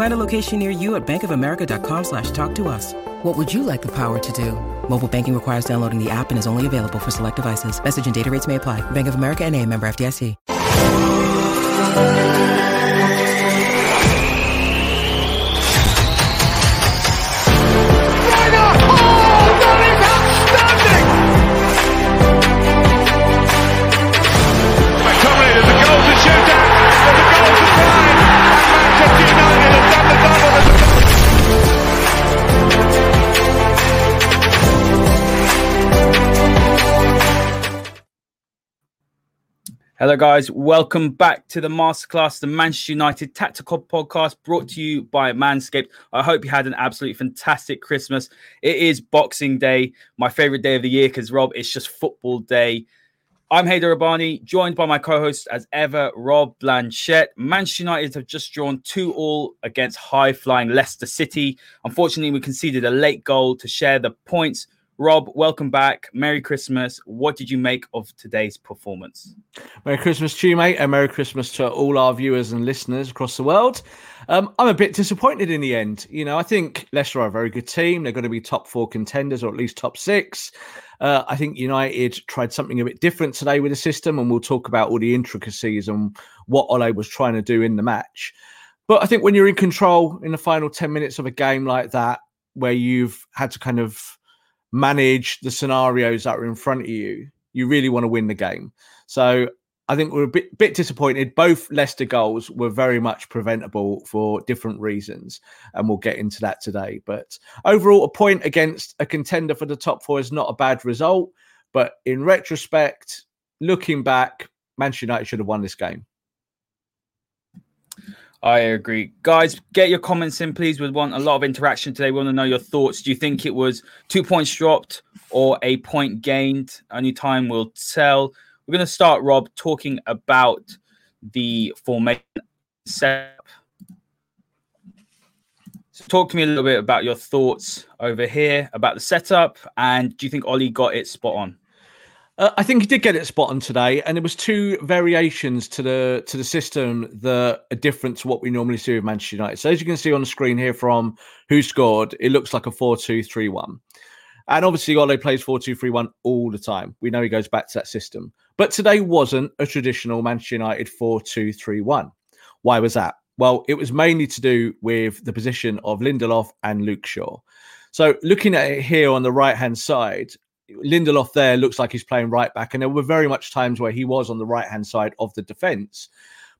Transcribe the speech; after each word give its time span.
Find 0.00 0.14
a 0.14 0.16
location 0.16 0.58
near 0.58 0.70
you 0.70 0.94
at 0.96 1.06
bankofamerica.com 1.06 2.04
slash 2.04 2.30
talk 2.30 2.54
to 2.54 2.68
us. 2.68 2.94
What 3.22 3.36
would 3.36 3.52
you 3.52 3.62
like 3.62 3.82
the 3.82 3.94
power 3.94 4.18
to 4.18 4.32
do? 4.32 4.52
Mobile 4.88 5.08
banking 5.08 5.34
requires 5.34 5.66
downloading 5.66 6.02
the 6.02 6.08
app 6.08 6.30
and 6.30 6.38
is 6.38 6.46
only 6.46 6.64
available 6.64 6.98
for 6.98 7.10
select 7.10 7.36
devices. 7.36 7.84
Message 7.84 8.06
and 8.06 8.14
data 8.14 8.30
rates 8.30 8.46
may 8.46 8.54
apply. 8.56 8.80
Bank 8.92 9.08
of 9.08 9.14
America 9.14 9.44
and 9.44 9.54
a 9.54 9.66
member 9.66 9.86
FDIC. 9.86 10.36
McTominay, 25.04 25.52
there's 25.52 25.68
a 25.68 25.76
goal 25.76 26.00
to 26.00 26.14
shoot 26.24 26.48
at. 26.48 26.64
There's 27.04 27.20
a 27.20 27.24
goal 27.36 27.52
to 27.52 27.66
find. 27.76 28.10
And 28.80 28.88
Manchester 28.88 29.26
United 29.28 29.49
Hello, 40.00 40.16
guys. 40.16 40.50
Welcome 40.50 41.10
back 41.10 41.46
to 41.48 41.60
the 41.60 41.68
masterclass, 41.68 42.40
the 42.40 42.46
Manchester 42.46 42.92
United 42.92 43.34
Tactical 43.34 43.82
Podcast, 43.82 44.36
brought 44.44 44.66
to 44.68 44.80
you 44.80 45.02
by 45.02 45.30
Manscaped. 45.34 45.88
I 46.14 46.22
hope 46.22 46.42
you 46.42 46.50
had 46.50 46.66
an 46.66 46.72
absolutely 46.72 47.18
fantastic 47.18 47.82
Christmas. 47.82 48.30
It 48.62 48.76
is 48.76 48.98
Boxing 49.02 49.58
Day, 49.58 49.92
my 50.16 50.30
favorite 50.30 50.62
day 50.62 50.74
of 50.74 50.80
the 50.80 50.88
year 50.88 51.08
because, 51.10 51.30
Rob, 51.30 51.50
it's 51.54 51.70
just 51.70 51.90
football 51.90 52.38
day. 52.38 52.86
I'm 53.50 53.66
Haider 53.66 53.94
Rubbani, 53.94 54.42
joined 54.42 54.74
by 54.74 54.86
my 54.86 54.96
co 54.96 55.20
host 55.20 55.46
as 55.52 55.66
ever, 55.70 56.10
Rob 56.16 56.58
Blanchette. 56.60 57.36
Manchester 57.36 57.82
United 57.82 58.14
have 58.14 58.26
just 58.26 58.54
drawn 58.54 58.80
2 58.84 59.12
all 59.12 59.54
against 59.64 59.98
high 59.98 60.32
flying 60.32 60.70
Leicester 60.70 61.04
City. 61.04 61.58
Unfortunately, 61.84 62.30
we 62.30 62.40
conceded 62.40 62.86
a 62.86 62.90
late 62.90 63.22
goal 63.22 63.54
to 63.54 63.68
share 63.68 63.98
the 63.98 64.12
points. 64.24 64.66
Rob, 65.00 65.30
welcome 65.34 65.70
back. 65.70 66.10
Merry 66.12 66.42
Christmas. 66.42 67.00
What 67.06 67.34
did 67.34 67.48
you 67.48 67.56
make 67.56 67.86
of 67.94 68.14
today's 68.16 68.58
performance? 68.58 69.34
Merry 69.86 69.96
Christmas 69.96 70.36
to 70.36 70.46
you, 70.50 70.58
mate, 70.58 70.76
and 70.76 70.90
Merry 70.90 71.08
Christmas 71.08 71.50
to 71.52 71.70
all 71.70 71.96
our 71.96 72.12
viewers 72.12 72.52
and 72.52 72.66
listeners 72.66 73.10
across 73.10 73.38
the 73.38 73.42
world. 73.42 73.80
Um, 74.28 74.52
I'm 74.58 74.68
a 74.68 74.74
bit 74.74 74.92
disappointed 74.92 75.50
in 75.50 75.62
the 75.62 75.74
end. 75.74 76.06
You 76.10 76.26
know, 76.26 76.36
I 76.36 76.42
think 76.42 76.86
Leicester 76.92 77.22
are 77.22 77.28
a 77.28 77.30
very 77.30 77.48
good 77.48 77.66
team. 77.66 78.02
They're 78.02 78.12
going 78.12 78.24
to 78.24 78.28
be 78.28 78.42
top 78.42 78.68
four 78.68 78.86
contenders 78.86 79.42
or 79.42 79.48
at 79.48 79.56
least 79.56 79.78
top 79.78 79.96
six. 79.96 80.52
Uh, 81.00 81.24
I 81.26 81.34
think 81.34 81.56
United 81.56 82.20
tried 82.26 82.52
something 82.52 82.78
a 82.78 82.84
bit 82.84 83.00
different 83.00 83.32
today 83.32 83.60
with 83.60 83.72
the 83.72 83.76
system, 83.76 84.18
and 84.18 84.30
we'll 84.30 84.38
talk 84.38 84.68
about 84.68 84.90
all 84.90 84.98
the 84.98 85.14
intricacies 85.14 85.88
and 85.88 86.14
what 86.44 86.66
Ole 86.68 86.92
was 86.92 87.08
trying 87.08 87.32
to 87.32 87.42
do 87.42 87.62
in 87.62 87.76
the 87.76 87.82
match. 87.82 88.34
But 88.86 89.02
I 89.02 89.06
think 89.06 89.22
when 89.22 89.34
you're 89.34 89.48
in 89.48 89.54
control 89.54 90.20
in 90.22 90.32
the 90.32 90.36
final 90.36 90.68
10 90.68 90.92
minutes 90.92 91.18
of 91.18 91.24
a 91.24 91.30
game 91.30 91.64
like 91.64 91.92
that, 91.92 92.20
where 92.52 92.72
you've 92.72 93.26
had 93.32 93.50
to 93.52 93.58
kind 93.58 93.78
of 93.78 94.18
manage 94.72 95.40
the 95.40 95.50
scenarios 95.50 96.24
that 96.24 96.38
are 96.38 96.44
in 96.44 96.54
front 96.54 96.82
of 96.82 96.88
you, 96.88 97.28
you 97.52 97.66
really 97.66 97.88
want 97.88 98.04
to 98.04 98.08
win 98.08 98.28
the 98.28 98.34
game. 98.34 98.72
So 99.06 99.48
I 99.88 99.96
think 99.96 100.12
we're 100.12 100.22
a 100.22 100.28
bit, 100.28 100.56
bit 100.56 100.74
disappointed. 100.74 101.34
Both 101.34 101.68
Leicester 101.72 102.04
goals 102.04 102.48
were 102.48 102.70
very 102.70 103.00
much 103.00 103.28
preventable 103.28 104.04
for 104.06 104.40
different 104.42 104.80
reasons, 104.80 105.40
and 105.74 105.88
we'll 105.88 105.98
get 105.98 106.16
into 106.16 106.40
that 106.42 106.60
today. 106.60 107.00
But 107.04 107.36
overall, 107.64 108.04
a 108.04 108.08
point 108.08 108.44
against 108.44 108.94
a 109.00 109.06
contender 109.06 109.56
for 109.56 109.66
the 109.66 109.74
top 109.74 110.04
four 110.04 110.20
is 110.20 110.30
not 110.30 110.48
a 110.48 110.54
bad 110.54 110.84
result. 110.84 111.32
But 111.72 111.94
in 112.04 112.22
retrospect, 112.22 113.24
looking 113.60 114.04
back, 114.04 114.48
Manchester 114.78 115.06
United 115.06 115.26
should 115.26 115.40
have 115.40 115.48
won 115.48 115.62
this 115.62 115.74
game. 115.74 116.06
I 118.42 118.58
agree. 118.60 119.12
Guys, 119.22 119.60
get 119.74 119.90
your 119.90 119.98
comments 119.98 120.40
in, 120.40 120.54
please. 120.54 120.80
We 120.80 120.90
want 120.90 121.12
a 121.12 121.18
lot 121.18 121.36
of 121.36 121.44
interaction 121.44 121.92
today. 121.92 122.10
We 122.10 122.16
want 122.16 122.28
to 122.28 122.32
know 122.32 122.44
your 122.44 122.58
thoughts. 122.58 123.02
Do 123.02 123.10
you 123.10 123.16
think 123.16 123.44
it 123.44 123.54
was 123.54 123.82
two 124.08 124.22
points 124.22 124.54
dropped 124.54 125.02
or 125.30 125.58
a 125.62 125.76
point 125.78 126.22
gained? 126.22 126.80
Only 126.90 127.12
time 127.12 127.48
will 127.48 127.70
tell. 127.70 128.32
We're 128.66 128.72
going 128.72 128.80
to 128.80 128.86
start, 128.86 129.22
Rob, 129.22 129.48
talking 129.56 129.98
about 130.06 130.64
the 131.32 131.74
formation 131.84 132.22
setup. 132.86 133.46
So, 135.92 136.04
talk 136.08 136.30
to 136.30 136.36
me 136.36 136.44
a 136.44 136.46
little 136.46 136.64
bit 136.64 136.78
about 136.78 137.04
your 137.04 137.16
thoughts 137.16 137.84
over 137.98 138.26
here 138.26 138.70
about 138.72 138.94
the 138.94 139.00
setup, 139.00 139.58
and 139.76 140.16
do 140.16 140.24
you 140.24 140.30
think 140.30 140.46
Ole 140.46 140.70
got 140.70 140.94
it 140.94 141.06
spot 141.06 141.34
on? 141.34 141.58
Uh, 142.40 142.50
I 142.56 142.62
think 142.62 142.80
he 142.80 142.86
did 142.86 143.02
get 143.02 143.16
it 143.16 143.26
spot 143.26 143.50
on 143.50 143.60
today, 143.60 144.00
and 144.02 144.16
there 144.16 144.22
was 144.22 144.34
two 144.34 144.78
variations 144.78 145.68
to 145.68 145.82
the 145.82 146.24
to 146.26 146.38
the 146.38 146.44
system 146.44 147.06
that 147.20 147.66
are 147.70 147.76
different 147.76 148.16
to 148.18 148.28
what 148.28 148.40
we 148.40 148.48
normally 148.48 148.78
see 148.78 148.94
with 148.94 149.04
Manchester 149.04 149.36
United. 149.36 149.58
So 149.58 149.68
as 149.68 149.78
you 149.78 149.84
can 149.86 149.98
see 149.98 150.10
on 150.10 150.22
the 150.22 150.26
screen 150.26 150.56
here 150.56 150.72
from 150.72 151.18
who 151.50 151.60
scored, 151.60 152.16
it 152.18 152.32
looks 152.32 152.54
like 152.54 152.64
a 152.64 152.70
4-2-3-1. 152.70 153.78
And 154.48 154.64
obviously 154.64 154.96
Ole 154.96 155.18
plays 155.18 155.44
4-2-3-1 155.44 156.08
all 156.22 156.50
the 156.50 156.58
time. 156.58 156.96
We 157.02 157.10
know 157.10 157.20
he 157.20 157.28
goes 157.28 157.46
back 157.46 157.68
to 157.68 157.78
that 157.78 157.88
system. 157.88 158.32
But 158.56 158.70
today 158.70 159.00
wasn't 159.00 159.52
a 159.58 159.66
traditional 159.66 160.22
Manchester 160.22 160.54
United 160.54 160.88
4-2-3-1. 160.98 162.10
Why 162.62 162.78
was 162.80 162.94
that? 162.94 163.16
Well, 163.36 163.66
it 163.68 163.74
was 163.74 163.92
mainly 163.92 164.26
to 164.28 164.40
do 164.40 164.72
with 164.80 165.22
the 165.26 165.32
position 165.32 165.78
of 165.84 166.00
Lindelof 166.00 166.48
and 166.62 166.86
Luke 166.86 167.04
Shaw. 167.04 167.36
So 167.92 168.14
looking 168.22 168.54
at 168.54 168.70
it 168.70 168.82
here 168.82 169.10
on 169.10 169.22
the 169.22 169.32
right 169.32 169.56
hand 169.56 169.76
side, 169.78 170.30
Lindelof 170.84 171.32
there 171.32 171.56
looks 171.56 171.78
like 171.78 171.92
he's 171.92 172.04
playing 172.04 172.30
right 172.30 172.52
back, 172.54 172.74
and 172.74 172.82
there 172.82 172.88
were 172.88 173.02
very 173.02 173.28
much 173.28 173.52
times 173.52 173.80
where 173.80 173.92
he 173.92 174.04
was 174.04 174.30
on 174.30 174.38
the 174.38 174.46
right 174.46 174.66
hand 174.68 174.86
side 174.86 175.14
of 175.18 175.32
the 175.34 175.42
defense. 175.42 176.08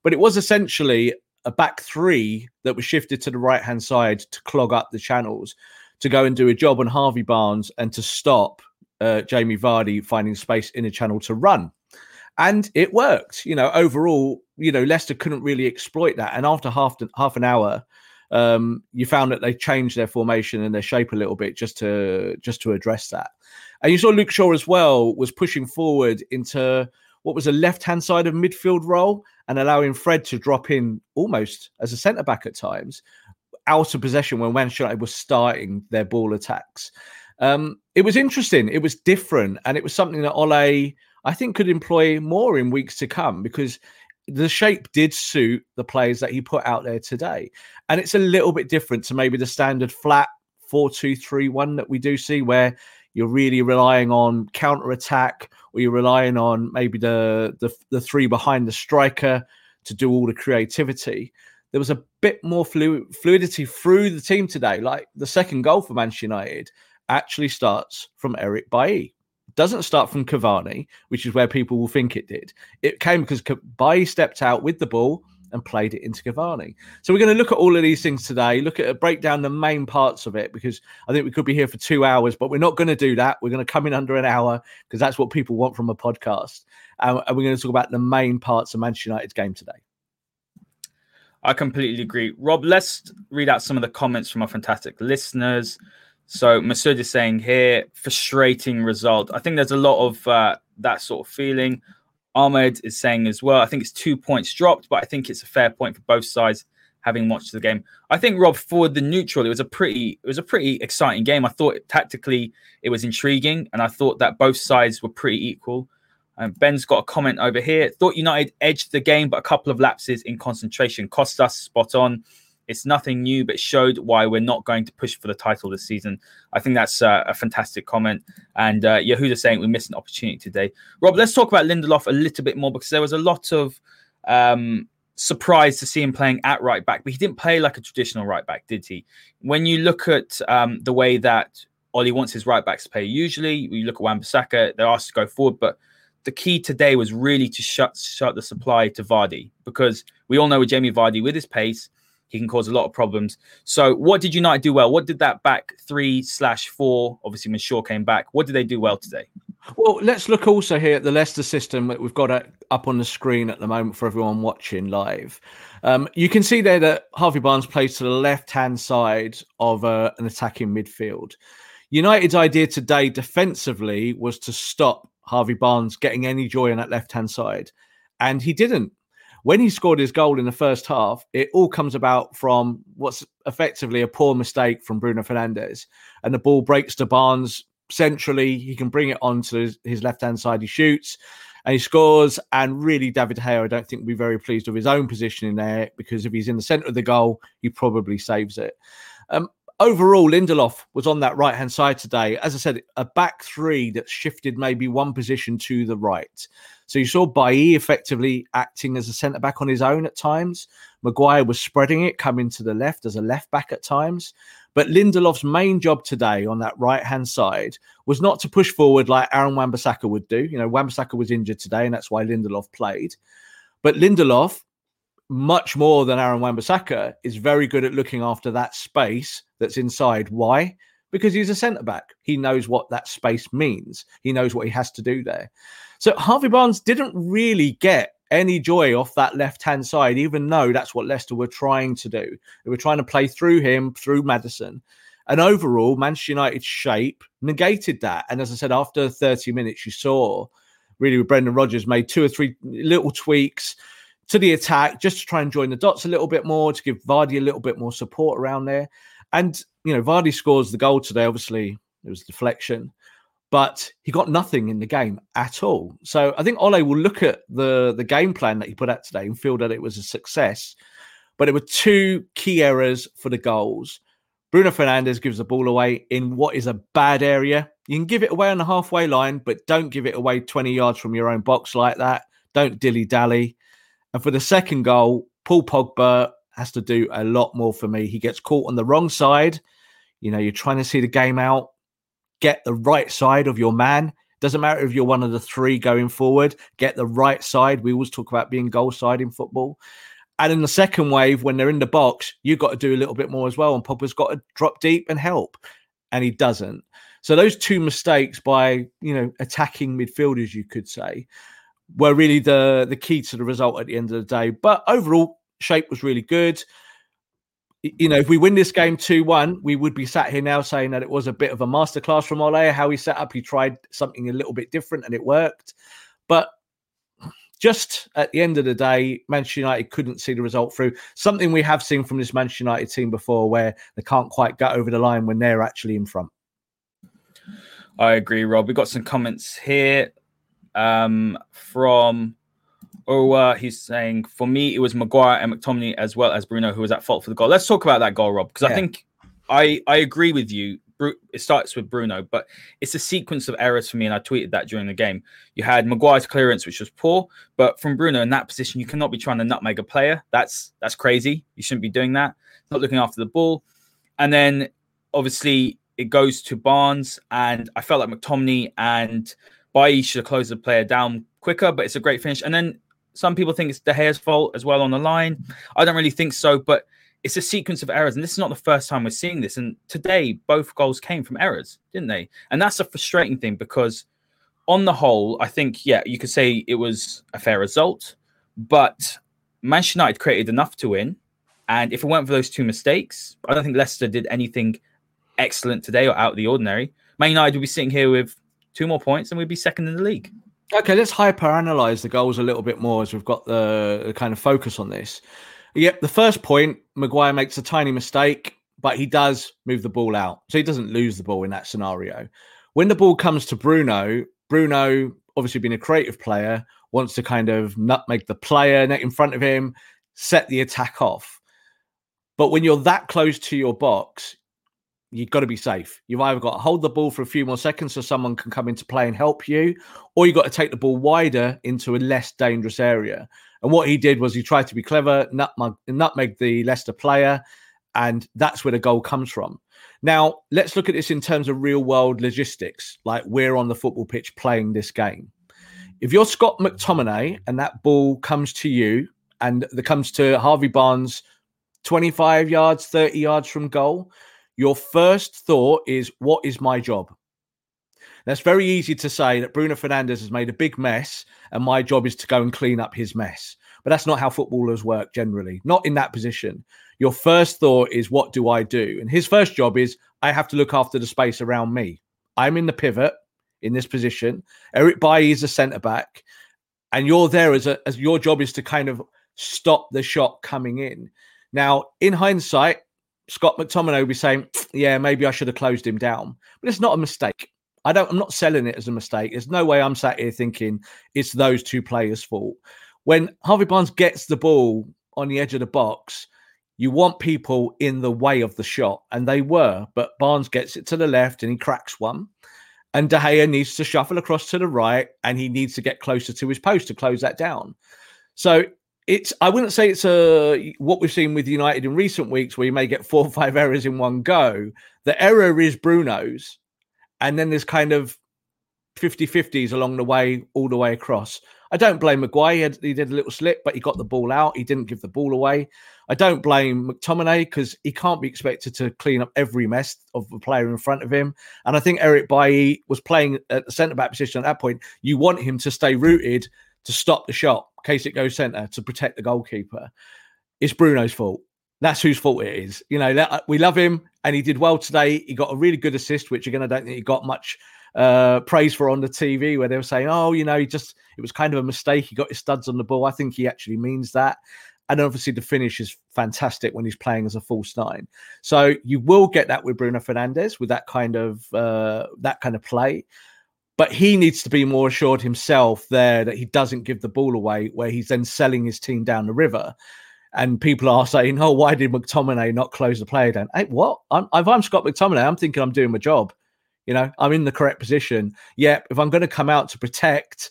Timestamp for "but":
0.03-0.13, 82.37-82.51, 104.89-105.03, 119.31-119.39, 123.45-123.59, 137.03-137.13, 145.59-145.77, 214.75-214.89, 223.85-223.95, 263.51-263.91, 271.37-271.49, 279.39-279.67, 314.51-314.83, 326.29-326.51, 352.23-352.47, 357.57-357.81, 371.73-371.87, 376.59-376.87, 388.57-389.19, 408.81-408.97, 422.39-422.51, 463.83-463.89, 486.61-486.69, 499.95-500.19, 523.65-523.75, 563.81-563.91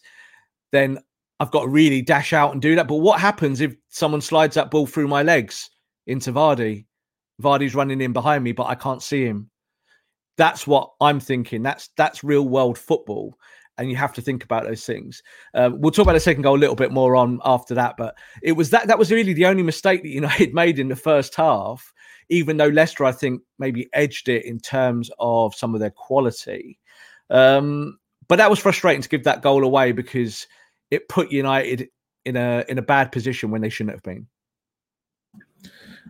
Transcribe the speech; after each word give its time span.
then 0.71 0.97
I've 1.39 1.51
got 1.51 1.65
to 1.65 1.67
really 1.67 2.01
dash 2.01 2.33
out 2.33 2.53
and 2.53 2.61
do 2.63 2.75
that. 2.77 2.87
But 2.87 2.95
what 2.95 3.19
happens 3.19 3.61
if 3.61 3.75
someone 3.89 4.21
slides 4.21 4.55
that 4.55 4.71
ball 4.71 4.87
through 4.87 5.07
my 5.07 5.21
legs 5.21 5.69
into 6.07 6.31
Vardy? 6.31 6.87
Vardy's 7.39 7.75
running 7.75 8.01
in 8.01 8.11
behind 8.11 8.43
me, 8.43 8.53
but 8.53 8.65
I 8.65 8.73
can't 8.73 9.03
see 9.03 9.23
him. 9.23 9.51
That's 10.39 10.65
what 10.65 10.93
I'm 11.01 11.19
thinking. 11.19 11.63
That's 11.63 11.89
that's 11.97 12.23
real 12.23 12.47
world 12.47 12.77
football, 12.77 13.37
and 13.77 13.89
you 13.89 13.97
have 13.97 14.13
to 14.13 14.21
think 14.21 14.41
about 14.41 14.63
those 14.63 14.85
things. 14.85 15.21
Um, 15.53 15.81
we'll 15.81 15.91
talk 15.91 16.03
about 16.03 16.13
the 16.13 16.21
second 16.21 16.43
goal 16.43 16.55
a 16.55 16.57
little 16.57 16.77
bit 16.77 16.93
more 16.93 17.17
on 17.17 17.41
after 17.43 17.75
that, 17.75 17.95
but 17.97 18.15
it 18.41 18.53
was 18.53 18.69
that 18.69 18.87
that 18.87 18.97
was 18.97 19.11
really 19.11 19.33
the 19.33 19.47
only 19.47 19.63
mistake 19.63 20.01
that 20.01 20.07
United 20.23 20.53
made 20.53 20.79
in 20.79 20.87
the 20.87 20.95
first 20.95 21.35
half. 21.35 21.91
Even 22.29 22.55
though 22.55 22.69
Leicester, 22.69 23.03
I 23.03 23.11
think, 23.11 23.41
maybe 23.57 23.89
edged 23.91 24.29
it 24.29 24.45
in 24.45 24.61
terms 24.61 25.11
of 25.19 25.53
some 25.53 25.73
of 25.73 25.81
their 25.81 25.89
quality, 25.89 26.79
um, 27.29 27.99
but 28.29 28.37
that 28.37 28.49
was 28.49 28.59
frustrating 28.59 29.01
to 29.01 29.09
give 29.09 29.25
that 29.25 29.41
goal 29.41 29.65
away 29.65 29.91
because 29.91 30.47
it 30.89 31.09
put 31.09 31.33
United 31.33 31.89
in 32.23 32.37
a 32.37 32.63
in 32.69 32.77
a 32.77 32.81
bad 32.81 33.11
position 33.11 33.51
when 33.51 33.59
they 33.59 33.67
shouldn't 33.67 33.93
have 33.93 34.03
been. 34.03 34.25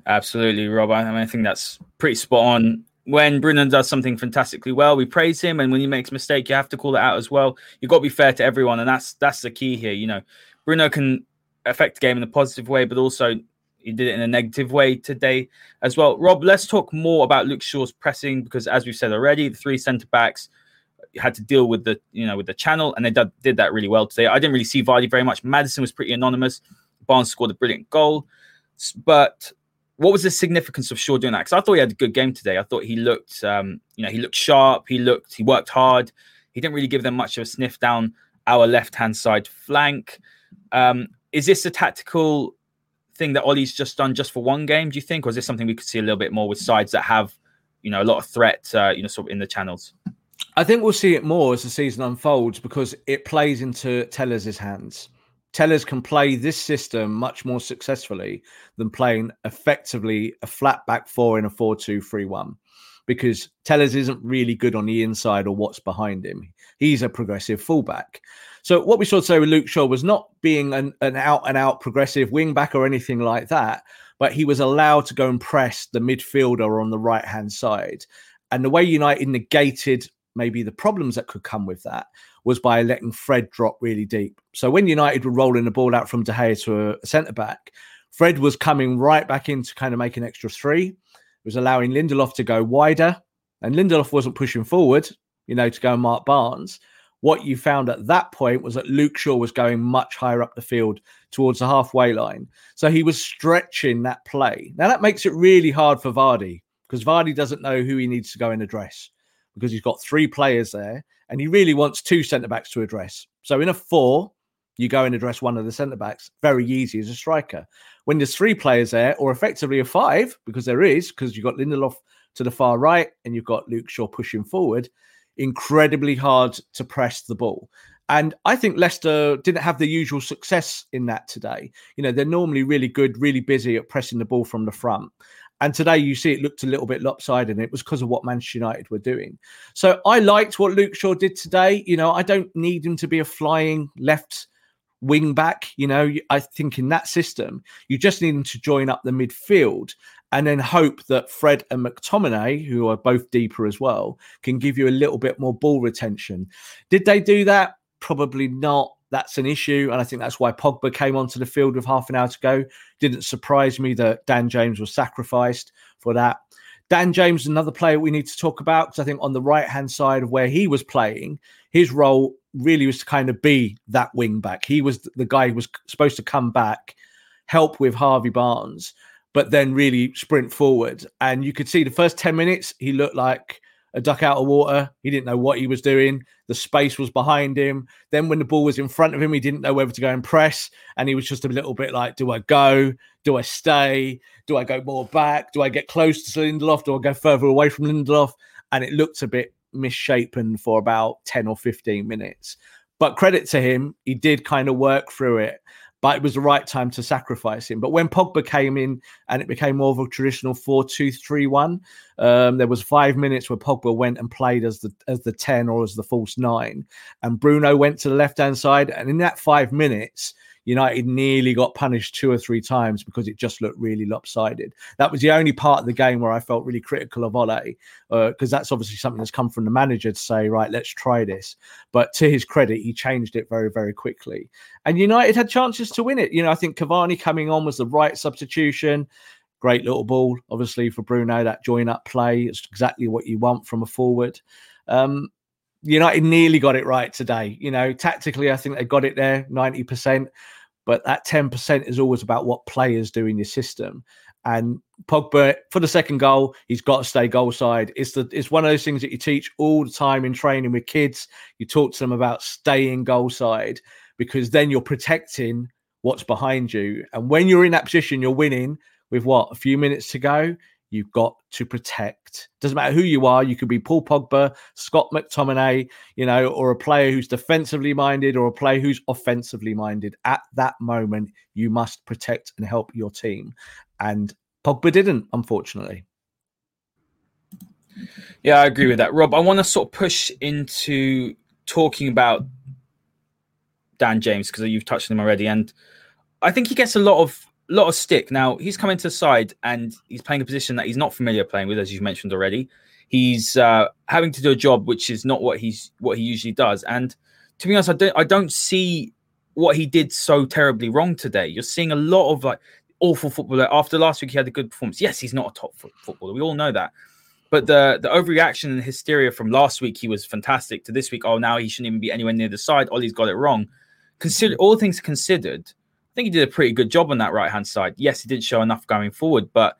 Absolutely, 0.05 0.67
Rob. 0.67 0.91
I, 0.91 1.03
mean, 1.03 1.15
I 1.15 1.25
think 1.25 1.43
that's 1.43 1.79
pretty 1.97 2.13
spot 2.13 2.45
on. 2.45 2.85
When 3.09 3.41
Bruno 3.41 3.65
does 3.65 3.89
something 3.89 4.17
fantastically 4.17 4.71
well, 4.71 4.95
we 4.95 5.05
praise 5.05 5.41
him, 5.41 5.59
and 5.59 5.71
when 5.71 5.81
he 5.81 5.87
makes 5.87 6.11
a 6.11 6.13
mistake, 6.13 6.47
you 6.47 6.55
have 6.55 6.69
to 6.69 6.77
call 6.77 6.95
it 6.95 6.99
out 6.99 7.17
as 7.17 7.31
well. 7.31 7.57
You've 7.81 7.89
got 7.89 7.97
to 7.97 8.01
be 8.03 8.09
fair 8.09 8.33
to 8.33 8.43
everyone, 8.43 8.79
and 8.79 8.87
that's 8.87 9.13
that's 9.13 9.41
the 9.41 9.49
key 9.51 9.77
here. 9.77 9.93
You 9.93 10.07
know, 10.07 10.21
Bruno 10.65 10.89
can 10.89 11.25
affect 11.65 11.95
the 11.95 12.01
game 12.01 12.17
in 12.17 12.23
a 12.23 12.27
positive 12.27 12.69
way, 12.69 12.85
but 12.85 12.97
also 12.97 13.35
he 13.77 13.91
did 13.91 14.07
it 14.07 14.15
in 14.15 14.21
a 14.21 14.27
negative 14.27 14.71
way 14.71 14.95
today 14.95 15.49
as 15.81 15.97
well. 15.97 16.17
Rob, 16.17 16.43
let's 16.43 16.67
talk 16.67 16.93
more 16.93 17.23
about 17.23 17.47
Luke 17.47 17.61
Shaw's 17.61 17.91
pressing 17.91 18.43
because, 18.43 18.67
as 18.67 18.85
we've 18.85 18.95
said 18.95 19.11
already, 19.11 19.49
the 19.49 19.57
three 19.57 19.77
centre 19.77 20.07
backs 20.07 20.49
had 21.17 21.33
to 21.33 21.41
deal 21.41 21.67
with 21.67 21.85
the 21.85 21.99
you 22.11 22.27
know 22.27 22.37
with 22.37 22.45
the 22.45 22.53
channel, 22.53 22.93
and 22.95 23.05
they 23.05 23.11
did, 23.11 23.31
did 23.41 23.57
that 23.57 23.73
really 23.73 23.87
well 23.87 24.05
today. 24.05 24.27
I 24.27 24.35
didn't 24.35 24.53
really 24.53 24.65
see 24.65 24.83
Vardy 24.83 25.09
very 25.09 25.23
much. 25.23 25.43
Maddison 25.43 25.81
was 25.81 25.91
pretty 25.91 26.13
anonymous. 26.13 26.61
Barnes 27.07 27.31
scored 27.31 27.51
a 27.51 27.55
brilliant 27.55 27.89
goal, 27.89 28.27
but 29.03 29.51
what 29.99 30.13
was 30.13 30.23
the 30.23 30.31
significance 30.31 30.91
of 30.91 30.99
Shaw 30.99 31.17
doing 31.17 31.33
that? 31.33 31.39
Because 31.39 31.51
I 31.51 31.59
thought 31.59 31.73
he 31.73 31.81
had 31.81 31.91
a 31.91 31.95
good 31.95 32.13
game 32.13 32.33
today. 32.33 32.57
I 32.57 32.63
thought 32.63 32.85
he 32.85 32.95
looked, 32.95 33.43
um, 33.43 33.81
you 33.97 34.05
know, 34.05 34.09
he 34.09 34.17
looked 34.17 34.35
sharp. 34.35 34.85
He 34.87 34.97
looked, 34.97 35.33
he 35.33 35.43
worked 35.43 35.67
hard. 35.67 36.13
He 36.53 36.61
didn't 36.61 36.73
really 36.73 36.87
give 36.87 37.03
them 37.03 37.15
much 37.15 37.37
of 37.37 37.41
a 37.41 37.45
sniff 37.45 37.77
down 37.79 38.13
our 38.47 38.65
left 38.65 38.95
hand 38.95 39.17
side 39.17 39.45
flank. 39.45 40.19
Um, 40.71 41.09
is 41.33 41.45
this 41.45 41.65
a 41.65 41.69
tactical 41.69 42.55
thing 43.15 43.33
that 43.33 43.43
Ole's 43.43 43.73
just 43.73 43.97
done 43.97 44.15
just 44.15 44.31
for 44.31 44.41
one 44.41 44.65
game? 44.65 44.89
Do 44.89 44.95
you 44.95 45.01
think, 45.01 45.25
or 45.25 45.31
is 45.31 45.35
this 45.35 45.45
something 45.45 45.67
we 45.67 45.75
could 45.75 45.85
see 45.85 45.99
a 45.99 46.01
little 46.01 46.15
bit 46.15 46.31
more 46.31 46.47
with 46.47 46.59
sides 46.59 46.93
that 46.93 47.01
have, 47.01 47.35
you 47.81 47.91
know, 47.91 48.01
a 48.01 48.05
lot 48.05 48.19
of 48.19 48.25
threat, 48.25 48.73
uh, 48.73 48.93
you 48.95 49.01
know, 49.01 49.09
sort 49.09 49.27
of 49.27 49.31
in 49.33 49.39
the 49.39 49.47
channels? 49.47 49.95
I 50.55 50.63
think 50.63 50.81
we'll 50.81 50.93
see 50.93 51.15
it 51.15 51.25
more 51.25 51.53
as 51.53 51.63
the 51.63 51.69
season 51.69 52.03
unfolds 52.03 52.57
because 52.57 52.95
it 53.05 53.25
plays 53.25 53.61
into 53.61 54.05
Telles' 54.05 54.57
hands. 54.57 55.09
Telles 55.53 55.85
can 55.85 56.01
play 56.01 56.35
this 56.35 56.57
system 56.57 57.13
much 57.13 57.43
more 57.43 57.59
successfully 57.59 58.43
than 58.77 58.89
playing 58.89 59.31
effectively 59.45 60.33
a 60.41 60.47
flat 60.47 60.85
back 60.85 61.07
four 61.07 61.39
in 61.39 61.45
a 61.45 61.49
4 61.49 61.75
2 61.75 62.01
3 62.01 62.25
1 62.25 62.55
because 63.07 63.49
Telles 63.65 63.95
isn't 63.95 64.23
really 64.23 64.53
good 64.53 64.75
on 64.75 64.85
the 64.85 65.01
inside 65.01 65.47
or 65.47 65.55
what's 65.55 65.79
behind 65.79 66.23
him. 66.23 66.53
He's 66.77 67.01
a 67.01 67.09
progressive 67.09 67.59
fullback. 67.59 68.21
So 68.61 68.83
what 68.83 68.99
we 68.99 69.05
saw 69.05 69.19
today 69.19 69.39
with 69.39 69.49
Luke 69.49 69.67
Shaw 69.67 69.85
was 69.85 70.03
not 70.03 70.29
being 70.41 70.73
an, 70.73 70.93
an 71.01 71.15
out 71.15 71.47
and 71.47 71.57
out 71.57 71.81
progressive 71.81 72.31
wing 72.31 72.53
back 72.53 72.75
or 72.75 72.85
anything 72.85 73.19
like 73.19 73.47
that, 73.47 73.81
but 74.19 74.31
he 74.31 74.45
was 74.45 74.59
allowed 74.59 75.07
to 75.07 75.15
go 75.15 75.27
and 75.27 75.41
press 75.41 75.87
the 75.91 75.99
midfielder 75.99 76.79
on 76.79 76.91
the 76.91 76.99
right 76.99 77.25
hand 77.25 77.51
side. 77.51 78.05
And 78.51 78.63
the 78.63 78.69
way 78.69 78.83
United 78.83 79.27
negated 79.27 80.07
maybe 80.35 80.63
the 80.63 80.71
problems 80.71 81.15
that 81.15 81.27
could 81.27 81.43
come 81.43 81.65
with 81.65 81.83
that 81.83 82.07
was 82.43 82.59
by 82.59 82.81
letting 82.81 83.11
Fred 83.11 83.49
drop 83.49 83.77
really 83.81 84.05
deep. 84.05 84.39
So 84.53 84.69
when 84.69 84.87
United 84.87 85.25
were 85.25 85.31
rolling 85.31 85.65
the 85.65 85.71
ball 85.71 85.95
out 85.95 86.09
from 86.09 86.23
De 86.23 86.31
Gea 86.31 86.61
to 86.63 86.91
a, 86.91 87.05
centre 87.05 87.33
back, 87.33 87.71
Fred 88.11 88.39
was 88.39 88.55
coming 88.55 88.97
right 88.97 89.27
back 89.27 89.49
in 89.49 89.63
to 89.63 89.75
kind 89.75 89.93
of 89.93 89.97
make 89.97 90.17
an 90.17 90.23
extra 90.23 90.49
three. 90.49 90.87
It 90.87 91.45
was 91.45 91.55
allowing 91.55 91.91
Lindelof 91.91 92.33
to 92.35 92.43
go 92.43 92.63
wider, 92.63 93.21
and 93.61 93.75
Lindelof 93.75 94.11
wasn't 94.11 94.35
pushing 94.35 94.63
forward, 94.63 95.09
you 95.47 95.55
know, 95.55 95.69
to 95.69 95.81
go 95.81 95.93
and 95.93 96.01
mark 96.01 96.25
Barnes. 96.25 96.79
What 97.21 97.43
you 97.43 97.57
found 97.57 97.89
at 97.89 98.07
that 98.07 98.31
point 98.31 98.61
was 98.61 98.75
that 98.75 98.87
Luke 98.87 99.17
Shaw 99.17 99.35
was 99.35 99.51
going 99.51 99.81
much 99.81 100.15
higher 100.15 100.41
up 100.41 100.55
the 100.55 100.61
field 100.61 101.01
towards 101.31 101.59
the 101.59 101.67
halfway 101.67 102.13
line. 102.13 102.47
So 102.75 102.89
he 102.89 103.03
was 103.03 103.21
stretching 103.21 104.03
that 104.03 104.23
play. 104.25 104.73
Now 104.77 104.87
that 104.87 105.01
makes 105.01 105.25
it 105.25 105.33
really 105.33 105.71
hard 105.71 106.01
for 106.01 106.13
Vardy 106.13 106.61
because 106.87 107.03
Vardy 107.03 107.35
doesn't 107.35 107.61
know 107.61 107.81
who 107.81 107.97
he 107.97 108.07
needs 108.07 108.31
to 108.31 108.39
go 108.39 108.51
and 108.51 108.61
address 108.61 109.09
because 109.59 109.71
he's 109.71 109.81
got 109.81 110.01
three 110.01 110.27
players 110.27 110.71
there 110.71 111.03
and 111.29 111.39
he 111.39 111.47
really 111.47 111.73
wants 111.73 112.01
two 112.01 112.23
centre 112.23 112.47
backs 112.47 112.71
to 112.71 112.81
address. 112.81 113.27
So 113.43 113.61
in 113.61 113.69
a 113.69 113.73
four, 113.73 114.31
you 114.77 114.87
go 114.87 115.03
and 115.03 115.13
address 115.13 115.41
one 115.41 115.57
of 115.57 115.65
the 115.65 115.71
centre 115.71 115.97
backs. 115.97 116.31
Very 116.41 116.65
easy 116.65 116.99
as 116.99 117.09
a 117.09 117.15
striker. 117.15 117.67
When 118.05 118.17
there's 118.17 118.35
three 118.35 118.55
players 118.55 118.91
there, 118.91 119.15
or 119.17 119.31
effectively 119.31 119.79
a 119.79 119.85
five, 119.85 120.37
because 120.45 120.65
there 120.65 120.81
is, 120.81 121.09
because 121.09 121.35
you've 121.35 121.43
got 121.43 121.57
Lindelof 121.57 121.95
to 122.35 122.43
the 122.43 122.51
far 122.51 122.79
right 122.79 123.09
and 123.25 123.35
you've 123.35 123.43
got 123.43 123.67
Luke 123.67 123.89
Shaw 123.89 124.07
pushing 124.07 124.43
forward, 124.43 124.89
incredibly 125.37 126.15
hard 126.15 126.57
to 126.73 126.83
press 126.83 127.23
the 127.23 127.35
ball. 127.35 127.69
And 128.07 128.33
I 128.45 128.55
think 128.55 128.77
Leicester 128.77 129.37
didn't 129.37 129.61
have 129.61 129.77
the 129.77 129.87
usual 129.87 130.19
success 130.19 130.85
in 130.93 131.05
that 131.05 131.27
today. 131.27 131.71
You 131.95 132.03
know, 132.03 132.11
they're 132.11 132.25
normally 132.25 132.63
really 132.63 132.87
good, 132.87 133.21
really 133.21 133.39
busy 133.39 133.75
at 133.75 133.89
pressing 133.89 134.17
the 134.17 134.25
ball 134.25 134.45
from 134.45 134.65
the 134.65 134.71
front. 134.71 135.11
And 135.61 135.73
today 135.73 135.97
you 135.97 136.15
see 136.15 136.31
it 136.31 136.41
looked 136.41 136.63
a 136.63 136.67
little 136.67 136.85
bit 136.85 137.01
lopsided, 137.01 137.57
and 137.57 137.63
it 137.63 137.71
was 137.71 137.83
because 137.83 138.01
of 138.01 138.09
what 138.09 138.23
Manchester 138.23 138.59
United 138.59 138.89
were 138.89 138.99
doing. 138.99 139.37
So 139.73 139.99
I 140.05 140.19
liked 140.19 140.59
what 140.59 140.73
Luke 140.73 140.95
Shaw 140.95 141.13
did 141.13 141.35
today. 141.35 141.83
You 141.85 141.97
know, 141.97 142.11
I 142.11 142.23
don't 142.23 142.53
need 142.55 142.85
him 142.85 142.95
to 142.97 143.07
be 143.07 143.19
a 143.19 143.25
flying 143.25 143.89
left 143.97 144.47
wing 145.01 145.33
back. 145.33 145.71
You 145.75 145.87
know, 145.87 146.13
I 146.29 146.39
think 146.39 146.79
in 146.79 146.89
that 146.89 147.07
system, 147.07 147.63
you 147.87 147.97
just 147.97 148.21
need 148.21 148.35
him 148.35 148.43
to 148.43 148.59
join 148.59 148.89
up 148.89 149.01
the 149.03 149.11
midfield 149.11 149.93
and 150.31 150.45
then 150.45 150.59
hope 150.59 151.03
that 151.05 151.29
Fred 151.29 151.63
and 151.71 151.83
McTominay, 151.83 152.65
who 152.65 152.87
are 152.87 152.97
both 152.97 153.31
deeper 153.31 153.65
as 153.65 153.79
well, 153.79 154.19
can 154.43 154.59
give 154.59 154.77
you 154.77 154.87
a 154.87 154.91
little 154.91 155.17
bit 155.17 155.39
more 155.39 155.53
ball 155.53 155.81
retention. 155.81 156.47
Did 156.89 157.05
they 157.05 157.19
do 157.19 157.45
that? 157.45 157.75
Probably 157.99 158.47
not 158.47 158.93
that's 159.11 159.37
an 159.37 159.45
issue. 159.45 159.89
And 159.91 159.99
I 159.99 160.03
think 160.03 160.21
that's 160.21 160.39
why 160.39 160.51
Pogba 160.51 160.93
came 160.93 161.15
onto 161.15 161.39
the 161.39 161.45
field 161.45 161.75
with 161.75 161.85
half 161.85 162.09
an 162.09 162.15
hour 162.15 162.27
to 162.27 162.39
go. 162.39 162.65
Didn't 162.99 163.23
surprise 163.23 163.79
me 163.79 163.93
that 163.95 164.25
Dan 164.25 164.49
James 164.49 164.79
was 164.79 164.93
sacrificed 164.93 165.71
for 165.99 166.13
that. 166.13 166.37
Dan 166.89 167.13
James, 167.13 167.45
another 167.45 167.71
player 167.71 167.99
we 167.99 168.11
need 168.11 168.27
to 168.27 168.37
talk 168.37 168.61
about 168.61 168.87
because 168.87 168.99
I 168.99 169.03
think 169.03 169.19
on 169.21 169.33
the 169.33 169.41
right 169.41 169.67
hand 169.67 169.91
side 169.91 170.23
of 170.23 170.31
where 170.31 170.47
he 170.47 170.67
was 170.67 170.83
playing, 170.83 171.39
his 171.69 171.91
role 171.91 172.33
really 172.53 172.87
was 172.87 172.99
to 172.99 173.05
kind 173.05 173.29
of 173.29 173.41
be 173.41 173.77
that 173.87 174.09
wing 174.15 174.39
back. 174.39 174.65
He 174.65 174.81
was 174.81 175.07
the 175.15 175.25
guy 175.25 175.49
who 175.49 175.53
was 175.53 175.67
supposed 175.87 176.15
to 176.15 176.23
come 176.23 176.51
back, 176.51 176.95
help 177.45 177.79
with 177.79 177.93
Harvey 177.93 178.29
Barnes, 178.29 178.93
but 179.33 179.51
then 179.51 179.73
really 179.73 180.13
sprint 180.15 180.51
forward. 180.51 181.05
And 181.21 181.45
you 181.45 181.53
could 181.53 181.69
see 181.69 181.83
the 181.83 181.91
first 181.91 182.17
10 182.17 182.35
minutes, 182.35 182.73
he 182.79 182.91
looked 182.91 183.15
like 183.15 183.61
a 183.93 184.01
duck 184.01 184.23
out 184.23 184.37
of 184.37 184.47
water. 184.47 184.89
He 185.03 185.09
didn't 185.09 185.25
know 185.25 185.37
what 185.37 185.59
he 185.59 185.67
was 185.67 185.81
doing. 185.81 186.23
The 186.47 186.55
space 186.55 186.97
was 186.97 187.09
behind 187.09 187.57
him. 187.57 187.87
Then 188.11 188.29
when 188.29 188.39
the 188.39 188.45
ball 188.45 188.63
was 188.63 188.79
in 188.79 188.87
front 188.87 189.15
of 189.15 189.21
him, 189.21 189.33
he 189.33 189.39
didn't 189.39 189.61
know 189.61 189.73
whether 189.73 189.91
to 189.91 190.01
go 190.01 190.09
and 190.09 190.23
press. 190.23 190.69
And 190.97 191.09
he 191.09 191.15
was 191.15 191.27
just 191.27 191.45
a 191.45 191.49
little 191.49 191.73
bit 191.73 191.93
like, 191.93 192.15
do 192.15 192.31
I 192.31 192.39
go? 192.39 192.93
Do 193.23 193.37
I 193.37 193.41
stay? 193.41 194.19
Do 194.47 194.57
I 194.57 194.63
go 194.63 194.81
more 194.81 195.05
back? 195.05 195.53
Do 195.53 195.61
I 195.61 195.69
get 195.69 195.87
close 195.87 196.23
to 196.23 196.39
Lindelof? 196.39 196.83
Do 196.83 196.95
I 196.95 196.99
go 196.99 197.13
further 197.13 197.47
away 197.47 197.69
from 197.69 197.85
Lindelof? 197.85 198.31
And 198.71 198.83
it 198.83 198.93
looked 198.93 199.21
a 199.21 199.27
bit 199.27 199.53
misshapen 199.73 200.57
for 200.57 200.79
about 200.79 201.17
10 201.25 201.47
or 201.47 201.57
15 201.57 202.07
minutes. 202.07 202.57
But 202.99 203.15
credit 203.15 203.47
to 203.49 203.61
him, 203.61 203.95
he 204.05 204.13
did 204.13 204.45
kind 204.45 204.67
of 204.67 204.75
work 204.75 205.11
through 205.11 205.39
it 205.39 205.61
but 206.01 206.15
it 206.15 206.23
was 206.23 206.35
the 206.35 206.41
right 206.41 206.65
time 206.65 206.89
to 206.91 207.03
sacrifice 207.03 207.69
him. 207.69 207.79
But 207.79 207.91
when 207.91 208.07
Pogba 208.07 208.45
came 208.45 208.77
in 208.77 209.01
and 209.27 209.41
it 209.41 209.47
became 209.47 209.77
more 209.77 209.91
of 209.91 209.99
a 209.99 210.07
traditional 210.07 210.53
4 210.53 210.85
2 210.85 211.11
3 211.11 211.47
1, 211.47 211.81
um, 212.19 212.57
there 212.57 212.67
was 212.67 212.81
five 212.81 213.17
minutes 213.17 213.49
where 213.49 213.57
Pogba 213.57 213.95
went 213.95 214.17
and 214.17 214.31
played 214.31 214.63
as 214.63 214.79
the 214.79 214.93
as 215.07 215.21
the 215.23 215.31
10 215.31 215.67
or 215.69 215.83
as 215.83 215.95
the 215.95 216.03
false 216.03 216.37
nine. 216.37 216.85
And 217.23 217.39
Bruno 217.39 217.75
went 217.75 217.99
to 217.99 218.09
the 218.09 218.15
left 218.15 218.37
hand 218.37 218.57
side. 218.57 218.89
And 218.89 219.09
in 219.09 219.17
that 219.17 219.39
five 219.39 219.71
minutes, 219.71 220.33
United 220.69 221.07
nearly 221.07 221.55
got 221.55 221.73
punished 221.73 222.13
two 222.13 222.29
or 222.29 222.37
three 222.37 222.61
times 222.61 223.03
because 223.03 223.27
it 223.27 223.37
just 223.37 223.59
looked 223.59 223.79
really 223.79 224.05
lopsided. 224.05 224.71
That 224.99 225.11
was 225.11 225.19
the 225.19 225.31
only 225.31 225.51
part 225.51 225.79
of 225.79 225.87
the 225.87 225.93
game 225.93 226.19
where 226.19 226.31
I 226.31 226.39
felt 226.39 226.63
really 226.63 226.79
critical 226.79 227.23
of 227.23 227.35
Ole, 227.35 227.75
because 228.07 228.53
uh, 228.53 228.57
that's 228.57 228.71
obviously 228.71 228.97
something 228.97 229.17
that's 229.17 229.31
come 229.31 229.49
from 229.49 229.65
the 229.65 229.71
manager 229.71 230.11
to 230.11 230.19
say, 230.19 230.47
right, 230.47 230.69
let's 230.69 230.89
try 230.89 231.25
this. 231.25 231.55
But 231.91 232.13
to 232.13 232.29
his 232.29 232.45
credit, 232.45 232.81
he 232.81 232.93
changed 232.93 233.35
it 233.35 233.49
very, 233.49 233.71
very 233.71 233.93
quickly. 233.93 234.47
And 234.85 234.99
United 234.99 235.35
had 235.35 235.49
chances 235.49 235.89
to 235.89 236.03
win 236.03 236.19
it. 236.19 236.33
You 236.33 236.43
know, 236.43 236.51
I 236.51 236.55
think 236.55 236.77
Cavani 236.77 237.19
coming 237.19 237.49
on 237.49 237.65
was 237.65 237.77
the 237.77 237.87
right 237.87 238.15
substitution. 238.15 239.07
Great 239.61 239.83
little 239.83 240.03
ball, 240.03 240.37
obviously, 240.51 240.91
for 240.91 241.01
Bruno, 241.01 241.43
that 241.43 241.63
join 241.63 241.89
up 241.89 242.05
play. 242.05 242.43
It's 242.43 242.63
exactly 242.71 243.07
what 243.07 243.25
you 243.25 243.39
want 243.39 243.65
from 243.65 243.81
a 243.81 243.87
forward. 243.87 244.39
Um, 244.87 245.29
United 245.81 246.23
nearly 246.23 246.59
got 246.59 246.75
it 246.75 246.85
right 246.85 247.11
today. 247.11 247.57
You 247.59 247.71
know, 247.71 247.91
tactically, 247.91 248.51
I 248.51 248.57
think 248.57 248.77
they 248.77 248.85
got 248.85 249.05
it 249.05 249.15
there 249.15 249.47
90%. 249.49 250.27
But 250.85 251.03
that 251.05 251.25
10% 251.25 251.83
is 251.83 251.99
always 251.99 252.23
about 252.23 252.45
what 252.45 252.65
players 252.65 253.11
do 253.11 253.25
in 253.25 253.37
your 253.37 253.45
system. 253.45 254.03
And 254.45 254.79
Pogba 255.05 255.55
for 255.71 255.79
the 255.79 255.87
second 255.87 256.19
goal, 256.19 256.55
he's 256.67 256.81
got 256.81 256.99
to 256.99 257.03
stay 257.03 257.27
goal 257.27 257.51
side. 257.51 257.91
It's 257.95 258.13
the 258.13 258.27
it's 258.31 258.49
one 258.49 258.63
of 258.63 258.71
those 258.71 258.83
things 258.83 259.01
that 259.01 259.11
you 259.11 259.17
teach 259.17 259.51
all 259.57 259.83
the 259.83 259.91
time 259.91 260.23
in 260.23 260.33
training 260.33 260.71
with 260.71 260.85
kids. 260.85 261.27
You 261.57 261.65
talk 261.65 261.93
to 261.93 261.99
them 261.99 262.11
about 262.11 262.41
staying 262.41 263.03
goal 263.03 263.29
side 263.29 263.81
because 264.17 264.49
then 264.49 264.71
you're 264.71 264.81
protecting 264.81 265.67
what's 266.01 266.23
behind 266.23 266.73
you. 266.73 267.05
And 267.13 267.29
when 267.29 267.47
you're 267.47 267.65
in 267.65 267.73
that 267.73 267.85
position, 267.85 268.21
you're 268.21 268.31
winning 268.31 268.77
with 269.11 269.25
what 269.25 269.49
a 269.51 269.55
few 269.55 269.77
minutes 269.77 270.07
to 270.11 270.19
go 270.19 270.55
you've 270.89 271.11
got 271.11 271.35
to 271.51 271.65
protect. 271.65 272.49
Doesn't 272.61 272.75
matter 272.75 272.93
who 272.93 273.01
you 273.01 273.25
are. 273.25 273.43
You 273.43 273.55
could 273.55 273.67
be 273.67 273.79
Paul 273.79 274.03
Pogba, 274.03 274.55
Scott 274.75 275.09
McTominay, 275.13 275.87
you 276.15 276.25
know, 276.25 276.47
or 276.47 276.71
a 276.71 276.75
player 276.75 277.11
who's 277.11 277.27
defensively 277.27 277.93
minded 277.93 278.35
or 278.35 278.47
a 278.47 278.51
player 278.51 278.79
who's 278.79 279.01
offensively 279.07 279.73
minded. 279.73 280.15
At 280.25 280.41
that 280.55 280.75
moment, 280.79 281.31
you 281.53 281.69
must 281.69 282.05
protect 282.05 282.53
and 282.57 282.65
help 282.65 282.91
your 282.93 283.11
team. 283.11 283.53
And 283.99 284.33
Pogba 284.63 284.91
didn't, 284.91 285.27
unfortunately. 285.33 286.05
Yeah, 288.43 288.59
I 288.61 288.65
agree 288.65 288.87
with 288.87 288.97
that. 288.97 289.13
Rob, 289.13 289.33
I 289.33 289.39
want 289.39 289.59
to 289.59 289.63
sort 289.63 289.87
of 289.87 289.91
push 289.91 290.31
into 290.41 291.35
talking 291.65 292.07
about 292.07 292.45
Dan 293.97 294.21
James 294.21 294.47
because 294.47 294.63
you've 294.65 294.85
touched 294.85 295.11
on 295.11 295.17
him 295.17 295.21
already. 295.21 295.47
And 295.47 295.71
I 296.41 296.51
think 296.51 296.67
he 296.67 296.75
gets 296.75 296.95
a 296.95 296.99
lot 296.99 297.21
of 297.21 297.45
lot 297.69 297.87
of 297.87 297.95
stick. 297.95 298.31
Now 298.31 298.57
he's 298.57 298.77
coming 298.77 298.97
to 298.97 299.03
the 299.03 299.11
side 299.11 299.53
and 299.63 299.93
he's 300.07 300.21
playing 300.21 300.41
a 300.41 300.45
position 300.45 300.75
that 300.75 300.85
he's 300.85 300.97
not 300.97 301.13
familiar 301.13 301.43
playing 301.43 301.67
with, 301.67 301.79
as 301.79 301.91
you've 301.93 302.01
mentioned 302.01 302.33
already. 302.33 302.69
He's 303.09 303.57
uh, 303.57 303.87
having 304.07 304.31
to 304.31 304.41
do 304.41 304.51
a 304.51 304.55
job 304.55 304.87
which 304.87 305.09
is 305.09 305.25
not 305.25 305.41
what 305.41 305.59
he's 305.59 305.91
what 305.99 306.17
he 306.17 306.23
usually 306.23 306.53
does. 306.53 306.83
And 306.83 307.15
to 307.59 307.67
be 307.67 307.75
honest, 307.75 307.89
I 307.89 307.93
don't 307.93 308.13
I 308.15 308.23
don't 308.23 308.51
see 308.51 309.13
what 309.53 309.75
he 309.75 309.85
did 309.85 310.11
so 310.11 310.45
terribly 310.45 310.89
wrong 310.89 311.15
today. 311.15 311.47
You're 311.47 311.63
seeing 311.63 311.91
a 311.91 311.95
lot 311.95 312.31
of 312.31 312.43
like 312.43 312.59
awful 312.99 313.29
footballer. 313.29 313.67
After 313.73 313.97
last 313.97 314.21
week, 314.21 314.31
he 314.31 314.37
had 314.37 314.47
a 314.47 314.51
good 314.51 314.71
performance. 314.71 315.01
Yes, 315.01 315.19
he's 315.19 315.33
not 315.33 315.51
a 315.51 315.59
top 315.59 315.73
footballer. 315.75 316.33
We 316.33 316.41
all 316.41 316.55
know 316.55 316.71
that. 316.71 316.91
But 317.49 317.65
the 317.65 317.99
the 318.01 318.09
overreaction 318.09 318.65
and 318.65 318.83
hysteria 318.83 319.31
from 319.31 319.49
last 319.49 319.81
week, 319.81 319.97
he 319.97 320.07
was 320.07 320.25
fantastic. 320.25 320.85
To 320.85 320.91
this 320.91 321.11
week, 321.11 321.25
oh 321.25 321.37
now 321.37 321.57
he 321.57 321.67
shouldn't 321.67 321.87
even 321.87 321.99
be 321.99 322.11
anywhere 322.11 322.33
near 322.33 322.49
the 322.49 322.57
side. 322.57 322.87
Ole's 322.91 323.11
got 323.11 323.27
it 323.27 323.35
wrong. 323.35 323.67
Consider 324.19 324.55
all 324.59 324.75
things 324.75 324.99
considered, 324.99 325.71
I 326.11 326.15
think 326.15 326.25
he 326.25 326.29
did 326.31 326.47
a 326.47 326.51
pretty 326.51 326.73
good 326.73 326.89
job 326.89 327.11
on 327.11 327.17
that 327.19 327.33
right 327.33 327.51
hand 327.51 327.67
side. 327.67 327.93
Yes, 327.97 328.21
he 328.21 328.27
didn't 328.27 328.43
show 328.43 328.61
enough 328.61 328.85
going 328.87 329.11
forward, 329.11 329.49
but 329.53 329.77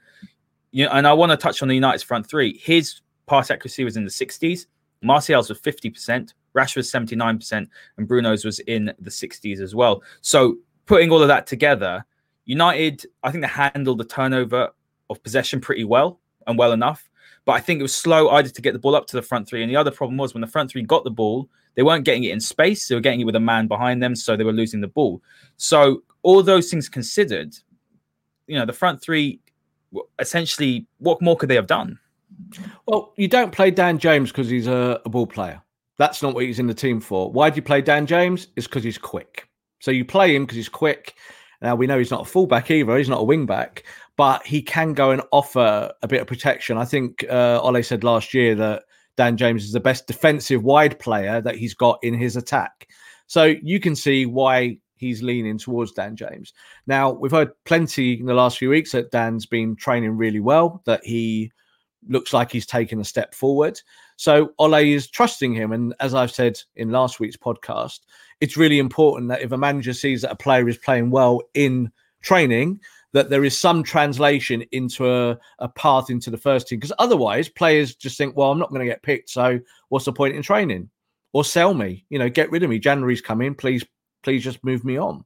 you 0.72 0.86
know, 0.86 0.92
and 0.92 1.08
I 1.08 1.14
want 1.14 1.32
to 1.32 1.38
touch 1.38 1.62
on 1.62 1.68
the 1.68 1.76
United's 1.76 2.04
front 2.04 2.30
three. 2.30 2.58
His 2.58 3.02
pass 3.26 3.50
accuracy 3.50 3.84
was 3.84 3.98
in 3.98 4.04
the 4.04 4.12
60s. 4.12 4.68
Martial's 5.02 5.50
was 5.50 5.62
50%, 5.62 6.34
Rashford's 6.54 6.92
79%, 6.92 7.68
and 7.98 8.08
Bruno's 8.08 8.44
was 8.44 8.60
in 8.60 8.94
the 9.00 9.10
60s 9.10 9.62
as 9.62 9.74
well. 9.74 10.04
So 10.22 10.58
putting 10.86 11.10
all 11.12 11.22
of 11.22 11.30
that 11.30 11.48
together, 11.48 12.06
United, 12.46 13.06
I 13.24 13.32
think 13.32 13.44
they 13.44 13.48
handled 13.48 14.00
the 14.00 14.06
turnover 14.06 14.70
of 15.10 15.24
possession 15.24 15.62
pretty 15.62 15.84
well 15.84 16.20
and 16.48 16.58
well 16.58 16.74
enough. 16.74 17.10
But 17.46 17.54
I 17.54 17.62
think 17.62 17.80
it 17.80 17.84
was 17.84 17.96
slow 17.96 18.30
either 18.30 18.50
to 18.50 18.62
get 18.62 18.74
the 18.74 18.80
ball 18.80 18.96
up 18.96 19.08
to 19.08 19.16
the 19.16 19.22
front 19.22 19.48
three. 19.48 19.62
And 19.62 19.72
the 19.72 19.76
other 19.76 19.92
problem 19.92 20.18
was 20.18 20.34
when 20.34 20.42
the 20.42 20.48
front 20.48 20.70
three 20.70 20.84
got 20.84 21.04
the 21.04 21.12
ball, 21.12 21.50
they 21.76 21.84
weren't 21.84 22.06
getting 22.06 22.24
it 22.24 22.32
in 22.32 22.40
space. 22.40 22.88
They 22.88 22.96
were 22.96 23.02
getting 23.02 23.22
it 23.22 23.26
with 23.26 23.36
a 23.36 23.40
man 23.40 23.68
behind 23.68 24.04
them. 24.04 24.16
So 24.16 24.36
they 24.36 24.44
were 24.44 24.52
losing 24.52 24.82
the 24.82 24.88
ball. 24.88 25.22
So 25.58 26.04
all 26.24 26.44
those 26.44 26.70
things 26.70 26.90
considered, 26.90 27.56
you 28.48 28.58
know, 28.58 28.66
the 28.66 28.74
front 28.74 29.02
three 29.02 29.40
essentially, 30.20 30.86
what 31.00 31.22
more 31.22 31.36
could 31.36 31.50
they 31.50 31.56
have 31.56 31.68
done? 31.68 32.00
Well, 32.88 33.14
you 33.18 33.28
don't 33.28 33.52
play 33.52 33.72
Dan 33.72 33.98
James 33.98 34.32
because 34.32 34.50
he's 34.50 34.68
a, 34.68 35.02
a, 35.06 35.10
ball 35.10 35.28
player. 35.28 35.62
That's 35.98 36.22
not 36.22 36.34
what 36.34 36.46
he's 36.46 36.60
in 36.60 36.68
the 36.68 36.74
team 36.74 37.02
for. 37.02 37.32
Why 37.32 37.50
do 37.50 37.58
you 37.58 37.62
play 37.62 37.82
Dan 37.82 38.06
James? 38.06 38.48
It's 38.56 38.68
because 38.68 38.84
he's 38.84 38.98
quick. 38.98 39.48
So 39.80 39.92
you 39.92 40.06
play 40.06 40.36
him 40.36 40.44
because 40.44 40.56
he's 40.56 40.70
quick. 40.70 41.16
Now 41.62 41.76
we 41.76 41.88
know 41.88 41.98
he's 41.98 42.12
not 42.12 42.22
a 42.22 42.30
fullback 42.30 42.72
either. 42.72 42.98
He's 42.98 43.10
not 43.10 43.22
a 43.22 43.26
wing 43.26 43.46
back, 43.46 43.84
but 44.16 44.46
he 44.46 44.62
can 44.62 44.94
go 44.94 45.12
and 45.12 45.22
offer 45.32 45.92
a 46.02 46.08
bit 46.08 46.22
of 46.22 46.28
protection. 46.28 46.78
I 46.78 46.86
think 46.86 47.26
uh, 47.30 47.60
Ole 47.62 47.84
said 47.84 48.04
last 48.04 48.34
year 48.34 48.56
that 48.56 48.84
Dan 49.18 49.36
James 49.36 49.66
is 49.66 49.74
the 49.74 49.80
best 49.80 50.08
defensive 50.08 50.64
wide 50.64 50.98
player 51.00 51.42
that 51.42 51.56
he's 51.56 51.74
got 51.74 52.00
in 52.04 52.14
his 52.14 52.38
attack. 52.38 52.88
So 53.28 53.56
you 53.62 53.80
can 53.80 53.96
see 53.96 54.26
why 54.26 54.78
he's 55.00 55.24
leaning 55.24 55.58
towards 55.58 55.94
Dan 55.94 56.16
James. 56.16 56.54
Now, 56.86 57.12
we've 57.12 57.32
heard 57.32 57.52
plenty 57.66 58.20
in 58.20 58.26
the 58.26 58.34
last 58.34 58.58
few 58.58 58.70
weeks 58.70 58.92
that 58.92 59.12
Dan's 59.12 59.46
been 59.46 59.76
training 59.76 60.18
really 60.18 60.40
well, 60.40 60.82
that 60.86 61.04
he 61.04 61.52
looks 62.08 62.34
like 62.34 62.52
he's 62.52 62.66
taken 62.66 63.00
a 63.00 63.06
step 63.06 63.34
forward. 63.34 63.80
So 64.18 64.54
Ole 64.60 64.76
is 64.76 65.10
trusting 65.10 65.54
him. 65.54 65.72
And 65.72 65.96
as 66.00 66.14
I've 66.14 66.32
said 66.32 66.60
in 66.76 66.92
last 66.92 67.20
week's 67.20 67.38
podcast, 67.38 68.02
it's 68.42 68.58
really 68.58 68.80
important 68.80 69.30
that 69.30 69.42
if 69.42 69.52
a 69.52 69.58
manager 69.58 69.94
sees 69.94 70.22
that 70.22 70.32
a 70.32 70.36
player 70.36 70.68
is 70.68 70.78
playing 70.78 71.10
well 71.10 71.42
in 71.54 71.92
training, 72.22 72.80
that 73.12 73.30
there 73.30 73.44
is 73.44 73.58
some 73.58 73.82
translation 73.84 74.64
into 74.72 75.10
a, 75.12 75.38
a 75.60 75.68
path 75.70 76.10
into 76.10 76.30
the 76.30 76.38
first 76.38 76.68
team. 76.68 76.80
Because 76.80 76.94
otherwise, 77.00 77.50
players 77.50 77.96
just 77.96 78.18
think, 78.18 78.36
well, 78.36 78.52
I'm 78.52 78.60
not 78.60 78.70
going 78.70 78.82
to 78.82 78.86
get 78.86 79.04
picked. 79.04 79.30
So 79.30 79.60
what's 79.90 80.06
the 80.06 80.14
point 80.14 80.36
in 80.36 80.42
training? 80.42 80.90
Or 81.34 81.44
sell 81.44 81.74
me, 81.74 82.06
you 82.10 82.18
know, 82.18 82.30
get 82.30 82.50
rid 82.52 82.64
of 82.64 82.70
me. 82.70 82.80
January's 82.80 83.22
coming. 83.22 83.56
Please 83.56 83.86
please 84.24 84.44
just 84.44 84.64
move 84.64 84.84
me 84.84 84.98
on. 84.98 85.24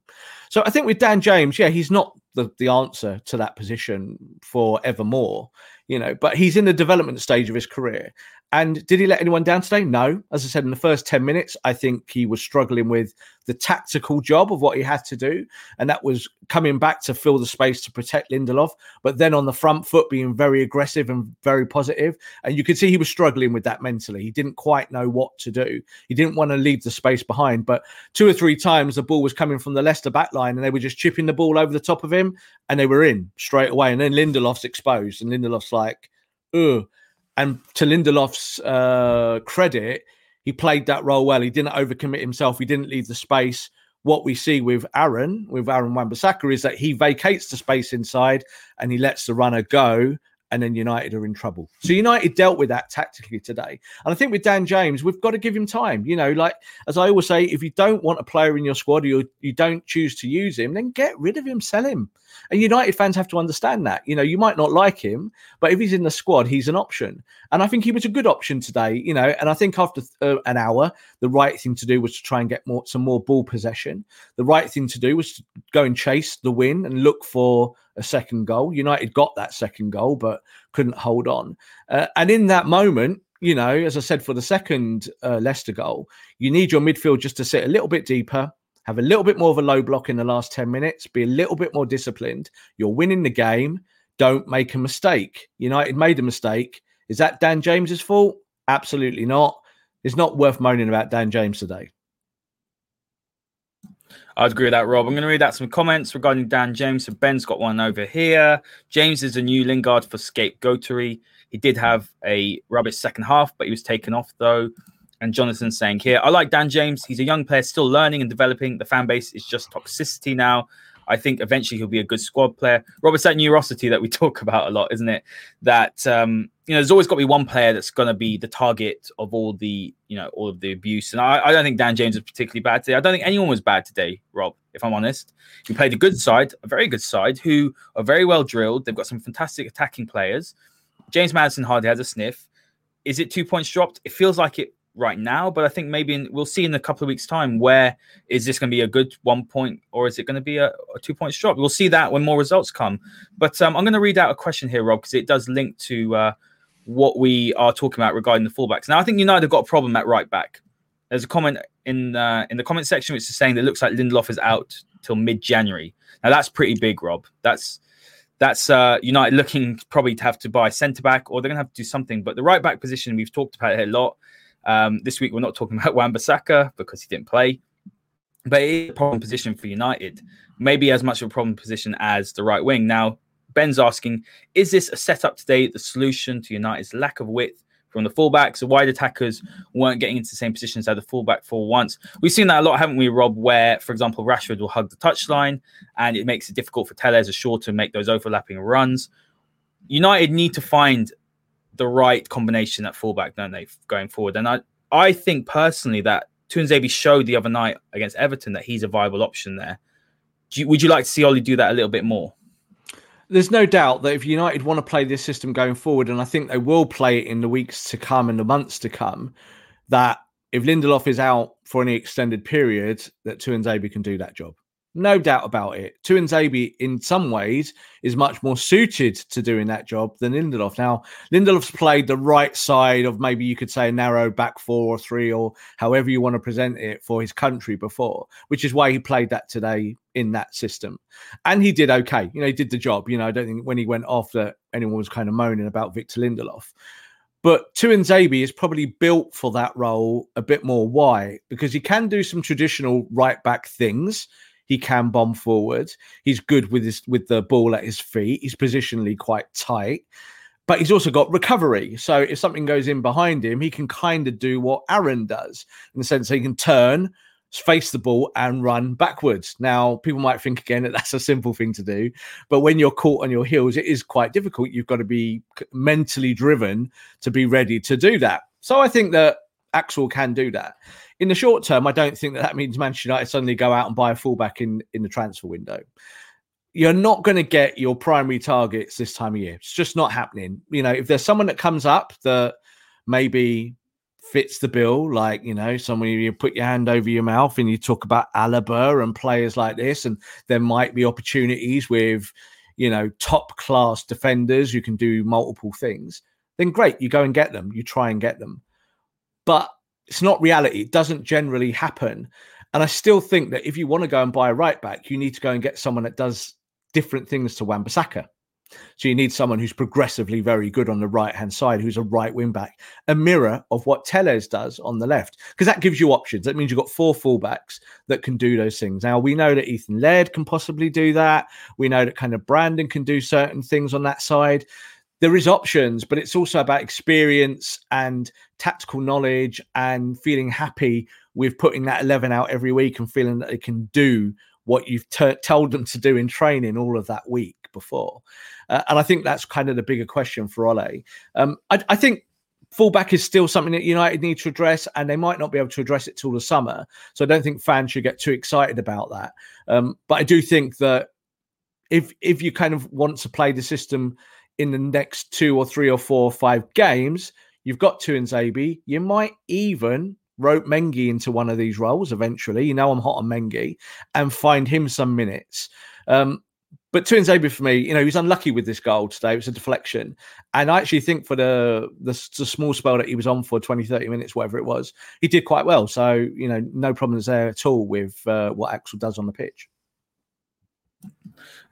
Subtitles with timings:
[0.50, 4.18] So I think with Dan James, yeah, he's not the, the answer to that position
[4.42, 5.50] for evermore,
[5.88, 8.12] you know, but he's in the development stage of his career.
[8.54, 9.82] And did he let anyone down today?
[9.82, 10.22] No.
[10.30, 13.12] As I said, in the first 10 minutes, I think he was struggling with
[13.46, 15.44] the tactical job of what he had to do.
[15.80, 18.70] And that was coming back to fill the space to protect Lindelof,
[19.02, 22.16] but then on the front foot being very aggressive and very positive.
[22.44, 24.22] And you could see he was struggling with that mentally.
[24.22, 25.80] He didn't quite know what to do.
[26.06, 27.66] He didn't want to leave the space behind.
[27.66, 30.64] But two or three times the ball was coming from the Leicester back line and
[30.64, 32.36] they were just chipping the ball over the top of him
[32.68, 33.90] and they were in straight away.
[33.90, 36.08] And then Lindelof's exposed and Lindelof's like,
[36.54, 36.86] ugh.
[37.36, 40.04] And to Lindelof's uh, credit,
[40.44, 41.40] he played that role well.
[41.40, 42.58] He didn't overcommit himself.
[42.58, 43.70] He didn't leave the space.
[44.02, 48.44] What we see with Aaron, with Aaron Wan-Bissaka, is that he vacates the space inside
[48.78, 50.16] and he lets the runner go
[50.54, 51.68] and then United are in trouble.
[51.80, 53.80] So United dealt with that tactically today.
[54.04, 56.06] And I think with Dan James, we've got to give him time.
[56.06, 56.54] You know, like
[56.86, 59.28] as I always say, if you don't want a player in your squad or you,
[59.40, 62.08] you don't choose to use him, then get rid of him, sell him.
[62.52, 64.02] And United fans have to understand that.
[64.06, 66.76] You know, you might not like him, but if he's in the squad, he's an
[66.76, 67.22] option.
[67.50, 69.34] And I think he was a good option today, you know.
[69.40, 72.40] And I think after uh, an hour, the right thing to do was to try
[72.40, 74.04] and get more some more ball possession.
[74.36, 77.74] The right thing to do was to go and chase the win and look for
[77.96, 78.72] a second goal.
[78.72, 81.56] United got that second goal, but couldn't hold on.
[81.88, 85.72] Uh, and in that moment, you know, as I said, for the second uh, Leicester
[85.72, 88.50] goal, you need your midfield just to sit a little bit deeper,
[88.84, 91.24] have a little bit more of a low block in the last 10 minutes, be
[91.24, 92.50] a little bit more disciplined.
[92.78, 93.80] You're winning the game.
[94.18, 95.48] Don't make a mistake.
[95.58, 96.80] United made a mistake.
[97.08, 98.36] Is that Dan James's fault?
[98.68, 99.58] Absolutely not.
[100.04, 101.90] It's not worth moaning about Dan James today.
[104.36, 105.06] I'd agree with that, Rob.
[105.06, 107.06] I'm going to read out some comments regarding Dan James.
[107.06, 108.60] So Ben's got one over here.
[108.88, 111.20] James is a new Lingard for scapegoatery.
[111.50, 114.70] He did have a rubbish second half, but he was taken off though.
[115.20, 117.04] And Jonathan saying here, I like Dan James.
[117.04, 118.76] He's a young player, still learning and developing.
[118.76, 120.66] The fan base is just toxicity now.
[121.06, 122.84] I think eventually he'll be a good squad player.
[123.02, 125.22] Rob, it's that neurosity that we talk about a lot, isn't it?
[125.62, 128.38] That um, you know, there's always got to be one player that's going to be
[128.38, 131.12] the target of all the, you know, all of the abuse.
[131.12, 132.96] And I, I don't think Dan James was particularly bad today.
[132.96, 135.34] I don't think anyone was bad today, Rob, if I'm honest.
[135.66, 138.86] He played a good side, a very good side, who are very well drilled.
[138.86, 140.54] They've got some fantastic attacking players.
[141.10, 142.46] James Maddison hardly has a sniff.
[143.04, 144.00] Is it two points dropped?
[144.04, 146.80] It feels like it right now, but I think maybe in, we'll see in a
[146.80, 147.96] couple of weeks' time where
[148.28, 150.56] is this going to be a good one point or is it going to be
[150.56, 151.58] a, a two point drop?
[151.58, 153.00] We'll see that when more results come.
[153.36, 155.76] But um, I'm going to read out a question here, Rob, because it does link
[155.78, 156.32] to uh,
[156.84, 158.88] what we are talking about regarding the fullbacks.
[158.88, 160.60] Now, I think United have got a problem at right back.
[161.08, 163.82] There's a comment in uh, in the comment section which is saying that it looks
[163.82, 165.94] like Lindelof is out till mid January.
[166.22, 167.26] Now that's pretty big, Rob.
[167.42, 167.80] That's
[168.38, 171.60] that's uh, United looking probably to have to buy centre back or they're going to
[171.60, 172.22] have to do something.
[172.22, 174.16] But the right back position we've talked about it a lot.
[174.66, 177.60] Um, this week we're not talking about Wan-Bissaka because he didn't play,
[178.44, 180.22] but it is a problem position for United.
[180.58, 182.86] Maybe as much of a problem position as the right wing.
[182.86, 183.18] Now
[183.54, 188.04] Ben's asking, is this a setup today the solution to United's lack of width from
[188.04, 188.58] the fullbacks?
[188.58, 191.98] The wide attackers weren't getting into the same positions as the fullback for once.
[192.20, 193.36] We've seen that a lot, haven't we, Rob?
[193.36, 195.60] Where, for example, Rashford will hug the touchline
[195.96, 199.08] and it makes it difficult for Telles or Shaw to make those overlapping runs.
[199.86, 201.12] United need to find
[201.76, 204.36] the right combination at fullback, don't they, going forward?
[204.36, 204.60] And I,
[204.92, 209.22] I think personally that Tuanzebe showed the other night against Everton that he's a viable
[209.22, 209.78] option there.
[210.52, 212.32] You, would you like to see Ole do that a little bit more?
[213.28, 216.24] There's no doubt that if United want to play this system going forward, and I
[216.24, 219.34] think they will play it in the weeks to come and the months to come,
[219.88, 220.18] that
[220.52, 224.54] if Lindelof is out for any extended period, that Tuanzebe can do that job.
[224.96, 225.96] No doubt about it.
[226.04, 230.78] Tuanzebe, in some ways, is much more suited to doing that job than Lindelof.
[230.78, 231.02] Now,
[231.32, 234.98] Lindelof's played the right side of maybe you could say a narrow back four or
[234.98, 238.92] three, or however you want to present it for his country before, which is why
[238.92, 240.98] he played that today in that system.
[241.44, 242.30] And he did okay.
[242.32, 243.08] You know, he did the job.
[243.08, 245.66] You know, I don't think when he went off that anyone was kind of moaning
[245.66, 246.72] about Victor Lindelof.
[247.42, 250.88] But Tuanzebe is probably built for that role a bit more.
[250.88, 251.40] Why?
[251.50, 254.28] Because he can do some traditional right back things
[254.66, 255.90] he can bomb forward.
[256.24, 258.40] He's good with his with the ball at his feet.
[258.42, 260.04] He's positionally quite tight,
[260.66, 261.96] but he's also got recovery.
[261.96, 265.66] So if something goes in behind him, he can kind of do what Aaron does
[265.94, 267.10] in the sense he can turn,
[267.52, 269.54] face the ball, and run backwards.
[269.58, 272.10] Now, people might think again that that's a simple thing to do,
[272.48, 274.70] but when you're caught on your heels, it is quite difficult.
[274.70, 278.42] You've got to be mentally driven to be ready to do that.
[278.60, 279.38] So I think that
[279.74, 280.76] Axel can do that
[281.24, 283.86] in the short term, I don't think that that means Manchester United suddenly go out
[283.86, 285.80] and buy a fullback in in the transfer window.
[286.74, 289.54] You're not going to get your primary targets this time of year.
[289.54, 290.60] It's just not happening.
[290.70, 292.56] You know, if there's someone that comes up that
[293.06, 293.74] maybe
[294.20, 297.70] fits the bill, like you know, someone you put your hand over your mouth and
[297.70, 302.30] you talk about Alaba and players like this, and there might be opportunities with
[302.76, 306.20] you know top class defenders who can do multiple things.
[306.58, 307.70] Then great, you go and get them.
[307.72, 308.60] You try and get them,
[309.46, 309.70] but
[310.06, 310.80] it's not reality.
[310.80, 312.28] It doesn't generally happen.
[312.72, 315.10] And I still think that if you want to go and buy a right back,
[315.10, 316.54] you need to go and get someone that does
[316.92, 318.26] different things to Wan-Bissaka.
[318.96, 322.02] So you need someone who's progressively very good on the right hand side, who's a
[322.02, 326.00] right wing back, a mirror of what Telles does on the left, because that gives
[326.00, 326.44] you options.
[326.44, 329.04] That means you've got four fullbacks that can do those things.
[329.04, 331.46] Now we know that Ethan Laird can possibly do that.
[331.78, 334.66] We know that kind of Brandon can do certain things on that side
[335.20, 341.58] there is options, but it's also about experience and tactical knowledge and feeling happy with
[341.58, 345.08] putting that 11 out every week and feeling that they can do what you've
[345.42, 348.22] told them to do in training all of that week before.
[348.68, 351.02] Uh, and I think that's kind of the bigger question for Ole.
[351.34, 352.26] Um, I, I, think
[352.70, 355.68] fullback is still something that United need to address, and they might not be able
[355.68, 356.86] to address it till the summer.
[357.12, 359.32] So I don't think fans should get too excited about that.
[359.68, 361.08] Um, but I do think that
[361.90, 364.16] if if you kind of want to play the system
[364.58, 367.32] in the next two or three or four or five games,
[367.64, 368.80] you've got Tuanzebe.
[368.86, 372.64] You might even rope Mengi into one of these roles eventually.
[372.64, 373.76] You know, I'm hot on Mengi
[374.14, 375.68] and find him some minutes.
[376.08, 376.42] Um,
[376.92, 379.32] but Tuanzebe for me, you know, he was unlucky with this goal today.
[379.32, 380.16] It was a deflection.
[380.52, 383.58] And I actually think for the, the, the small spell that he was on for
[383.58, 385.88] 20, 30 minutes, whatever it was, he did quite well.
[385.88, 389.32] So, you know, no problems there at all with uh, what Axel does on the
[389.32, 389.68] pitch.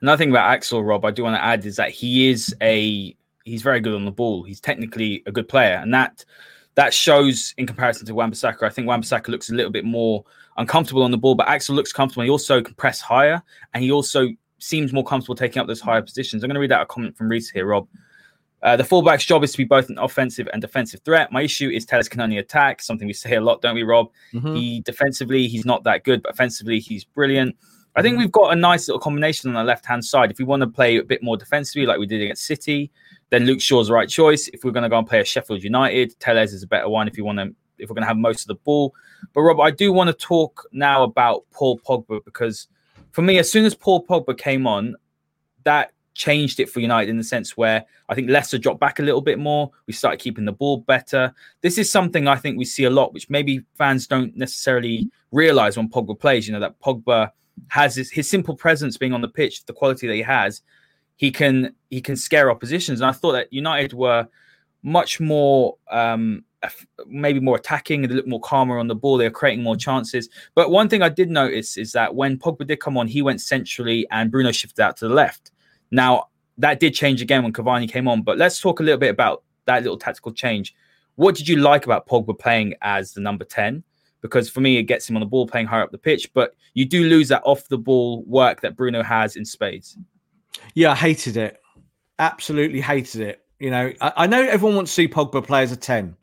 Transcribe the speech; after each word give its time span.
Another 0.01 0.17
thing 0.17 0.29
about 0.29 0.51
Axel 0.51 0.83
Rob, 0.83 1.05
I 1.05 1.11
do 1.11 1.23
want 1.23 1.35
to 1.35 1.43
add 1.43 1.65
is 1.65 1.75
that 1.77 1.91
he 1.91 2.29
is 2.29 2.55
a 2.61 3.15
he's 3.43 3.61
very 3.61 3.79
good 3.79 3.93
on 3.93 4.05
the 4.05 4.11
ball. 4.11 4.43
He's 4.43 4.59
technically 4.59 5.23
a 5.25 5.31
good 5.31 5.47
player, 5.47 5.75
and 5.75 5.93
that 5.93 6.25
that 6.75 6.93
shows 6.93 7.53
in 7.57 7.67
comparison 7.67 8.05
to 8.07 8.15
Wan-Bissaka. 8.15 8.63
I 8.63 8.69
think 8.69 8.87
Wan-Bissaka 8.87 9.27
looks 9.27 9.49
a 9.49 9.53
little 9.53 9.71
bit 9.71 9.85
more 9.85 10.23
uncomfortable 10.57 11.03
on 11.03 11.11
the 11.11 11.17
ball, 11.17 11.35
but 11.35 11.47
Axel 11.47 11.75
looks 11.75 11.93
comfortable. 11.93 12.23
He 12.23 12.29
also 12.29 12.61
can 12.61 12.73
press 12.75 12.99
higher, 12.99 13.41
and 13.73 13.83
he 13.83 13.91
also 13.91 14.29
seems 14.59 14.93
more 14.93 15.03
comfortable 15.03 15.35
taking 15.35 15.59
up 15.59 15.67
those 15.67 15.81
higher 15.81 16.01
positions. 16.01 16.43
I'm 16.43 16.47
going 16.47 16.55
to 16.55 16.61
read 16.61 16.71
out 16.71 16.81
a 16.81 16.85
comment 16.85 17.17
from 17.17 17.29
Reese 17.29 17.49
here, 17.49 17.67
Rob. 17.67 17.87
Uh, 18.63 18.77
the 18.77 18.83
fullback's 18.83 19.25
job 19.25 19.43
is 19.43 19.51
to 19.51 19.57
be 19.57 19.65
both 19.65 19.89
an 19.89 19.97
offensive 19.97 20.47
and 20.53 20.61
defensive 20.61 21.01
threat. 21.01 21.33
My 21.33 21.41
issue 21.41 21.69
is 21.69 21.85
Telles 21.85 22.07
can 22.07 22.21
only 22.21 22.37
attack, 22.37 22.81
something 22.81 23.05
we 23.05 23.13
say 23.13 23.35
a 23.35 23.41
lot, 23.41 23.61
don't 23.61 23.75
we, 23.75 23.83
Rob? 23.83 24.09
Mm-hmm. 24.33 24.55
He 24.55 24.79
defensively, 24.81 25.47
he's 25.47 25.65
not 25.65 25.83
that 25.83 26.05
good, 26.05 26.23
but 26.23 26.31
offensively, 26.31 26.79
he's 26.79 27.03
brilliant. 27.03 27.57
I 27.95 28.01
think 28.01 28.15
mm. 28.15 28.19
we've 28.19 28.31
got 28.31 28.53
a 28.53 28.55
nice 28.55 28.87
little 28.87 28.99
combination 28.99 29.49
on 29.49 29.55
the 29.55 29.63
left 29.63 29.85
hand 29.85 30.03
side. 30.03 30.31
If 30.31 30.39
we 30.39 30.45
want 30.45 30.61
to 30.61 30.67
play 30.67 30.97
a 30.97 31.03
bit 31.03 31.21
more 31.21 31.37
defensively, 31.37 31.85
like 31.85 31.99
we 31.99 32.07
did 32.07 32.21
against 32.21 32.45
City, 32.45 32.91
then 33.29 33.45
Luke 33.45 33.61
Shaw's 33.61 33.87
the 33.87 33.93
right 33.93 34.09
choice. 34.09 34.47
If 34.49 34.63
we're 34.63 34.71
going 34.71 34.83
to 34.83 34.89
go 34.89 34.97
and 34.97 35.07
play 35.07 35.19
a 35.19 35.25
Sheffield 35.25 35.63
United, 35.63 36.19
Telles 36.19 36.53
is 36.53 36.63
a 36.63 36.67
better 36.67 36.89
one. 36.89 37.07
If 37.07 37.17
you 37.17 37.25
want 37.25 37.39
to, 37.39 37.53
if 37.77 37.89
we're 37.89 37.95
going 37.95 38.03
to 38.03 38.07
have 38.07 38.17
most 38.17 38.41
of 38.41 38.47
the 38.47 38.55
ball, 38.55 38.93
but 39.33 39.41
Rob, 39.41 39.59
I 39.59 39.71
do 39.71 39.93
want 39.93 40.07
to 40.07 40.13
talk 40.13 40.67
now 40.71 41.03
about 41.03 41.43
Paul 41.51 41.79
Pogba 41.79 42.23
because 42.25 42.67
for 43.11 43.21
me, 43.21 43.37
as 43.37 43.51
soon 43.51 43.65
as 43.65 43.75
Paul 43.75 44.05
Pogba 44.05 44.37
came 44.37 44.67
on, 44.67 44.95
that 45.63 45.91
changed 46.15 46.59
it 46.59 46.69
for 46.69 46.79
United 46.79 47.09
in 47.09 47.17
the 47.17 47.23
sense 47.23 47.57
where 47.57 47.85
I 48.09 48.15
think 48.15 48.29
Leicester 48.29 48.57
dropped 48.57 48.79
back 48.79 48.99
a 48.99 49.03
little 49.03 49.21
bit 49.21 49.39
more. 49.39 49.71
We 49.87 49.93
started 49.93 50.19
keeping 50.19 50.45
the 50.45 50.51
ball 50.51 50.77
better. 50.77 51.33
This 51.61 51.77
is 51.77 51.91
something 51.91 52.27
I 52.27 52.35
think 52.35 52.57
we 52.57 52.65
see 52.65 52.83
a 52.83 52.89
lot, 52.89 53.13
which 53.13 53.29
maybe 53.29 53.63
fans 53.75 54.07
don't 54.07 54.35
necessarily 54.35 55.09
realize 55.31 55.77
when 55.77 55.89
Pogba 55.89 56.19
plays. 56.19 56.47
You 56.47 56.53
know 56.53 56.59
that 56.59 56.79
Pogba 56.79 57.31
has 57.69 57.95
his, 57.95 58.11
his 58.11 58.29
simple 58.29 58.55
presence 58.55 58.97
being 58.97 59.13
on 59.13 59.21
the 59.21 59.27
pitch, 59.27 59.65
the 59.65 59.73
quality 59.73 60.07
that 60.07 60.15
he 60.15 60.21
has, 60.21 60.61
he 61.15 61.31
can 61.31 61.73
he 61.89 62.01
can 62.01 62.15
scare 62.15 62.51
oppositions. 62.51 63.01
And 63.01 63.09
I 63.09 63.13
thought 63.13 63.33
that 63.33 63.53
United 63.53 63.93
were 63.93 64.27
much 64.81 65.19
more 65.19 65.77
um, 65.91 66.43
maybe 67.07 67.39
more 67.39 67.57
attacking 67.57 68.03
and 68.03 68.11
a 68.11 68.15
little 68.15 68.29
more 68.29 68.39
calmer 68.39 68.77
on 68.77 68.87
the 68.87 68.95
ball. 68.95 69.17
They're 69.17 69.31
creating 69.31 69.63
more 69.63 69.75
chances. 69.75 70.29
But 70.55 70.71
one 70.71 70.89
thing 70.89 71.01
I 71.01 71.09
did 71.09 71.29
notice 71.29 71.77
is 71.77 71.91
that 71.91 72.15
when 72.15 72.37
Pogba 72.37 72.65
did 72.65 72.79
come 72.79 72.97
on, 72.97 73.07
he 73.07 73.21
went 73.21 73.41
centrally 73.41 74.07
and 74.11 74.31
Bruno 74.31 74.51
shifted 74.51 74.81
out 74.81 74.97
to 74.97 75.07
the 75.07 75.13
left. 75.13 75.51
Now 75.91 76.27
that 76.57 76.79
did 76.79 76.93
change 76.93 77.21
again 77.21 77.43
when 77.43 77.53
Cavani 77.53 77.89
came 77.89 78.07
on. 78.07 78.21
But 78.21 78.37
let's 78.37 78.59
talk 78.59 78.79
a 78.79 78.83
little 78.83 78.99
bit 78.99 79.09
about 79.09 79.43
that 79.65 79.83
little 79.83 79.97
tactical 79.97 80.31
change. 80.31 80.75
What 81.15 81.35
did 81.35 81.47
you 81.47 81.57
like 81.57 81.85
about 81.85 82.07
Pogba 82.07 82.37
playing 82.37 82.75
as 82.81 83.13
the 83.13 83.21
number 83.21 83.45
10? 83.45 83.83
Because 84.23 84.49
for 84.49 84.61
me, 84.61 84.77
it 84.77 84.83
gets 84.83 85.07
him 85.07 85.15
on 85.15 85.19
the 85.19 85.27
ball 85.27 85.45
playing 85.45 85.67
higher 85.67 85.83
up 85.83 85.91
the 85.91 85.97
pitch. 85.99 86.33
But 86.33 86.55
you 86.73 86.85
do 86.85 87.03
lose 87.03 87.27
that 87.27 87.43
off 87.45 87.67
the 87.67 87.77
ball 87.77 88.23
work 88.23 88.61
that 88.61 88.75
Bruno 88.75 89.03
has 89.03 89.35
in 89.35 89.45
spades. 89.45 89.95
Yeah, 90.73 90.93
I 90.93 90.95
hated 90.95 91.37
it. 91.37 91.59
Absolutely 92.17 92.81
hated 92.81 93.21
it. 93.21 93.45
You 93.59 93.69
know, 93.69 93.93
I, 94.01 94.13
I 94.17 94.27
know 94.27 94.41
everyone 94.41 94.77
wants 94.77 94.91
to 94.91 94.95
see 94.95 95.07
Pogba 95.07 95.45
play 95.45 95.61
as 95.61 95.71
a 95.71 95.77
10, 95.77 96.15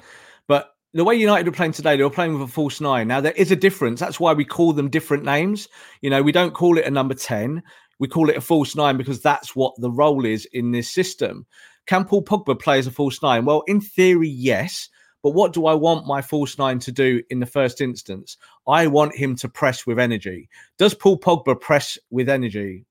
but 0.48 0.74
the 0.92 1.04
way 1.04 1.14
United 1.14 1.46
are 1.46 1.52
playing 1.52 1.72
today, 1.72 1.96
they 1.96 2.02
were 2.02 2.10
playing 2.10 2.32
with 2.32 2.48
a 2.48 2.52
false 2.52 2.80
nine. 2.80 3.06
Now, 3.06 3.20
there 3.20 3.32
is 3.32 3.52
a 3.52 3.56
difference. 3.56 4.00
That's 4.00 4.18
why 4.18 4.32
we 4.32 4.44
call 4.44 4.72
them 4.72 4.90
different 4.90 5.24
names. 5.24 5.68
You 6.00 6.10
know, 6.10 6.22
we 6.22 6.32
don't 6.32 6.54
call 6.54 6.78
it 6.78 6.86
a 6.86 6.90
number 6.90 7.14
10, 7.14 7.62
we 8.00 8.08
call 8.08 8.30
it 8.30 8.36
a 8.36 8.40
false 8.40 8.74
nine 8.74 8.96
because 8.96 9.20
that's 9.20 9.54
what 9.54 9.74
the 9.76 9.90
role 9.90 10.24
is 10.24 10.46
in 10.52 10.72
this 10.72 10.90
system. 10.90 11.46
Can 11.86 12.04
Paul 12.04 12.24
Pogba 12.24 12.58
play 12.58 12.78
as 12.78 12.86
a 12.86 12.90
false 12.90 13.22
nine? 13.22 13.44
Well, 13.44 13.62
in 13.66 13.80
theory, 13.80 14.28
yes. 14.28 14.88
But 15.22 15.30
what 15.30 15.52
do 15.52 15.66
I 15.66 15.74
want 15.74 16.06
my 16.06 16.22
false 16.22 16.58
nine 16.58 16.78
to 16.80 16.92
do 16.92 17.22
in 17.30 17.40
the 17.40 17.46
first 17.46 17.80
instance? 17.80 18.36
I 18.66 18.86
want 18.86 19.14
him 19.14 19.36
to 19.36 19.48
press 19.48 19.86
with 19.86 19.98
energy. 19.98 20.48
Does 20.78 20.94
Paul 20.94 21.18
Pogba 21.18 21.60
press 21.60 21.98
with 22.10 22.28
energy? 22.28 22.86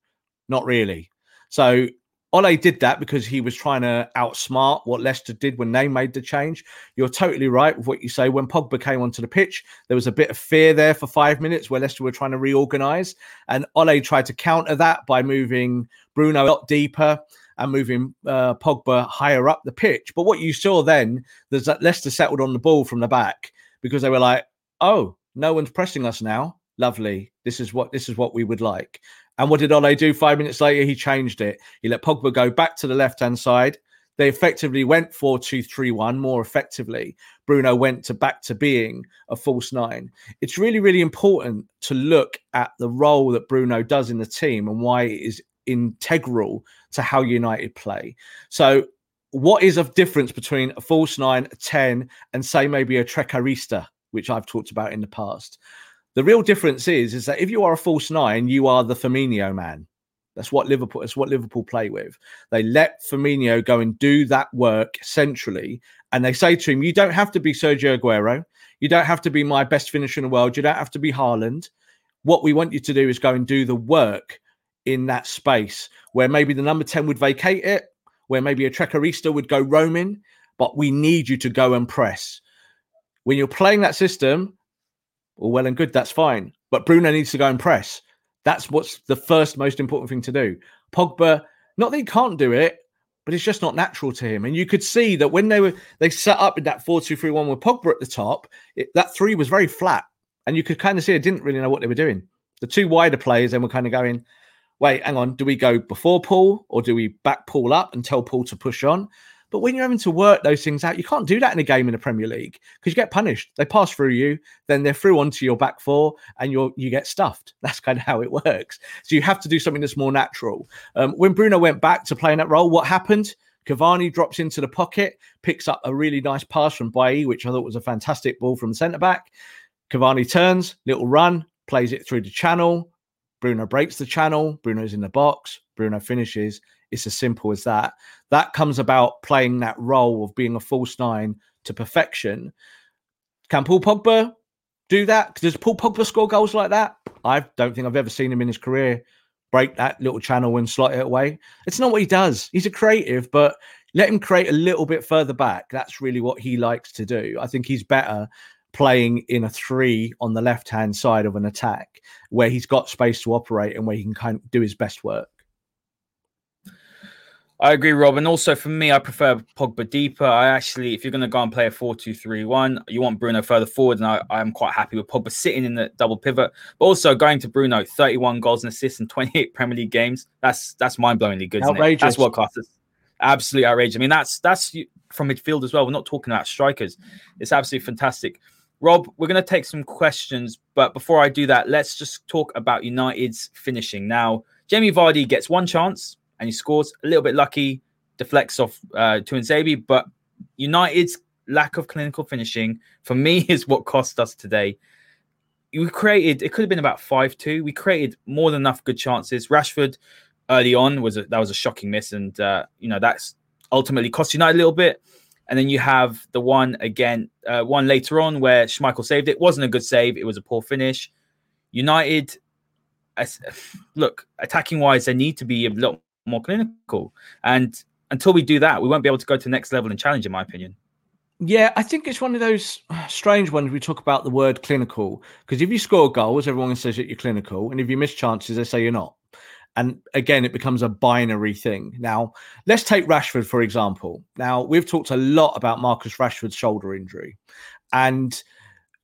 Not 0.48 0.64
really. 0.64 1.10
So 1.48 1.88
Ole 2.32 2.56
did 2.56 2.78
that 2.80 3.00
because 3.00 3.26
he 3.26 3.40
was 3.40 3.56
trying 3.56 3.82
to 3.82 4.08
outsmart 4.16 4.82
what 4.84 5.00
Leicester 5.00 5.32
did 5.32 5.58
when 5.58 5.72
they 5.72 5.88
made 5.88 6.12
the 6.12 6.22
change. 6.22 6.64
You're 6.94 7.08
totally 7.08 7.48
right 7.48 7.76
with 7.76 7.88
what 7.88 8.02
you 8.02 8.08
say. 8.08 8.28
When 8.28 8.46
Pogba 8.46 8.80
came 8.80 9.02
onto 9.02 9.20
the 9.20 9.28
pitch, 9.28 9.64
there 9.88 9.96
was 9.96 10.06
a 10.06 10.12
bit 10.12 10.30
of 10.30 10.38
fear 10.38 10.72
there 10.72 10.94
for 10.94 11.08
five 11.08 11.40
minutes 11.40 11.68
where 11.68 11.80
Leicester 11.80 12.04
were 12.04 12.12
trying 12.12 12.30
to 12.30 12.38
reorganise. 12.38 13.16
And 13.48 13.66
Ole 13.74 14.00
tried 14.00 14.26
to 14.26 14.32
counter 14.32 14.76
that 14.76 15.06
by 15.06 15.22
moving 15.24 15.88
Bruno 16.14 16.44
a 16.44 16.46
lot 16.46 16.68
deeper 16.68 17.18
and 17.60 17.70
moving 17.70 18.14
uh, 18.26 18.54
Pogba 18.54 19.06
higher 19.06 19.48
up 19.48 19.60
the 19.64 19.72
pitch. 19.72 20.12
But 20.16 20.24
what 20.24 20.40
you 20.40 20.52
saw 20.52 20.82
then 20.82 21.24
is 21.52 21.66
that 21.66 21.82
Leicester 21.82 22.10
settled 22.10 22.40
on 22.40 22.52
the 22.52 22.58
ball 22.58 22.84
from 22.84 23.00
the 23.00 23.08
back 23.08 23.52
because 23.82 24.02
they 24.02 24.10
were 24.10 24.18
like, 24.18 24.44
oh, 24.80 25.16
no 25.34 25.52
one's 25.52 25.70
pressing 25.70 26.06
us 26.06 26.22
now. 26.22 26.56
Lovely. 26.78 27.30
This 27.44 27.60
is 27.60 27.74
what 27.74 27.92
this 27.92 28.08
is 28.08 28.16
what 28.16 28.34
we 28.34 28.42
would 28.42 28.62
like. 28.62 29.00
And 29.38 29.50
what 29.50 29.60
did 29.60 29.72
Ole 29.72 29.94
do 29.94 30.12
five 30.14 30.38
minutes 30.38 30.60
later? 30.60 30.84
He 30.84 30.94
changed 30.94 31.40
it. 31.40 31.58
He 31.82 31.88
let 31.88 32.02
Pogba 32.02 32.32
go 32.32 32.50
back 32.50 32.76
to 32.76 32.86
the 32.86 32.94
left 32.94 33.20
hand 33.20 33.38
side. 33.38 33.78
They 34.16 34.28
effectively 34.28 34.84
went 34.84 35.14
4 35.14 35.38
2 35.38 35.62
3 35.62 35.90
1 35.90 36.18
more 36.18 36.40
effectively. 36.40 37.16
Bruno 37.46 37.74
went 37.74 38.04
to 38.04 38.14
back 38.14 38.42
to 38.42 38.54
being 38.54 39.04
a 39.28 39.36
false 39.36 39.72
nine. 39.72 40.10
It's 40.40 40.58
really, 40.58 40.80
really 40.80 41.00
important 41.00 41.66
to 41.82 41.94
look 41.94 42.38
at 42.54 42.72
the 42.78 42.88
role 42.88 43.30
that 43.32 43.48
Bruno 43.48 43.82
does 43.82 44.10
in 44.10 44.18
the 44.18 44.26
team 44.26 44.68
and 44.68 44.80
why 44.80 45.04
it 45.04 45.20
is 45.20 45.42
integral 45.70 46.64
to 46.92 47.02
how 47.02 47.22
United 47.22 47.74
play. 47.74 48.16
So, 48.48 48.86
what 49.32 49.62
is 49.62 49.76
a 49.76 49.84
difference 49.84 50.32
between 50.32 50.72
a 50.76 50.80
false 50.80 51.18
nine, 51.18 51.46
a 51.52 51.56
10, 51.56 52.08
and 52.32 52.44
say 52.44 52.66
maybe 52.66 52.96
a 52.96 53.04
trequartista, 53.04 53.86
which 54.10 54.28
I've 54.28 54.46
talked 54.46 54.72
about 54.72 54.92
in 54.92 55.00
the 55.00 55.06
past? 55.06 55.58
The 56.14 56.24
real 56.24 56.42
difference 56.42 56.88
is, 56.88 57.14
is 57.14 57.26
that 57.26 57.38
if 57.38 57.50
you 57.50 57.62
are 57.62 57.74
a 57.74 57.78
false 57.78 58.10
nine, 58.10 58.48
you 58.48 58.66
are 58.66 58.82
the 58.82 58.94
Firmino 58.94 59.54
man. 59.54 59.86
That's 60.34 60.52
what 60.52 60.66
Liverpool. 60.66 61.00
That's 61.00 61.16
what 61.16 61.28
Liverpool 61.28 61.64
play 61.64 61.90
with. 61.90 62.16
They 62.50 62.62
let 62.62 63.02
Firmino 63.08 63.64
go 63.64 63.80
and 63.80 63.98
do 63.98 64.24
that 64.26 64.52
work 64.54 64.98
centrally, 65.02 65.80
and 66.12 66.24
they 66.24 66.32
say 66.32 66.56
to 66.56 66.70
him, 66.72 66.82
"You 66.82 66.92
don't 66.92 67.12
have 67.12 67.30
to 67.32 67.40
be 67.40 67.52
Sergio 67.52 67.98
Aguero. 67.98 68.44
You 68.80 68.88
don't 68.88 69.04
have 69.04 69.20
to 69.22 69.30
be 69.30 69.44
my 69.44 69.64
best 69.64 69.90
finisher 69.90 70.20
in 70.20 70.24
the 70.24 70.28
world. 70.28 70.56
You 70.56 70.62
don't 70.62 70.76
have 70.76 70.90
to 70.92 70.98
be 70.98 71.12
Haaland. 71.12 71.70
What 72.22 72.42
we 72.42 72.52
want 72.52 72.72
you 72.72 72.80
to 72.80 72.94
do 72.94 73.08
is 73.08 73.18
go 73.18 73.34
and 73.34 73.46
do 73.46 73.64
the 73.64 73.74
work 73.74 74.40
in 74.86 75.06
that 75.06 75.26
space 75.26 75.88
where 76.12 76.28
maybe 76.28 76.54
the 76.54 76.62
number 76.62 76.84
10 76.84 77.06
would 77.06 77.18
vacate 77.18 77.64
it, 77.64 77.86
where 78.28 78.40
maybe 78.40 78.66
a 78.66 78.70
trequartista 78.70 79.32
would 79.32 79.48
go 79.48 79.60
roaming, 79.60 80.20
but 80.58 80.76
we 80.76 80.90
need 80.90 81.28
you 81.28 81.36
to 81.38 81.48
go 81.48 81.74
and 81.74 81.88
press. 81.88 82.40
When 83.24 83.38
you're 83.38 83.48
playing 83.48 83.80
that 83.80 83.96
system, 83.96 84.54
well, 85.36 85.50
well 85.50 85.66
and 85.66 85.76
good, 85.76 85.92
that's 85.92 86.10
fine. 86.10 86.52
But 86.70 86.86
Bruno 86.86 87.10
needs 87.10 87.30
to 87.32 87.38
go 87.38 87.48
and 87.48 87.58
press. 87.58 88.02
That's 88.44 88.70
what's 88.70 89.00
the 89.00 89.16
first 89.16 89.58
most 89.58 89.80
important 89.80 90.08
thing 90.08 90.22
to 90.22 90.32
do. 90.32 90.56
Pogba, 90.92 91.42
not 91.76 91.90
that 91.90 91.96
he 91.96 92.04
can't 92.04 92.38
do 92.38 92.52
it, 92.52 92.78
but 93.24 93.34
it's 93.34 93.44
just 93.44 93.62
not 93.62 93.74
natural 93.74 94.12
to 94.12 94.26
him. 94.26 94.44
And 94.44 94.56
you 94.56 94.66
could 94.66 94.82
see 94.82 95.16
that 95.16 95.28
when 95.28 95.48
they 95.48 95.60
were 95.60 95.74
they 95.98 96.10
set 96.10 96.38
up 96.38 96.58
in 96.58 96.64
that 96.64 96.84
4-2-3-1 96.84 97.48
with 97.48 97.60
Pogba 97.60 97.90
at 97.90 98.00
the 98.00 98.06
top, 98.06 98.46
it, 98.76 98.88
that 98.94 99.14
three 99.14 99.34
was 99.34 99.48
very 99.48 99.66
flat. 99.66 100.04
And 100.46 100.56
you 100.56 100.62
could 100.62 100.78
kind 100.78 100.98
of 100.98 101.04
see 101.04 101.14
it 101.14 101.22
didn't 101.22 101.42
really 101.42 101.60
know 101.60 101.70
what 101.70 101.80
they 101.80 101.86
were 101.86 101.94
doing. 101.94 102.22
The 102.60 102.66
two 102.66 102.88
wider 102.88 103.16
players 103.16 103.50
then 103.50 103.62
were 103.62 103.68
kind 103.68 103.86
of 103.86 103.92
going, 103.92 104.24
wait, 104.80 105.04
hang 105.04 105.16
on, 105.16 105.36
do 105.36 105.44
we 105.44 105.54
go 105.54 105.78
before 105.78 106.20
Paul 106.20 106.66
or 106.68 106.82
do 106.82 106.94
we 106.94 107.08
back 107.22 107.46
Paul 107.46 107.72
up 107.72 107.94
and 107.94 108.04
tell 108.04 108.22
Paul 108.22 108.44
to 108.44 108.56
push 108.56 108.82
on? 108.82 109.08
But 109.50 109.60
when 109.60 109.74
you're 109.74 109.82
having 109.82 109.98
to 109.98 110.10
work 110.10 110.42
those 110.42 110.62
things 110.62 110.84
out, 110.84 110.96
you 110.96 111.04
can't 111.04 111.26
do 111.26 111.40
that 111.40 111.52
in 111.52 111.58
a 111.58 111.64
game 111.64 111.88
in 111.88 111.92
the 111.92 111.98
Premier 111.98 112.26
League 112.26 112.58
because 112.78 112.92
you 112.92 112.94
get 112.94 113.10
punished. 113.10 113.50
They 113.56 113.64
pass 113.64 113.90
through 113.90 114.10
you, 114.10 114.38
then 114.68 114.82
they're 114.82 114.94
through 114.94 115.18
onto 115.18 115.44
your 115.44 115.56
back 115.56 115.80
four, 115.80 116.14
and 116.38 116.52
you 116.52 116.72
you 116.76 116.88
get 116.88 117.06
stuffed. 117.06 117.54
That's 117.62 117.80
kind 117.80 117.98
of 117.98 118.04
how 118.04 118.22
it 118.22 118.30
works. 118.30 118.78
So 119.02 119.16
you 119.16 119.22
have 119.22 119.40
to 119.40 119.48
do 119.48 119.58
something 119.58 119.80
that's 119.80 119.96
more 119.96 120.12
natural. 120.12 120.68
Um, 120.94 121.12
when 121.12 121.32
Bruno 121.32 121.58
went 121.58 121.80
back 121.80 122.04
to 122.04 122.16
playing 122.16 122.38
that 122.38 122.48
role, 122.48 122.70
what 122.70 122.86
happened? 122.86 123.34
Cavani 123.66 124.12
drops 124.12 124.38
into 124.38 124.60
the 124.60 124.68
pocket, 124.68 125.18
picks 125.42 125.68
up 125.68 125.80
a 125.84 125.94
really 125.94 126.20
nice 126.20 126.44
pass 126.44 126.74
from 126.74 126.90
Bailly, 126.90 127.26
which 127.26 127.44
I 127.44 127.50
thought 127.50 127.64
was 127.64 127.76
a 127.76 127.80
fantastic 127.80 128.38
ball 128.40 128.56
from 128.56 128.72
centre 128.72 128.98
back. 128.98 129.32
Cavani 129.90 130.30
turns, 130.30 130.76
little 130.86 131.06
run, 131.06 131.44
plays 131.66 131.92
it 131.92 132.06
through 132.06 132.22
the 132.22 132.30
channel. 132.30 132.90
Bruno 133.40 133.66
breaks 133.66 133.96
the 133.96 134.06
channel. 134.06 134.58
Bruno's 134.62 134.94
in 134.94 135.00
the 135.00 135.08
box. 135.08 135.60
Bruno 135.76 135.98
finishes. 136.00 136.60
It's 136.90 137.06
as 137.06 137.16
simple 137.16 137.52
as 137.52 137.64
that. 137.64 137.94
That 138.30 138.52
comes 138.52 138.78
about 138.78 139.22
playing 139.22 139.60
that 139.60 139.78
role 139.78 140.24
of 140.24 140.34
being 140.34 140.56
a 140.56 140.60
false 140.60 140.98
nine 140.98 141.36
to 141.64 141.74
perfection. 141.74 142.52
Can 143.48 143.64
Paul 143.64 143.80
Pogba 143.80 144.32
do 144.88 145.06
that? 145.06 145.36
Does 145.36 145.56
Paul 145.56 145.76
Pogba 145.76 146.04
score 146.04 146.28
goals 146.28 146.54
like 146.54 146.70
that? 146.70 146.96
I 147.24 147.40
don't 147.56 147.74
think 147.74 147.86
I've 147.86 147.96
ever 147.96 148.10
seen 148.10 148.32
him 148.32 148.42
in 148.42 148.48
his 148.48 148.58
career 148.58 149.02
break 149.52 149.76
that 149.76 150.00
little 150.00 150.20
channel 150.20 150.56
and 150.56 150.68
slot 150.68 150.94
it 150.94 151.00
away. 151.00 151.38
It's 151.66 151.80
not 151.80 151.90
what 151.90 152.00
he 152.00 152.06
does. 152.06 152.48
He's 152.52 152.66
a 152.66 152.70
creative, 152.70 153.30
but 153.30 153.56
let 153.94 154.08
him 154.08 154.20
create 154.20 154.48
a 154.48 154.52
little 154.52 154.86
bit 154.86 155.04
further 155.04 155.32
back. 155.32 155.70
That's 155.70 156.00
really 156.00 156.20
what 156.20 156.38
he 156.38 156.56
likes 156.56 156.92
to 156.92 157.04
do. 157.04 157.36
I 157.40 157.46
think 157.46 157.66
he's 157.66 157.82
better 157.82 158.28
playing 158.72 159.24
in 159.28 159.44
a 159.44 159.50
three 159.50 160.12
on 160.20 160.34
the 160.34 160.42
left 160.42 160.68
hand 160.68 160.94
side 160.94 161.26
of 161.26 161.36
an 161.36 161.46
attack 161.46 162.00
where 162.30 162.48
he's 162.48 162.66
got 162.66 162.88
space 162.88 163.22
to 163.22 163.34
operate 163.34 163.76
and 163.76 163.86
where 163.86 163.96
he 163.96 164.02
can 164.02 164.14
kind 164.14 164.36
of 164.36 164.50
do 164.50 164.60
his 164.60 164.74
best 164.74 165.04
work. 165.04 165.28
I 167.62 167.72
agree, 167.72 167.92
Rob. 167.92 168.16
And 168.16 168.26
also 168.26 168.54
for 168.54 168.70
me, 168.70 168.90
I 168.90 168.98
prefer 168.98 169.36
Pogba 169.56 169.88
deeper. 169.88 170.24
I 170.24 170.48
actually, 170.48 170.94
if 170.94 171.04
you're 171.04 171.10
going 171.10 171.20
to 171.20 171.28
go 171.28 171.42
and 171.42 171.52
play 171.52 171.66
a 171.66 171.70
4 171.70 171.94
2 171.94 172.14
3 172.14 172.46
1, 172.46 172.84
you 172.88 173.02
want 173.02 173.20
Bruno 173.20 173.42
further 173.42 173.66
forward. 173.66 173.98
And 173.98 174.06
I, 174.06 174.22
I'm 174.30 174.50
quite 174.50 174.72
happy 174.72 174.96
with 174.96 175.08
Pogba 175.08 175.30
sitting 175.30 175.66
in 175.66 175.74
the 175.74 175.90
double 175.98 176.16
pivot. 176.16 176.52
But 176.78 176.84
also 176.84 177.14
going 177.14 177.38
to 177.40 177.48
Bruno, 177.48 177.84
31 177.84 178.40
goals 178.40 178.64
and 178.64 178.72
assists 178.72 179.00
in 179.00 179.08
28 179.08 179.52
Premier 179.54 179.76
League 179.76 179.90
games. 179.90 180.26
That's 180.40 180.72
that's 180.74 180.98
mind 180.98 181.20
blowingly 181.20 181.50
good. 181.50 181.62
Outrageous. 181.62 182.00
That's 182.00 182.18
what 182.18 182.32
class 182.32 182.56
is. 182.56 182.70
Absolutely 183.20 183.66
outrageous. 183.66 183.96
I 183.96 183.98
mean, 183.98 184.08
that's 184.08 184.38
that's 184.38 184.74
from 185.12 185.28
midfield 185.28 185.62
as 185.62 185.74
well. 185.74 185.84
We're 185.84 185.92
not 185.92 186.06
talking 186.06 186.32
about 186.32 186.46
strikers. 186.46 186.96
It's 187.40 187.52
absolutely 187.52 187.84
fantastic. 187.84 188.40
Rob, 188.80 189.06
we're 189.16 189.26
going 189.26 189.42
to 189.42 189.48
take 189.48 189.66
some 189.66 189.84
questions, 189.84 190.58
but 190.74 190.94
before 190.94 191.20
I 191.20 191.28
do 191.28 191.46
that, 191.46 191.68
let's 191.68 191.96
just 191.96 192.26
talk 192.26 192.50
about 192.54 192.82
United's 192.82 193.50
finishing. 193.52 194.08
Now, 194.08 194.44
Jamie 194.68 194.90
Vardy 194.90 195.28
gets 195.28 195.50
one 195.50 195.66
chance 195.66 196.16
and 196.38 196.46
he 196.48 196.52
scores 196.52 196.92
a 197.04 197.06
little 197.06 197.22
bit 197.22 197.34
lucky, 197.34 197.82
deflects 198.16 198.58
off 198.58 198.78
uh, 198.94 199.20
Tuanzebe, 199.20 199.86
but 199.86 200.06
United's 200.56 201.18
lack 201.46 201.76
of 201.76 201.88
clinical 201.88 202.24
finishing 202.24 202.80
for 203.02 203.14
me 203.14 203.38
is 203.48 203.68
what 203.68 203.84
cost 203.84 204.18
us 204.18 204.34
today. 204.34 204.78
We 205.72 205.88
created 205.88 206.42
it 206.42 206.52
could 206.52 206.62
have 206.62 206.68
been 206.68 206.80
about 206.80 207.00
five 207.00 207.36
two. 207.38 207.62
We 207.62 207.72
created 207.72 208.16
more 208.26 208.50
than 208.50 208.62
enough 208.62 208.82
good 208.82 208.98
chances. 208.98 209.48
Rashford 209.48 209.98
early 210.48 210.74
on 210.74 211.00
was 211.00 211.16
a, 211.16 211.24
that 211.24 211.38
was 211.38 211.50
a 211.50 211.54
shocking 211.54 211.92
miss, 211.92 212.12
and 212.12 212.38
uh, 212.40 212.66
you 212.80 212.88
know 212.88 212.98
that's 212.98 213.36
ultimately 213.70 214.10
cost 214.10 214.34
United 214.34 214.56
a 214.56 214.58
little 214.58 214.72
bit. 214.72 215.00
And 215.50 215.58
then 215.58 215.68
you 215.68 215.80
have 215.80 216.26
the 216.30 216.40
one 216.40 216.76
again, 216.80 217.28
uh, 217.46 217.62
one 217.62 217.88
later 217.88 218.20
on 218.20 218.38
where 218.38 218.66
Schmeichel 218.66 219.04
saved 219.04 219.28
it. 219.28 219.40
wasn't 219.40 219.64
a 219.64 219.68
good 219.68 219.84
save. 219.84 220.16
It 220.16 220.24
was 220.24 220.36
a 220.36 220.42
poor 220.42 220.62
finish. 220.62 221.12
United, 221.72 222.38
as, 223.16 223.40
look, 223.96 224.26
attacking 224.38 224.78
wise, 224.78 225.04
they 225.04 225.14
need 225.14 225.36
to 225.38 225.44
be 225.44 225.66
a 225.66 225.70
lot 225.70 226.00
more 226.24 226.40
clinical. 226.40 227.12
And 227.42 227.82
until 228.12 228.32
we 228.32 228.42
do 228.42 228.60
that, 228.60 228.80
we 228.80 228.88
won't 228.88 229.02
be 229.02 229.08
able 229.08 229.18
to 229.18 229.26
go 229.26 229.36
to 229.36 229.42
the 229.42 229.50
next 229.50 229.72
level 229.72 229.90
and 229.90 229.98
challenge, 229.98 230.24
in 230.24 230.32
my 230.32 230.42
opinion. 230.42 230.76
Yeah, 231.40 231.72
I 231.74 231.82
think 231.82 232.06
it's 232.06 232.20
one 232.20 232.34
of 232.34 232.40
those 232.40 232.82
strange 233.08 233.50
ones 233.50 233.72
we 233.72 233.80
talk 233.80 233.98
about 233.98 234.24
the 234.24 234.30
word 234.30 234.62
clinical. 234.62 235.22
Because 235.46 235.60
if 235.62 235.70
you 235.70 235.78
score 235.78 236.12
goals, 236.12 236.46
everyone 236.46 236.76
says 236.76 236.96
that 236.96 237.08
you're 237.08 237.16
clinical. 237.16 237.72
And 237.72 237.80
if 237.80 237.90
you 237.90 237.96
miss 237.96 238.14
chances, 238.14 238.56
they 238.56 238.64
say 238.64 238.82
you're 238.82 238.92
not. 238.92 239.14
And 239.76 240.00
again, 240.14 240.44
it 240.44 240.52
becomes 240.52 240.82
a 240.82 240.88
binary 240.88 241.54
thing. 241.54 241.96
Now, 241.98 242.32
let's 242.66 242.82
take 242.82 243.06
Rashford, 243.06 243.46
for 243.46 243.62
example. 243.62 244.22
Now, 244.36 244.62
we've 244.62 244.86
talked 244.86 245.10
a 245.10 245.16
lot 245.16 245.56
about 245.56 245.80
Marcus 245.80 246.16
Rashford's 246.16 246.56
shoulder 246.56 246.94
injury. 246.94 247.36
And 247.92 248.42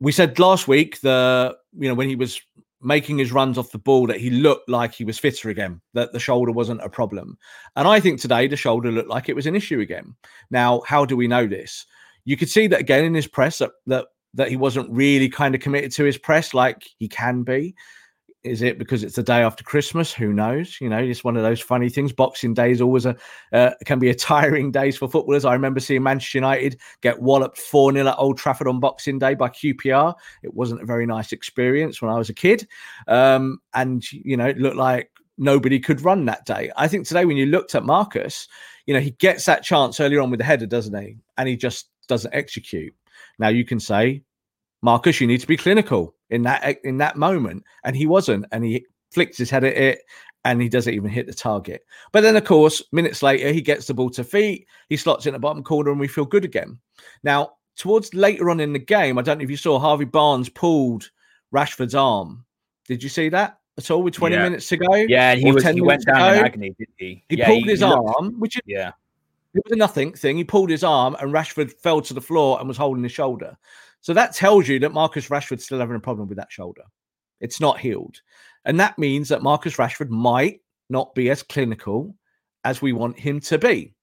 we 0.00 0.12
said 0.12 0.38
last 0.38 0.68
week 0.68 1.00
the 1.00 1.56
you 1.78 1.88
know 1.88 1.94
when 1.94 2.08
he 2.08 2.16
was 2.16 2.40
making 2.82 3.18
his 3.18 3.32
runs 3.32 3.58
off 3.58 3.72
the 3.72 3.78
ball 3.78 4.06
that 4.06 4.20
he 4.20 4.30
looked 4.30 4.68
like 4.68 4.92
he 4.92 5.04
was 5.04 5.18
fitter 5.18 5.48
again, 5.48 5.80
that 5.94 6.12
the 6.12 6.20
shoulder 6.20 6.52
wasn't 6.52 6.80
a 6.82 6.88
problem. 6.88 7.36
And 7.74 7.88
I 7.88 7.98
think 7.98 8.20
today 8.20 8.46
the 8.46 8.56
shoulder 8.56 8.92
looked 8.92 9.08
like 9.08 9.28
it 9.28 9.34
was 9.34 9.46
an 9.46 9.56
issue 9.56 9.80
again. 9.80 10.14
Now, 10.50 10.82
how 10.86 11.04
do 11.04 11.16
we 11.16 11.26
know 11.26 11.46
this? 11.46 11.86
You 12.24 12.36
could 12.36 12.50
see 12.50 12.66
that 12.68 12.80
again 12.80 13.04
in 13.04 13.14
his 13.14 13.26
press 13.26 13.58
that 13.58 13.70
that, 13.86 14.06
that 14.34 14.50
he 14.50 14.56
wasn't 14.56 14.90
really 14.90 15.28
kind 15.28 15.54
of 15.54 15.60
committed 15.60 15.92
to 15.92 16.04
his 16.04 16.18
press 16.18 16.54
like 16.54 16.86
he 16.98 17.08
can 17.08 17.42
be. 17.42 17.74
Is 18.46 18.62
it 18.62 18.78
because 18.78 19.02
it's 19.02 19.16
the 19.16 19.22
day 19.22 19.42
after 19.42 19.64
Christmas? 19.64 20.12
Who 20.12 20.32
knows? 20.32 20.80
You 20.80 20.88
know, 20.88 20.98
it's 20.98 21.24
one 21.24 21.36
of 21.36 21.42
those 21.42 21.60
funny 21.60 21.88
things. 21.88 22.12
Boxing 22.12 22.54
Day 22.54 22.70
is 22.70 22.80
always 22.80 23.04
a 23.04 23.16
uh, 23.52 23.70
can 23.84 23.98
be 23.98 24.08
a 24.10 24.14
tiring 24.32 24.70
days 24.70 24.96
for 24.96 25.08
footballers. 25.08 25.44
I 25.44 25.52
remember 25.52 25.80
seeing 25.80 26.02
Manchester 26.02 26.38
United 26.38 26.80
get 27.00 27.20
walloped 27.20 27.58
four 27.58 27.92
0 27.92 28.06
at 28.06 28.16
Old 28.18 28.38
Trafford 28.38 28.68
on 28.68 28.80
Boxing 28.80 29.18
Day 29.18 29.34
by 29.34 29.48
QPR. 29.48 30.14
It 30.42 30.54
wasn't 30.54 30.82
a 30.82 30.86
very 30.86 31.06
nice 31.06 31.32
experience 31.32 32.00
when 32.00 32.10
I 32.10 32.18
was 32.18 32.30
a 32.30 32.34
kid, 32.34 32.66
um, 33.08 33.58
and 33.74 34.10
you 34.12 34.36
know, 34.36 34.46
it 34.46 34.58
looked 34.58 34.76
like 34.76 35.10
nobody 35.38 35.80
could 35.80 36.00
run 36.00 36.24
that 36.26 36.46
day. 36.46 36.70
I 36.76 36.88
think 36.88 37.06
today, 37.06 37.24
when 37.24 37.36
you 37.36 37.46
looked 37.46 37.74
at 37.74 37.84
Marcus, 37.84 38.48
you 38.86 38.94
know, 38.94 39.00
he 39.00 39.10
gets 39.12 39.44
that 39.46 39.64
chance 39.64 40.00
earlier 40.00 40.20
on 40.20 40.30
with 40.30 40.38
the 40.38 40.44
header, 40.44 40.66
doesn't 40.66 40.96
he? 41.02 41.16
And 41.36 41.48
he 41.48 41.56
just 41.56 41.88
doesn't 42.08 42.34
execute. 42.34 42.94
Now 43.38 43.48
you 43.48 43.64
can 43.64 43.80
say, 43.80 44.22
Marcus, 44.82 45.20
you 45.20 45.26
need 45.26 45.40
to 45.40 45.46
be 45.46 45.56
clinical 45.56 46.14
in 46.30 46.42
that 46.42 46.62
eh, 46.64 46.74
in 46.84 46.98
that 46.98 47.16
moment, 47.16 47.64
and 47.84 47.96
he 47.96 48.06
wasn't, 48.06 48.46
and 48.52 48.64
he 48.64 48.84
flicks 49.12 49.38
his 49.38 49.50
head 49.50 49.64
at 49.64 49.76
it, 49.76 50.02
and 50.44 50.60
he 50.60 50.68
doesn't 50.68 50.94
even 50.94 51.10
hit 51.10 51.26
the 51.26 51.34
target. 51.34 51.84
But 52.12 52.20
then, 52.22 52.36
of 52.36 52.44
course, 52.44 52.82
minutes 52.92 53.22
later, 53.22 53.52
he 53.52 53.60
gets 53.62 53.86
the 53.86 53.94
ball 53.94 54.10
to 54.10 54.24
feet, 54.24 54.66
he 54.88 54.96
slots 54.96 55.26
in 55.26 55.32
the 55.32 55.38
bottom 55.38 55.62
corner, 55.62 55.90
and 55.90 56.00
we 56.00 56.08
feel 56.08 56.24
good 56.24 56.44
again. 56.44 56.78
Now, 57.22 57.52
towards 57.76 58.12
later 58.14 58.50
on 58.50 58.60
in 58.60 58.72
the 58.72 58.78
game, 58.78 59.18
I 59.18 59.22
don't 59.22 59.38
know 59.38 59.44
if 59.44 59.50
you 59.50 59.56
saw 59.56 59.78
Harvey 59.78 60.04
Barnes 60.04 60.48
pulled 60.48 61.10
Rashford's 61.54 61.94
arm. 61.94 62.44
Did 62.86 63.02
you 63.02 63.08
see 63.08 63.28
that? 63.30 63.58
at 63.78 63.90
all 63.90 64.02
with 64.02 64.14
20 64.14 64.34
Yeah. 64.34 64.42
minutes 64.42 64.68
to 64.70 64.78
go. 64.78 64.94
Yeah, 64.94 65.34
he 65.34 65.52
was 65.52 65.62
he 65.62 65.82
went 65.82 66.02
down 66.06 66.34
in 66.38 66.44
agony, 66.46 66.74
didn't 66.78 66.94
he? 66.96 67.22
He 67.28 67.36
yeah, 67.36 67.46
pulled 67.46 67.66
his 67.66 67.82
looked- 67.82 68.16
arm, 68.16 68.40
which 68.40 68.56
is 68.56 68.62
Yeah, 68.64 68.92
it 69.54 69.62
was 69.64 69.72
a 69.72 69.76
nothing 69.76 70.14
thing. 70.14 70.38
He 70.38 70.44
pulled 70.44 70.70
his 70.70 70.82
arm 70.82 71.14
and 71.20 71.30
Rashford 71.30 71.70
fell 71.72 72.00
to 72.00 72.14
the 72.14 72.20
floor 72.22 72.58
and 72.58 72.68
was 72.68 72.78
holding 72.78 73.02
his 73.02 73.12
shoulder. 73.12 73.54
So 74.06 74.14
that 74.14 74.32
tells 74.32 74.68
you 74.68 74.78
that 74.78 74.92
Marcus 74.92 75.30
Rashford's 75.30 75.64
still 75.64 75.80
having 75.80 75.96
a 75.96 75.98
problem 75.98 76.28
with 76.28 76.38
that 76.38 76.52
shoulder. 76.52 76.84
It's 77.40 77.60
not 77.60 77.80
healed. 77.80 78.20
And 78.64 78.78
that 78.78 78.96
means 79.00 79.28
that 79.28 79.42
Marcus 79.42 79.78
Rashford 79.78 80.10
might 80.10 80.60
not 80.88 81.12
be 81.16 81.28
as 81.28 81.42
clinical 81.42 82.14
as 82.62 82.80
we 82.80 82.92
want 82.92 83.18
him 83.18 83.40
to 83.40 83.58
be. 83.58 83.94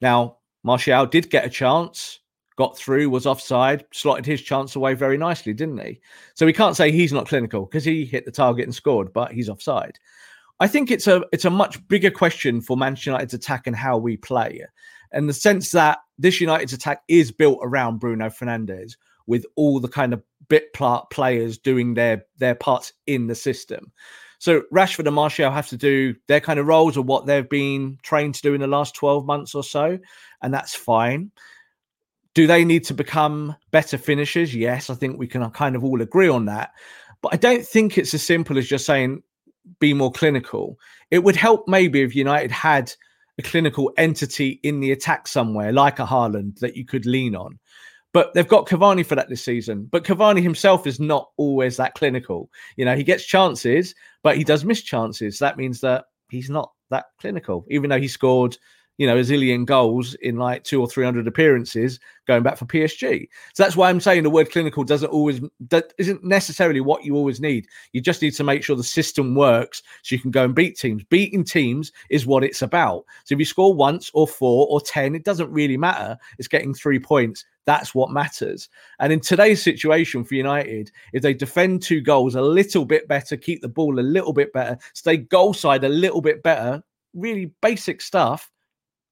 Now, 0.00 0.38
Martial 0.62 1.04
did 1.04 1.28
get 1.28 1.44
a 1.44 1.50
chance, 1.50 2.20
got 2.56 2.78
through, 2.78 3.10
was 3.10 3.26
offside, 3.26 3.84
slotted 3.92 4.24
his 4.24 4.40
chance 4.40 4.76
away 4.76 4.94
very 4.94 5.18
nicely, 5.18 5.52
didn't 5.52 5.76
he? 5.76 6.00
So 6.32 6.46
we 6.46 6.54
can't 6.54 6.74
say 6.74 6.90
he's 6.90 7.12
not 7.12 7.28
clinical 7.28 7.66
because 7.66 7.84
he 7.84 8.06
hit 8.06 8.24
the 8.24 8.32
target 8.32 8.64
and 8.64 8.74
scored, 8.74 9.12
but 9.12 9.30
he's 9.30 9.50
offside. 9.50 9.98
I 10.58 10.68
think 10.68 10.90
it's 10.90 11.06
a 11.06 11.22
it's 11.32 11.44
a 11.44 11.50
much 11.50 11.86
bigger 11.88 12.10
question 12.10 12.62
for 12.62 12.78
Manchester 12.78 13.10
United's 13.10 13.34
attack 13.34 13.66
and 13.66 13.76
how 13.76 13.98
we 13.98 14.16
play, 14.16 14.64
and 15.12 15.28
the 15.28 15.34
sense 15.34 15.70
that 15.72 15.98
this 16.16 16.40
United's 16.40 16.72
attack 16.72 17.02
is 17.08 17.30
built 17.30 17.58
around 17.60 17.98
Bruno 17.98 18.30
Fernandes 18.30 18.94
with 19.26 19.46
all 19.56 19.80
the 19.80 19.88
kind 19.88 20.12
of 20.12 20.22
bit 20.48 20.72
players 21.10 21.58
doing 21.58 21.94
their 21.94 22.24
their 22.38 22.54
parts 22.54 22.92
in 23.06 23.26
the 23.26 23.34
system. 23.34 23.92
So 24.38 24.62
Rashford 24.72 25.06
and 25.06 25.14
Martial 25.14 25.50
have 25.50 25.68
to 25.68 25.76
do 25.76 26.14
their 26.28 26.40
kind 26.40 26.58
of 26.58 26.66
roles 26.66 26.98
or 26.98 27.02
what 27.02 27.24
they've 27.24 27.48
been 27.48 27.98
trained 28.02 28.34
to 28.34 28.42
do 28.42 28.52
in 28.52 28.60
the 28.60 28.66
last 28.66 28.94
12 28.94 29.24
months 29.24 29.54
or 29.54 29.64
so, 29.64 29.98
and 30.42 30.52
that's 30.52 30.74
fine. 30.74 31.30
Do 32.34 32.46
they 32.46 32.64
need 32.64 32.84
to 32.84 32.94
become 32.94 33.56
better 33.70 33.96
finishers? 33.96 34.54
Yes, 34.54 34.90
I 34.90 34.94
think 34.94 35.18
we 35.18 35.28
can 35.28 35.48
kind 35.52 35.76
of 35.76 35.84
all 35.84 36.02
agree 36.02 36.28
on 36.28 36.44
that. 36.46 36.72
But 37.22 37.32
I 37.32 37.36
don't 37.36 37.64
think 37.64 37.96
it's 37.96 38.12
as 38.12 38.22
simple 38.22 38.58
as 38.58 38.66
just 38.66 38.84
saying 38.84 39.22
be 39.78 39.94
more 39.94 40.12
clinical. 40.12 40.78
It 41.10 41.20
would 41.20 41.36
help 41.36 41.66
maybe 41.66 42.02
if 42.02 42.14
United 42.14 42.50
had 42.50 42.92
a 43.38 43.42
clinical 43.42 43.92
entity 43.96 44.60
in 44.62 44.80
the 44.80 44.92
attack 44.92 45.26
somewhere, 45.26 45.72
like 45.72 45.98
a 45.98 46.04
Haaland, 46.04 46.58
that 46.58 46.76
you 46.76 46.84
could 46.84 47.06
lean 47.06 47.34
on. 47.34 47.58
But 48.14 48.32
they've 48.32 48.48
got 48.48 48.68
Cavani 48.68 49.04
for 49.04 49.16
that 49.16 49.28
this 49.28 49.44
season. 49.44 49.88
But 49.90 50.04
Cavani 50.04 50.40
himself 50.40 50.86
is 50.86 51.00
not 51.00 51.30
always 51.36 51.76
that 51.76 51.94
clinical. 51.94 52.48
You 52.76 52.84
know, 52.84 52.94
he 52.96 53.02
gets 53.02 53.26
chances, 53.26 53.92
but 54.22 54.36
he 54.36 54.44
does 54.44 54.64
miss 54.64 54.82
chances. 54.82 55.40
That 55.40 55.58
means 55.58 55.80
that 55.80 56.04
he's 56.30 56.48
not 56.48 56.70
that 56.90 57.06
clinical, 57.20 57.66
even 57.70 57.90
though 57.90 58.00
he 58.00 58.06
scored, 58.06 58.56
you 58.98 59.08
know, 59.08 59.16
a 59.16 59.22
zillion 59.22 59.66
goals 59.66 60.14
in 60.22 60.36
like 60.36 60.62
two 60.62 60.80
or 60.80 60.86
three 60.86 61.04
hundred 61.04 61.26
appearances 61.26 61.98
going 62.28 62.44
back 62.44 62.56
for 62.56 62.66
PSG. 62.66 63.26
So 63.52 63.64
that's 63.64 63.74
why 63.74 63.90
I'm 63.90 63.98
saying 63.98 64.22
the 64.22 64.30
word 64.30 64.52
clinical 64.52 64.84
doesn't 64.84 65.10
always 65.10 65.40
that 65.70 65.92
isn't 65.98 66.22
necessarily 66.22 66.80
what 66.80 67.04
you 67.04 67.16
always 67.16 67.40
need. 67.40 67.66
You 67.90 68.00
just 68.00 68.22
need 68.22 68.34
to 68.34 68.44
make 68.44 68.62
sure 68.62 68.76
the 68.76 68.84
system 68.84 69.34
works 69.34 69.82
so 70.04 70.14
you 70.14 70.20
can 70.20 70.30
go 70.30 70.44
and 70.44 70.54
beat 70.54 70.78
teams. 70.78 71.02
Beating 71.10 71.42
teams 71.42 71.90
is 72.10 72.26
what 72.26 72.44
it's 72.44 72.62
about. 72.62 73.06
So 73.24 73.32
if 73.32 73.40
you 73.40 73.44
score 73.44 73.74
once 73.74 74.12
or 74.14 74.28
four 74.28 74.68
or 74.70 74.80
ten, 74.80 75.16
it 75.16 75.24
doesn't 75.24 75.50
really 75.50 75.76
matter. 75.76 76.16
It's 76.38 76.46
getting 76.46 76.74
three 76.74 77.00
points. 77.00 77.44
That's 77.66 77.94
what 77.94 78.10
matters. 78.10 78.68
And 78.98 79.12
in 79.12 79.20
today's 79.20 79.62
situation 79.62 80.24
for 80.24 80.34
United, 80.34 80.90
if 81.12 81.22
they 81.22 81.34
defend 81.34 81.82
two 81.82 82.00
goals 82.00 82.34
a 82.34 82.42
little 82.42 82.84
bit 82.84 83.08
better, 83.08 83.36
keep 83.36 83.62
the 83.62 83.68
ball 83.68 83.98
a 83.98 84.02
little 84.02 84.32
bit 84.32 84.52
better, 84.52 84.78
stay 84.92 85.16
goal 85.16 85.54
side 85.54 85.84
a 85.84 85.88
little 85.88 86.20
bit 86.20 86.42
better, 86.42 86.82
really 87.14 87.52
basic 87.62 88.00
stuff, 88.00 88.50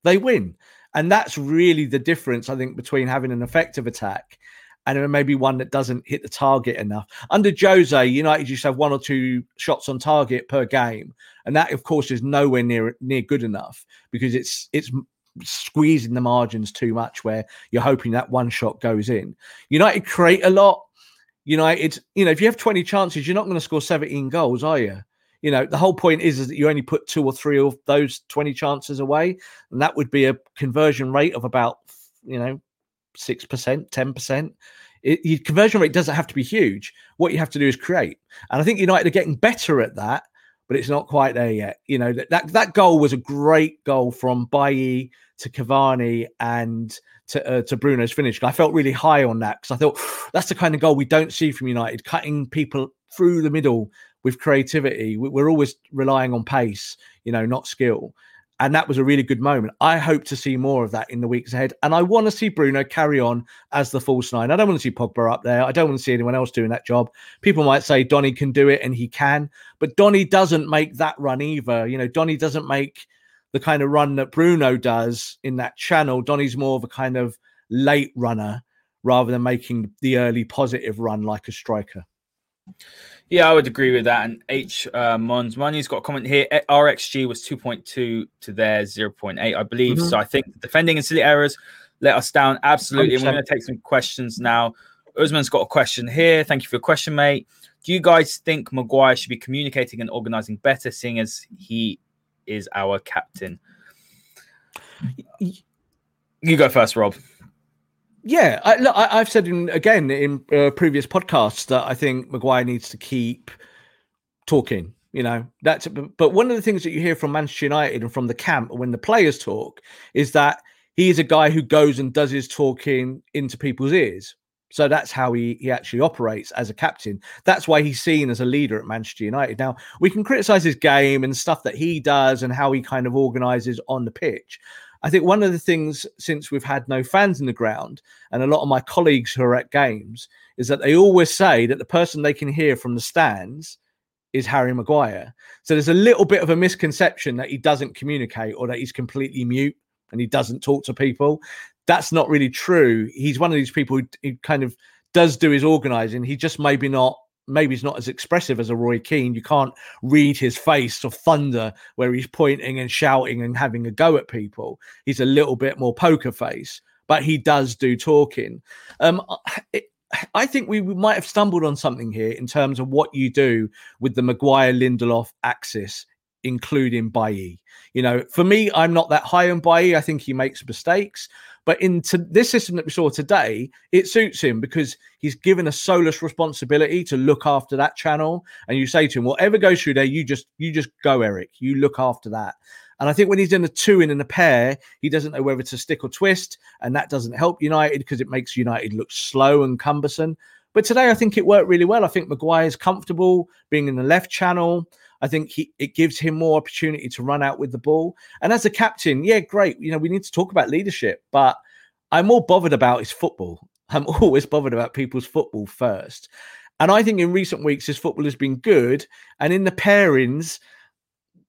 they 0.04 0.18
win. 0.18 0.56
And 0.94 1.10
that's 1.10 1.38
really 1.38 1.86
the 1.86 1.98
difference, 1.98 2.50
I 2.50 2.56
think, 2.56 2.76
between 2.76 3.08
having 3.08 3.32
an 3.32 3.42
effective 3.42 3.86
attack 3.86 4.38
and 4.86 5.12
maybe 5.12 5.34
one 5.34 5.58
that 5.58 5.70
doesn't 5.70 6.06
hit 6.06 6.22
the 6.22 6.28
target 6.28 6.76
enough. 6.76 7.06
Under 7.30 7.52
Jose, 7.58 8.06
United 8.06 8.48
used 8.48 8.62
to 8.62 8.68
have 8.68 8.76
one 8.76 8.92
or 8.92 8.98
two 8.98 9.44
shots 9.56 9.88
on 9.88 9.98
target 9.98 10.48
per 10.48 10.64
game, 10.64 11.14
and 11.46 11.54
that, 11.54 11.72
of 11.72 11.84
course, 11.84 12.10
is 12.10 12.22
nowhere 12.22 12.62
near 12.62 12.96
near 13.00 13.22
good 13.22 13.42
enough 13.42 13.84
because 14.10 14.34
it's 14.34 14.68
it's 14.72 14.90
squeezing 15.42 16.14
the 16.14 16.20
margins 16.20 16.72
too 16.72 16.94
much. 16.94 17.24
Where 17.24 17.44
you're 17.70 17.82
hoping 17.82 18.12
that 18.12 18.30
one 18.30 18.50
shot 18.50 18.80
goes 18.80 19.08
in. 19.08 19.36
United 19.68 20.06
create 20.06 20.44
a 20.44 20.50
lot. 20.50 20.82
United, 21.44 21.98
you 22.14 22.24
know, 22.24 22.30
if 22.30 22.40
you 22.40 22.46
have 22.46 22.56
20 22.56 22.84
chances, 22.84 23.26
you're 23.26 23.34
not 23.34 23.44
going 23.44 23.54
to 23.54 23.60
score 23.60 23.82
17 23.82 24.28
goals, 24.28 24.62
are 24.62 24.78
you? 24.78 24.98
You 25.40 25.50
know, 25.50 25.66
the 25.66 25.76
whole 25.76 25.94
point 25.94 26.22
is, 26.22 26.38
is 26.38 26.46
that 26.48 26.56
you 26.56 26.68
only 26.68 26.82
put 26.82 27.08
two 27.08 27.24
or 27.24 27.32
three 27.32 27.58
of 27.58 27.76
those 27.86 28.20
20 28.28 28.54
chances 28.54 29.00
away, 29.00 29.36
and 29.72 29.82
that 29.82 29.96
would 29.96 30.10
be 30.10 30.26
a 30.26 30.36
conversion 30.56 31.12
rate 31.12 31.34
of 31.34 31.42
about, 31.42 31.78
you 32.24 32.38
know, 32.38 32.60
six 33.16 33.44
percent, 33.44 33.90
ten 33.90 34.14
percent. 34.14 34.54
Your 35.02 35.40
conversion 35.40 35.80
rate 35.80 35.92
doesn't 35.92 36.14
have 36.14 36.28
to 36.28 36.34
be 36.34 36.44
huge. 36.44 36.92
What 37.16 37.32
you 37.32 37.38
have 37.38 37.50
to 37.50 37.58
do 37.58 37.66
is 37.66 37.74
create, 37.74 38.18
and 38.50 38.60
I 38.60 38.64
think 38.64 38.78
United 38.78 39.08
are 39.08 39.10
getting 39.10 39.34
better 39.34 39.80
at 39.80 39.96
that, 39.96 40.22
but 40.68 40.76
it's 40.76 40.88
not 40.88 41.08
quite 41.08 41.34
there 41.34 41.50
yet. 41.50 41.78
You 41.86 41.98
know 41.98 42.12
that 42.12 42.30
that, 42.30 42.48
that 42.52 42.74
goal 42.74 42.98
was 42.98 43.12
a 43.12 43.16
great 43.18 43.82
goal 43.84 44.10
from 44.12 44.46
Bailly 44.46 45.10
to 45.38 45.50
Cavani 45.50 46.26
and 46.40 46.96
to 47.28 47.46
uh, 47.46 47.62
to 47.62 47.76
Bruno's 47.76 48.12
finish. 48.12 48.42
I 48.42 48.52
felt 48.52 48.72
really 48.74 48.92
high 48.92 49.24
on 49.24 49.40
that 49.40 49.60
because 49.60 49.74
I 49.74 49.78
thought 49.78 49.98
that's 50.32 50.48
the 50.48 50.54
kind 50.54 50.74
of 50.74 50.80
goal 50.80 50.94
we 50.96 51.04
don't 51.04 51.32
see 51.32 51.52
from 51.52 51.68
United, 51.68 52.04
cutting 52.04 52.48
people 52.48 52.88
through 53.16 53.42
the 53.42 53.50
middle 53.50 53.90
with 54.24 54.38
creativity. 54.38 55.16
We- 55.16 55.28
We're 55.28 55.50
always 55.50 55.74
relying 55.92 56.32
on 56.32 56.44
pace, 56.44 56.96
you 57.24 57.32
know, 57.32 57.44
not 57.46 57.66
skill. 57.66 58.14
And 58.62 58.72
that 58.76 58.86
was 58.86 58.96
a 58.96 59.02
really 59.02 59.24
good 59.24 59.40
moment. 59.40 59.74
I 59.80 59.98
hope 59.98 60.22
to 60.22 60.36
see 60.36 60.56
more 60.56 60.84
of 60.84 60.92
that 60.92 61.10
in 61.10 61.20
the 61.20 61.26
weeks 61.26 61.52
ahead. 61.52 61.72
And 61.82 61.92
I 61.92 62.00
want 62.00 62.28
to 62.28 62.30
see 62.30 62.48
Bruno 62.48 62.84
carry 62.84 63.18
on 63.18 63.44
as 63.72 63.90
the 63.90 64.00
false 64.00 64.32
nine. 64.32 64.52
I 64.52 64.56
don't 64.56 64.68
want 64.68 64.78
to 64.78 64.82
see 64.82 64.94
Pogba 64.94 65.32
up 65.32 65.42
there. 65.42 65.64
I 65.64 65.72
don't 65.72 65.88
want 65.88 65.98
to 65.98 66.04
see 66.04 66.12
anyone 66.12 66.36
else 66.36 66.52
doing 66.52 66.70
that 66.70 66.86
job. 66.86 67.10
People 67.40 67.64
might 67.64 67.82
say 67.82 68.04
Donny 68.04 68.30
can 68.30 68.52
do 68.52 68.68
it, 68.68 68.80
and 68.80 68.94
he 68.94 69.08
can, 69.08 69.50
but 69.80 69.96
Donny 69.96 70.24
doesn't 70.24 70.70
make 70.70 70.94
that 70.94 71.16
run 71.18 71.42
either. 71.42 71.88
You 71.88 71.98
know, 71.98 72.06
Donny 72.06 72.36
doesn't 72.36 72.68
make 72.68 73.08
the 73.50 73.58
kind 73.58 73.82
of 73.82 73.90
run 73.90 74.14
that 74.14 74.30
Bruno 74.30 74.76
does 74.76 75.38
in 75.42 75.56
that 75.56 75.76
channel. 75.76 76.22
Donny's 76.22 76.56
more 76.56 76.76
of 76.76 76.84
a 76.84 76.88
kind 76.88 77.16
of 77.16 77.36
late 77.68 78.12
runner 78.14 78.62
rather 79.02 79.32
than 79.32 79.42
making 79.42 79.90
the 80.02 80.18
early 80.18 80.44
positive 80.44 81.00
run 81.00 81.22
like 81.22 81.48
a 81.48 81.52
striker. 81.52 82.04
Yeah, 83.32 83.48
I 83.48 83.54
would 83.54 83.66
agree 83.66 83.92
with 83.92 84.04
that. 84.04 84.26
And 84.26 84.42
H 84.50 84.86
uh, 84.92 85.16
Mons 85.16 85.56
Money's 85.56 85.88
got 85.88 85.96
a 85.96 86.00
comment 86.02 86.26
here. 86.26 86.46
RXG 86.68 87.26
was 87.26 87.42
2.2 87.42 87.84
to 87.86 88.52
their 88.52 88.82
0.8, 88.82 89.56
I 89.56 89.62
believe. 89.62 89.96
Mhm. 89.96 90.10
So 90.10 90.18
I 90.18 90.24
think 90.24 90.60
defending 90.60 90.98
and 90.98 91.04
silly 91.04 91.22
errors 91.22 91.56
let 92.00 92.14
us 92.14 92.30
down. 92.30 92.58
Absolutely. 92.62 93.14
And 93.14 93.24
we're 93.24 93.32
going 93.32 93.42
to 93.42 93.50
take 93.50 93.62
some 93.62 93.78
questions 93.78 94.38
now. 94.38 94.74
Usman's 95.16 95.48
got 95.48 95.60
a 95.60 95.66
question 95.66 96.06
here. 96.06 96.44
Thank 96.44 96.62
you 96.62 96.68
for 96.68 96.76
your 96.76 96.82
question, 96.82 97.14
mate. 97.14 97.48
Do 97.82 97.94
you 97.94 98.00
guys 98.00 98.36
think 98.36 98.70
Maguire 98.70 99.16
should 99.16 99.30
be 99.30 99.38
communicating 99.38 100.02
and 100.02 100.10
organizing 100.10 100.56
better, 100.56 100.90
seeing 100.90 101.18
as 101.18 101.46
he 101.56 101.98
is 102.46 102.68
our 102.74 102.98
captain? 102.98 103.58
You 106.42 106.56
go 106.58 106.68
first, 106.68 106.96
Rob. 106.96 107.14
Yeah, 108.24 108.60
I, 108.64 108.76
look, 108.76 108.96
I, 108.96 109.18
I've 109.18 109.28
said 109.28 109.48
in, 109.48 109.68
again 109.70 110.10
in 110.10 110.44
uh, 110.52 110.70
previous 110.70 111.06
podcasts 111.06 111.66
that 111.66 111.84
I 111.86 111.94
think 111.94 112.30
Maguire 112.30 112.64
needs 112.64 112.88
to 112.90 112.96
keep 112.96 113.50
talking. 114.46 114.94
You 115.12 115.22
know, 115.22 115.46
that's 115.62 115.86
but 115.88 116.30
one 116.30 116.50
of 116.50 116.56
the 116.56 116.62
things 116.62 116.84
that 116.84 116.90
you 116.90 117.00
hear 117.00 117.14
from 117.14 117.32
Manchester 117.32 117.66
United 117.66 118.00
and 118.02 118.12
from 118.12 118.28
the 118.28 118.34
camp 118.34 118.70
when 118.70 118.92
the 118.92 118.98
players 118.98 119.38
talk 119.38 119.80
is 120.14 120.32
that 120.32 120.62
he's 120.96 121.18
a 121.18 121.24
guy 121.24 121.50
who 121.50 121.60
goes 121.60 121.98
and 121.98 122.12
does 122.12 122.30
his 122.30 122.48
talking 122.48 123.22
into 123.34 123.58
people's 123.58 123.92
ears. 123.92 124.34
So 124.70 124.88
that's 124.88 125.12
how 125.12 125.34
he, 125.34 125.58
he 125.60 125.70
actually 125.70 126.00
operates 126.00 126.50
as 126.52 126.70
a 126.70 126.74
captain. 126.74 127.20
That's 127.44 127.68
why 127.68 127.82
he's 127.82 128.00
seen 128.00 128.30
as 128.30 128.40
a 128.40 128.46
leader 128.46 128.78
at 128.78 128.86
Manchester 128.86 129.24
United. 129.24 129.58
Now, 129.58 129.76
we 130.00 130.08
can 130.08 130.24
criticize 130.24 130.64
his 130.64 130.76
game 130.76 131.24
and 131.24 131.36
stuff 131.36 131.62
that 131.64 131.74
he 131.74 132.00
does 132.00 132.42
and 132.42 132.50
how 132.50 132.72
he 132.72 132.80
kind 132.80 133.06
of 133.06 133.14
organizes 133.14 133.78
on 133.88 134.06
the 134.06 134.10
pitch. 134.10 134.58
I 135.02 135.10
think 135.10 135.24
one 135.24 135.42
of 135.42 135.52
the 135.52 135.58
things 135.58 136.06
since 136.18 136.50
we've 136.50 136.64
had 136.64 136.88
no 136.88 137.02
fans 137.02 137.40
in 137.40 137.46
the 137.46 137.52
ground, 137.52 138.02
and 138.30 138.42
a 138.42 138.46
lot 138.46 138.62
of 138.62 138.68
my 138.68 138.80
colleagues 138.80 139.32
who 139.32 139.42
are 139.42 139.56
at 139.56 139.70
games, 139.70 140.28
is 140.56 140.68
that 140.68 140.80
they 140.80 140.94
always 140.94 141.30
say 141.30 141.66
that 141.66 141.78
the 141.78 141.84
person 141.84 142.22
they 142.22 142.34
can 142.34 142.48
hear 142.48 142.76
from 142.76 142.94
the 142.94 143.00
stands 143.00 143.78
is 144.32 144.46
Harry 144.46 144.72
Maguire. 144.72 145.34
So 145.62 145.74
there's 145.74 145.88
a 145.88 145.94
little 145.94 146.24
bit 146.24 146.42
of 146.42 146.50
a 146.50 146.56
misconception 146.56 147.36
that 147.36 147.50
he 147.50 147.58
doesn't 147.58 147.94
communicate 147.94 148.54
or 148.56 148.66
that 148.68 148.78
he's 148.78 148.92
completely 148.92 149.44
mute 149.44 149.76
and 150.10 150.20
he 150.20 150.26
doesn't 150.26 150.62
talk 150.62 150.84
to 150.84 150.94
people. 150.94 151.40
That's 151.86 152.12
not 152.12 152.28
really 152.28 152.48
true. 152.48 153.10
He's 153.12 153.38
one 153.38 153.50
of 153.50 153.56
these 153.56 153.70
people 153.70 153.98
who, 153.98 154.06
who 154.22 154.36
kind 154.42 154.62
of 154.62 154.76
does 155.12 155.36
do 155.36 155.50
his 155.50 155.64
organizing. 155.64 156.24
He 156.24 156.36
just 156.36 156.58
maybe 156.58 156.88
not 156.88 157.18
maybe 157.46 157.74
he's 157.74 157.84
not 157.84 157.98
as 157.98 158.08
expressive 158.08 158.60
as 158.60 158.70
a 158.70 158.76
Roy 158.76 158.98
Keane. 158.98 159.34
You 159.34 159.42
can't 159.42 159.72
read 160.02 160.36
his 160.36 160.56
face 160.56 161.04
of 161.04 161.14
thunder 161.14 161.72
where 161.96 162.12
he's 162.12 162.26
pointing 162.26 162.78
and 162.78 162.90
shouting 162.90 163.42
and 163.42 163.56
having 163.56 163.86
a 163.86 163.90
go 163.90 164.16
at 164.16 164.28
people. 164.28 164.80
He's 165.06 165.20
a 165.20 165.24
little 165.24 165.56
bit 165.56 165.78
more 165.78 165.94
poker 165.94 166.32
face, 166.32 166.80
but 167.06 167.22
he 167.22 167.38
does 167.38 167.74
do 167.74 167.96
talking. 167.96 168.62
Um, 169.00 169.22
it, 169.72 169.84
I 170.34 170.46
think 170.46 170.68
we 170.68 170.82
might 170.82 171.14
have 171.14 171.26
stumbled 171.26 171.64
on 171.64 171.76
something 171.76 172.12
here 172.12 172.32
in 172.32 172.46
terms 172.46 172.78
of 172.78 172.88
what 172.88 173.14
you 173.14 173.30
do 173.30 173.68
with 174.00 174.14
the 174.14 174.22
Maguire 174.22 174.72
Lindelof 174.72 175.32
axis, 175.42 176.06
including 176.44 177.08
Bailly. 177.08 177.60
You 177.94 178.02
know, 178.02 178.24
for 178.30 178.44
me, 178.44 178.70
I'm 178.74 178.92
not 178.92 179.08
that 179.10 179.22
high 179.22 179.50
on 179.50 179.60
Bailly. 179.60 179.96
I 179.96 180.00
think 180.00 180.20
he 180.20 180.32
makes 180.32 180.66
mistakes. 180.66 181.28
But 181.64 181.80
into 181.80 182.18
this 182.18 182.50
system 182.50 182.74
that 182.76 182.84
we 182.84 182.90
saw 182.90 183.08
today, 183.08 183.70
it 183.92 184.08
suits 184.08 184.40
him 184.40 184.60
because 184.60 184.96
he's 185.20 185.36
given 185.36 185.68
a 185.68 185.72
solus 185.72 186.20
responsibility 186.20 187.04
to 187.04 187.16
look 187.16 187.46
after 187.46 187.76
that 187.76 187.94
channel. 187.94 188.44
And 188.66 188.76
you 188.76 188.86
say 188.86 189.06
to 189.06 189.18
him, 189.20 189.24
whatever 189.24 189.58
goes 189.58 189.80
through 189.80 189.94
there, 189.94 190.04
you 190.04 190.24
just 190.24 190.46
you 190.58 190.72
just 190.72 190.88
go, 191.04 191.22
Eric. 191.22 191.50
You 191.60 191.76
look 191.76 191.98
after 191.98 192.30
that. 192.30 192.56
And 192.98 193.08
I 193.08 193.12
think 193.12 193.28
when 193.28 193.38
he's 193.38 193.52
in 193.52 193.64
a 193.64 193.68
two 193.68 194.00
in 194.00 194.10
in 194.10 194.20
a 194.20 194.24
pair, 194.24 194.76
he 195.00 195.08
doesn't 195.08 195.32
know 195.32 195.42
whether 195.42 195.62
to 195.62 195.78
stick 195.78 196.04
or 196.04 196.08
twist, 196.08 196.58
and 196.80 196.94
that 196.94 197.10
doesn't 197.10 197.32
help 197.32 197.62
United 197.62 197.98
because 197.98 198.20
it 198.20 198.28
makes 198.28 198.56
United 198.56 198.92
look 198.92 199.10
slow 199.10 199.62
and 199.62 199.78
cumbersome. 199.78 200.36
But 200.72 200.84
today, 200.84 201.10
I 201.10 201.14
think 201.14 201.36
it 201.36 201.46
worked 201.46 201.68
really 201.68 201.84
well. 201.84 202.04
I 202.04 202.08
think 202.08 202.28
Maguire's 202.28 202.76
comfortable 202.76 203.48
being 203.70 203.88
in 203.88 203.96
the 203.96 204.02
left 204.02 204.30
channel. 204.30 204.88
I 205.22 205.28
think 205.28 205.50
he 205.50 205.72
it 205.78 205.94
gives 205.94 206.18
him 206.18 206.34
more 206.34 206.58
opportunity 206.58 207.08
to 207.08 207.22
run 207.22 207.42
out 207.42 207.58
with 207.58 207.72
the 207.72 207.78
ball. 207.78 208.16
And 208.42 208.52
as 208.52 208.64
a 208.64 208.70
captain, 208.70 209.24
yeah, 209.24 209.40
great. 209.40 209.80
You 209.80 209.92
know, 209.92 209.98
we 209.98 210.08
need 210.08 210.24
to 210.24 210.32
talk 210.32 210.50
about 210.50 210.68
leadership, 210.68 211.22
but 211.30 211.56
I'm 212.10 212.26
more 212.26 212.44
bothered 212.44 212.72
about 212.72 212.98
his 212.98 213.12
football. 213.12 213.66
I'm 213.88 214.06
always 214.06 214.44
bothered 214.44 214.74
about 214.74 214.94
people's 214.94 215.26
football 215.26 215.66
first. 215.66 216.28
And 216.80 216.90
I 216.90 217.02
think 217.04 217.20
in 217.20 217.32
recent 217.32 217.64
weeks 217.64 217.86
his 217.86 217.98
football 217.98 218.24
has 218.24 218.34
been 218.34 218.56
good. 218.56 219.06
And 219.38 219.52
in 219.52 219.62
the 219.62 219.70
pairings 219.70 220.58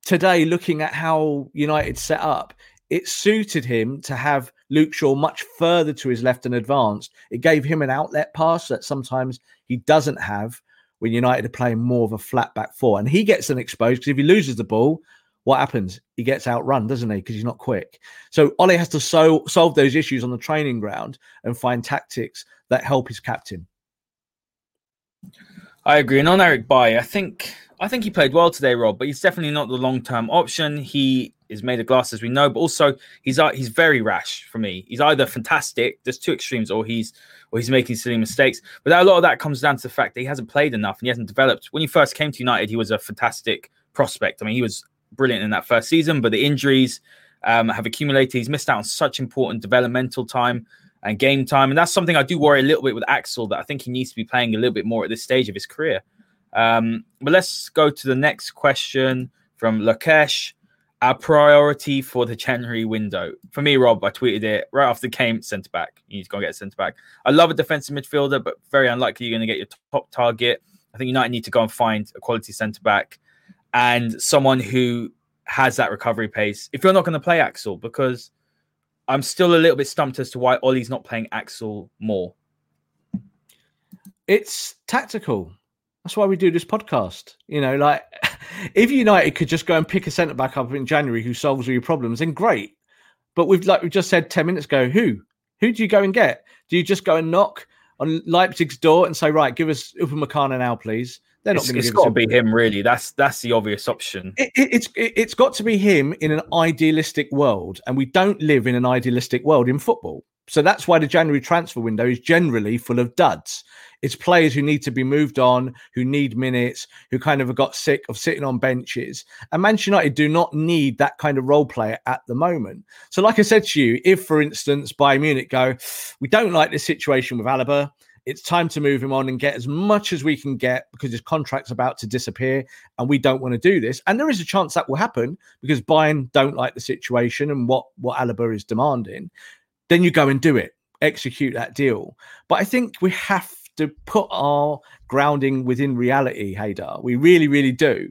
today, 0.05 0.45
looking 0.45 0.83
at 0.83 0.93
how 0.93 1.49
United 1.53 1.97
set 1.97 2.21
up, 2.21 2.53
it 2.91 3.07
suited 3.07 3.65
him 3.65 4.01
to 4.01 4.15
have 4.15 4.51
Luke 4.69 4.93
Shaw 4.93 5.15
much 5.15 5.43
further 5.57 5.93
to 5.93 6.09
his 6.09 6.21
left 6.21 6.45
and 6.45 6.53
advanced. 6.53 7.11
It 7.31 7.41
gave 7.41 7.63
him 7.63 7.81
an 7.81 7.89
outlet 7.89 8.33
pass 8.35 8.67
that 8.67 8.83
sometimes 8.83 9.39
he 9.65 9.77
doesn't 9.77 10.21
have 10.21 10.61
when 11.03 11.11
United 11.11 11.43
are 11.43 11.49
playing 11.49 11.79
more 11.79 12.05
of 12.05 12.13
a 12.13 12.17
flat 12.17 12.55
back 12.55 12.73
four. 12.73 12.97
And 12.97 13.09
he 13.09 13.25
gets 13.25 13.49
an 13.49 13.57
exposed 13.57 13.99
because 13.99 14.11
if 14.11 14.15
he 14.15 14.23
loses 14.23 14.55
the 14.55 14.63
ball, 14.63 15.01
what 15.43 15.59
happens? 15.59 15.99
He 16.15 16.23
gets 16.23 16.47
outrun, 16.47 16.87
doesn't 16.87 17.09
he? 17.09 17.17
Because 17.17 17.35
he's 17.35 17.43
not 17.43 17.57
quick. 17.57 17.99
So 18.29 18.53
Ole 18.57 18.77
has 18.77 18.87
to 18.87 19.01
so, 19.01 19.43
solve 19.45 19.75
those 19.75 19.95
issues 19.95 20.23
on 20.23 20.31
the 20.31 20.37
training 20.37 20.79
ground 20.79 21.19
and 21.43 21.57
find 21.57 21.83
tactics 21.83 22.45
that 22.69 22.85
help 22.85 23.09
his 23.09 23.19
captain. 23.19 23.67
I 25.83 25.97
agree. 25.97 26.19
And 26.19 26.29
on 26.29 26.39
Eric 26.39 26.69
Bailly, 26.69 26.97
I 26.97 27.01
think 27.01 27.53
I 27.81 27.89
think 27.89 28.05
he 28.05 28.09
played 28.09 28.31
well 28.31 28.49
today, 28.49 28.73
Rob, 28.73 28.97
but 28.97 29.07
he's 29.07 29.19
definitely 29.19 29.51
not 29.51 29.67
the 29.67 29.73
long 29.73 30.01
term 30.01 30.29
option. 30.29 30.77
He 30.77 31.33
is 31.49 31.63
made 31.63 31.81
of 31.81 31.85
glass, 31.85 32.13
as 32.13 32.21
we 32.21 32.29
know, 32.29 32.49
but 32.49 32.61
also 32.61 32.95
he's 33.23 33.39
uh, 33.39 33.51
he's 33.51 33.67
very 33.67 34.01
rash 34.01 34.45
for 34.45 34.57
me. 34.57 34.85
He's 34.87 35.01
either 35.01 35.25
fantastic, 35.25 35.99
there's 36.05 36.17
two 36.17 36.31
extremes, 36.31 36.71
or 36.71 36.85
he's 36.85 37.11
or 37.53 37.59
he's 37.59 37.69
making 37.69 37.95
silly 37.95 38.17
mistakes. 38.17 38.61
But 38.83 38.93
a 38.93 39.03
lot 39.03 39.17
of 39.17 39.21
that 39.21 39.37
comes 39.37 39.61
down 39.61 39.77
to 39.77 39.83
the 39.83 39.93
fact 39.93 40.15
that 40.15 40.21
he 40.21 40.25
hasn't 40.25 40.49
played 40.49 40.73
enough 40.73 40.97
and 40.99 41.05
he 41.05 41.09
hasn't 41.09 41.27
developed. 41.27 41.67
When 41.67 41.81
he 41.81 41.87
first 41.87 42.15
came 42.15 42.31
to 42.31 42.39
United, 42.39 42.67
he 42.67 42.75
was 42.75 42.89
a 42.89 42.97
fantastic 42.97 43.69
prospect. 43.93 44.41
I 44.41 44.45
mean, 44.45 44.55
he 44.55 44.63
was 44.63 44.83
brilliant 45.11 45.43
in 45.43 45.51
that 45.51 45.63
first 45.63 45.87
season, 45.87 46.19
but 46.19 46.31
the 46.31 46.43
injuries 46.43 46.99
um, 47.43 47.69
have 47.69 47.85
accumulated. 47.85 48.33
He's 48.33 48.49
missed 48.49 48.71
out 48.71 48.77
on 48.77 48.83
such 48.83 49.19
important 49.19 49.61
developmental 49.61 50.25
time 50.25 50.65
and 51.03 51.19
game 51.19 51.45
time, 51.45 51.69
and 51.69 51.77
that's 51.77 51.93
something 51.93 52.15
I 52.15 52.23
do 52.23 52.39
worry 52.39 52.61
a 52.61 52.63
little 52.63 52.81
bit 52.81 52.95
with 52.95 53.03
Axel. 53.07 53.45
That 53.45 53.59
I 53.59 53.63
think 53.63 53.83
he 53.83 53.91
needs 53.91 54.09
to 54.09 54.15
be 54.15 54.23
playing 54.23 54.55
a 54.55 54.57
little 54.57 54.73
bit 54.73 54.87
more 54.87 55.03
at 55.03 55.11
this 55.11 55.21
stage 55.21 55.47
of 55.47 55.53
his 55.53 55.67
career. 55.67 56.01
Um, 56.53 57.05
but 57.21 57.33
let's 57.33 57.69
go 57.69 57.91
to 57.91 58.07
the 58.07 58.15
next 58.15 58.51
question 58.51 59.29
from 59.57 59.81
Lakesh 59.81 60.53
our 61.03 61.13
priority 61.13 62.01
for 62.01 62.25
the 62.25 62.33
January 62.33 62.85
window. 62.85 63.33
For 63.51 63.61
me, 63.61 63.75
Rob, 63.75 64.01
I 64.05 64.09
tweeted 64.09 64.43
it 64.43 64.69
right 64.71 64.89
after 64.89 65.01
the 65.01 65.09
game 65.09 65.41
centre 65.41 65.69
back. 65.69 66.01
You 66.07 66.15
need 66.15 66.23
to 66.23 66.29
go 66.29 66.37
and 66.37 66.43
get 66.43 66.51
a 66.51 66.53
centre 66.53 66.77
back. 66.77 66.95
I 67.25 67.31
love 67.31 67.51
a 67.51 67.53
defensive 67.53 67.93
midfielder, 67.93 68.41
but 68.41 68.55
very 68.71 68.87
unlikely 68.87 69.25
you're 69.25 69.37
going 69.37 69.45
to 69.45 69.53
get 69.53 69.57
your 69.57 69.67
top 69.91 70.09
target. 70.11 70.63
I 70.95 70.97
think 70.97 71.09
United 71.09 71.27
need 71.27 71.43
to 71.43 71.51
go 71.51 71.61
and 71.61 71.69
find 71.69 72.09
a 72.15 72.21
quality 72.21 72.53
centre 72.53 72.79
back 72.81 73.19
and 73.73 74.21
someone 74.21 74.61
who 74.61 75.11
has 75.43 75.75
that 75.75 75.91
recovery 75.91 76.29
pace. 76.29 76.69
If 76.71 76.85
you're 76.85 76.93
not 76.93 77.03
going 77.03 77.11
to 77.11 77.19
play 77.19 77.41
Axel, 77.41 77.75
because 77.75 78.31
I'm 79.09 79.21
still 79.21 79.55
a 79.55 79.59
little 79.59 79.75
bit 79.75 79.89
stumped 79.89 80.19
as 80.19 80.29
to 80.31 80.39
why 80.39 80.57
Ole's 80.63 80.89
not 80.89 81.03
playing 81.03 81.27
Axel 81.33 81.89
more. 81.99 82.33
It's 84.27 84.75
tactical. 84.87 85.51
That's 86.03 86.17
why 86.17 86.25
we 86.25 86.35
do 86.35 86.51
this 86.51 86.65
podcast. 86.65 87.35
You 87.47 87.61
know, 87.61 87.75
like 87.75 88.03
if 88.75 88.91
United 88.91 89.35
could 89.35 89.47
just 89.47 89.65
go 89.65 89.77
and 89.77 89.87
pick 89.87 90.07
a 90.07 90.11
centre 90.11 90.33
back 90.33 90.57
up 90.57 90.73
in 90.73 90.85
January 90.85 91.23
who 91.23 91.33
solves 91.33 91.67
all 91.67 91.73
your 91.73 91.81
problems, 91.81 92.19
then 92.19 92.33
great. 92.33 92.75
But 93.35 93.47
we've 93.47 93.65
like 93.65 93.81
we 93.81 93.89
just 93.89 94.09
said 94.09 94.29
ten 94.29 94.45
minutes 94.45 94.65
ago, 94.65 94.89
who? 94.89 95.21
Who 95.61 95.71
do 95.71 95.81
you 95.81 95.87
go 95.87 96.03
and 96.03 96.13
get? 96.13 96.43
Do 96.69 96.77
you 96.77 96.83
just 96.83 97.05
go 97.05 97.15
and 97.15 97.31
knock 97.31 97.67
on 97.99 98.21
Leipzig's 98.25 98.77
door 98.77 99.05
and 99.05 99.15
say, 99.15 99.31
right, 99.31 99.55
give 99.55 99.69
us 99.69 99.93
Upamecano 100.01 100.57
now, 100.59 100.75
please? 100.75 101.21
They're 101.43 101.53
not 101.53 101.69
it's, 101.69 101.87
it's 101.87 101.91
got 101.91 102.05
to 102.05 102.11
be 102.11 102.27
him, 102.29 102.53
really. 102.53 102.81
That's 102.81 103.11
that's 103.11 103.41
the 103.41 103.51
obvious 103.51 103.87
option. 103.87 104.33
It, 104.37 104.51
it, 104.55 104.69
it's 104.73 104.87
it, 104.95 105.13
it's 105.15 105.33
got 105.33 105.53
to 105.55 105.63
be 105.63 105.77
him 105.77 106.13
in 106.21 106.31
an 106.31 106.41
idealistic 106.53 107.29
world, 107.31 107.81
and 107.85 107.97
we 107.97 108.05
don't 108.05 108.41
live 108.41 108.65
in 108.65 108.75
an 108.75 108.85
idealistic 108.85 109.43
world 109.43 109.67
in 109.67 109.77
football. 109.77 110.23
So 110.47 110.61
that's 110.61 110.87
why 110.87 110.99
the 110.99 111.07
January 111.07 111.39
transfer 111.39 111.79
window 111.79 112.07
is 112.07 112.19
generally 112.19 112.77
full 112.77 112.99
of 112.99 113.15
duds. 113.15 113.63
It's 114.01 114.15
players 114.15 114.53
who 114.53 114.61
need 114.61 114.83
to 114.83 114.91
be 114.91 115.03
moved 115.03 115.39
on, 115.39 115.73
who 115.95 116.03
need 116.03 116.37
minutes, 116.37 116.87
who 117.09 117.17
kind 117.17 117.41
of 117.41 117.55
got 117.55 117.75
sick 117.75 118.03
of 118.09 118.17
sitting 118.17 118.43
on 118.43 118.59
benches. 118.59 119.23
And 119.53 119.61
Manchester 119.61 119.91
United 119.91 120.15
do 120.15 120.27
not 120.27 120.53
need 120.53 120.97
that 120.97 121.17
kind 121.17 121.37
of 121.37 121.45
role 121.45 121.65
player 121.65 121.97
at 122.05 122.21
the 122.27 122.35
moment. 122.35 122.83
So, 123.09 123.21
like 123.21 123.39
I 123.39 123.43
said 123.43 123.63
to 123.67 123.81
you, 123.81 124.01
if, 124.03 124.25
for 124.25 124.41
instance, 124.41 124.91
Bayern 124.91 125.21
Munich 125.21 125.49
go, 125.49 125.75
we 126.19 126.27
don't 126.27 126.51
like 126.51 126.71
this 126.71 126.85
situation 126.85 127.37
with 127.37 127.47
Alaba, 127.47 127.91
it's 128.25 128.41
time 128.41 128.69
to 128.69 128.81
move 128.81 129.03
him 129.03 129.11
on 129.11 129.27
and 129.27 129.39
get 129.39 129.55
as 129.55 129.67
much 129.67 130.13
as 130.13 130.23
we 130.23 130.37
can 130.37 130.55
get 130.55 130.87
because 130.91 131.11
his 131.11 131.21
contract's 131.21 131.71
about 131.71 131.97
to 131.97 132.07
disappear 132.07 132.65
and 132.97 133.09
we 133.09 133.17
don't 133.17 133.41
want 133.41 133.53
to 133.53 133.57
do 133.57 133.81
this. 133.81 134.01
And 134.07 134.19
there 134.19 134.29
is 134.29 134.39
a 134.39 134.45
chance 134.45 134.73
that 134.73 134.87
will 134.87 134.95
happen 134.95 135.37
because 135.61 135.81
Bayern 135.81 136.31
don't 136.31 136.55
like 136.55 136.73
the 136.73 136.79
situation 136.79 137.51
and 137.51 137.67
what, 137.67 137.85
what 137.99 138.17
Alaba 138.17 138.53
is 138.55 138.63
demanding. 138.63 139.29
Then 139.89 140.03
you 140.03 140.11
go 140.11 140.29
and 140.29 140.41
do 140.41 140.57
it, 140.57 140.71
execute 141.01 141.53
that 141.53 141.75
deal. 141.75 142.17
But 142.47 142.59
I 142.59 142.63
think 142.63 142.95
we 143.01 143.11
have 143.11 143.51
to 143.77 143.89
put 144.05 144.27
our 144.31 144.79
grounding 145.07 145.65
within 145.65 145.95
reality, 145.95 146.55
Haider. 146.55 147.03
We 147.03 147.15
really, 147.15 147.47
really 147.47 147.71
do. 147.71 148.09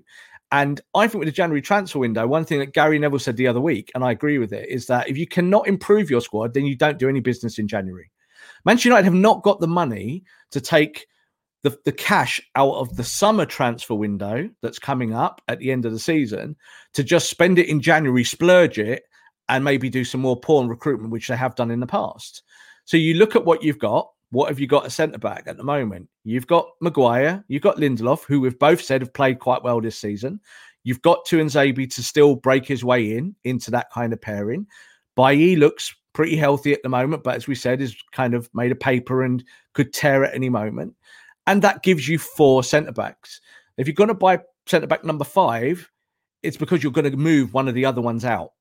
And 0.50 0.80
I 0.94 1.06
think 1.08 1.20
with 1.20 1.28
the 1.28 1.32
January 1.32 1.62
transfer 1.62 1.98
window, 1.98 2.26
one 2.26 2.44
thing 2.44 2.58
that 2.58 2.74
Gary 2.74 2.98
Neville 2.98 3.18
said 3.18 3.38
the 3.38 3.46
other 3.46 3.60
week, 3.60 3.90
and 3.94 4.04
I 4.04 4.10
agree 4.10 4.36
with 4.36 4.52
it, 4.52 4.68
is 4.68 4.86
that 4.86 5.08
if 5.08 5.16
you 5.16 5.26
cannot 5.26 5.66
improve 5.66 6.10
your 6.10 6.20
squad, 6.20 6.52
then 6.52 6.66
you 6.66 6.76
don't 6.76 6.98
do 6.98 7.08
any 7.08 7.20
business 7.20 7.58
in 7.58 7.66
January. 7.66 8.10
Manchester 8.64 8.90
United 8.90 9.06
have 9.06 9.14
not 9.14 9.42
got 9.42 9.60
the 9.60 9.66
money 9.66 10.24
to 10.50 10.60
take 10.60 11.06
the, 11.62 11.76
the 11.84 11.92
cash 11.92 12.40
out 12.54 12.74
of 12.74 12.96
the 12.96 13.04
summer 13.04 13.46
transfer 13.46 13.94
window 13.94 14.50
that's 14.60 14.78
coming 14.78 15.14
up 15.14 15.40
at 15.48 15.58
the 15.58 15.72
end 15.72 15.86
of 15.86 15.92
the 15.92 15.98
season 15.98 16.56
to 16.92 17.02
just 17.02 17.30
spend 17.30 17.58
it 17.58 17.68
in 17.68 17.80
January, 17.80 18.24
splurge 18.24 18.78
it, 18.78 19.04
and 19.52 19.62
maybe 19.62 19.90
do 19.90 20.02
some 20.02 20.22
more 20.22 20.40
porn 20.40 20.66
recruitment, 20.66 21.12
which 21.12 21.28
they 21.28 21.36
have 21.36 21.54
done 21.54 21.70
in 21.70 21.78
the 21.78 21.86
past. 21.86 22.42
So 22.86 22.96
you 22.96 23.14
look 23.14 23.36
at 23.36 23.44
what 23.44 23.62
you've 23.62 23.78
got. 23.78 24.10
What 24.30 24.48
have 24.48 24.58
you 24.58 24.66
got 24.66 24.86
a 24.86 24.90
centre 24.90 25.18
back 25.18 25.44
at 25.46 25.58
the 25.58 25.62
moment? 25.62 26.08
You've 26.24 26.46
got 26.46 26.70
Maguire, 26.80 27.44
you've 27.48 27.60
got 27.60 27.76
Lindelof, 27.76 28.24
who 28.24 28.40
we've 28.40 28.58
both 28.58 28.80
said 28.80 29.02
have 29.02 29.12
played 29.12 29.40
quite 29.40 29.62
well 29.62 29.78
this 29.78 29.98
season. 29.98 30.40
You've 30.84 31.02
got 31.02 31.26
Tuanzebe 31.26 31.94
to 31.94 32.02
still 32.02 32.34
break 32.34 32.66
his 32.66 32.82
way 32.82 33.18
in 33.18 33.36
into 33.44 33.70
that 33.72 33.90
kind 33.92 34.10
of 34.14 34.22
pairing. 34.22 34.66
Bailly 35.16 35.56
looks 35.56 35.94
pretty 36.14 36.34
healthy 36.34 36.72
at 36.72 36.82
the 36.82 36.88
moment, 36.88 37.24
but 37.24 37.34
as 37.34 37.46
we 37.46 37.54
said, 37.54 37.82
is 37.82 37.94
kind 38.12 38.32
of 38.32 38.48
made 38.54 38.72
a 38.72 38.76
paper 38.76 39.22
and 39.22 39.44
could 39.74 39.92
tear 39.92 40.24
at 40.24 40.34
any 40.34 40.48
moment. 40.48 40.94
And 41.46 41.60
that 41.60 41.82
gives 41.82 42.08
you 42.08 42.18
four 42.18 42.64
centre 42.64 42.92
backs. 42.92 43.38
If 43.76 43.86
you're 43.86 43.94
going 43.94 44.08
to 44.08 44.14
buy 44.14 44.40
centre 44.64 44.86
back 44.86 45.04
number 45.04 45.24
five, 45.24 45.90
it's 46.42 46.56
because 46.56 46.82
you're 46.82 46.90
going 46.90 47.10
to 47.10 47.16
move 47.18 47.52
one 47.52 47.68
of 47.68 47.74
the 47.74 47.84
other 47.84 48.00
ones 48.00 48.24
out. 48.24 48.52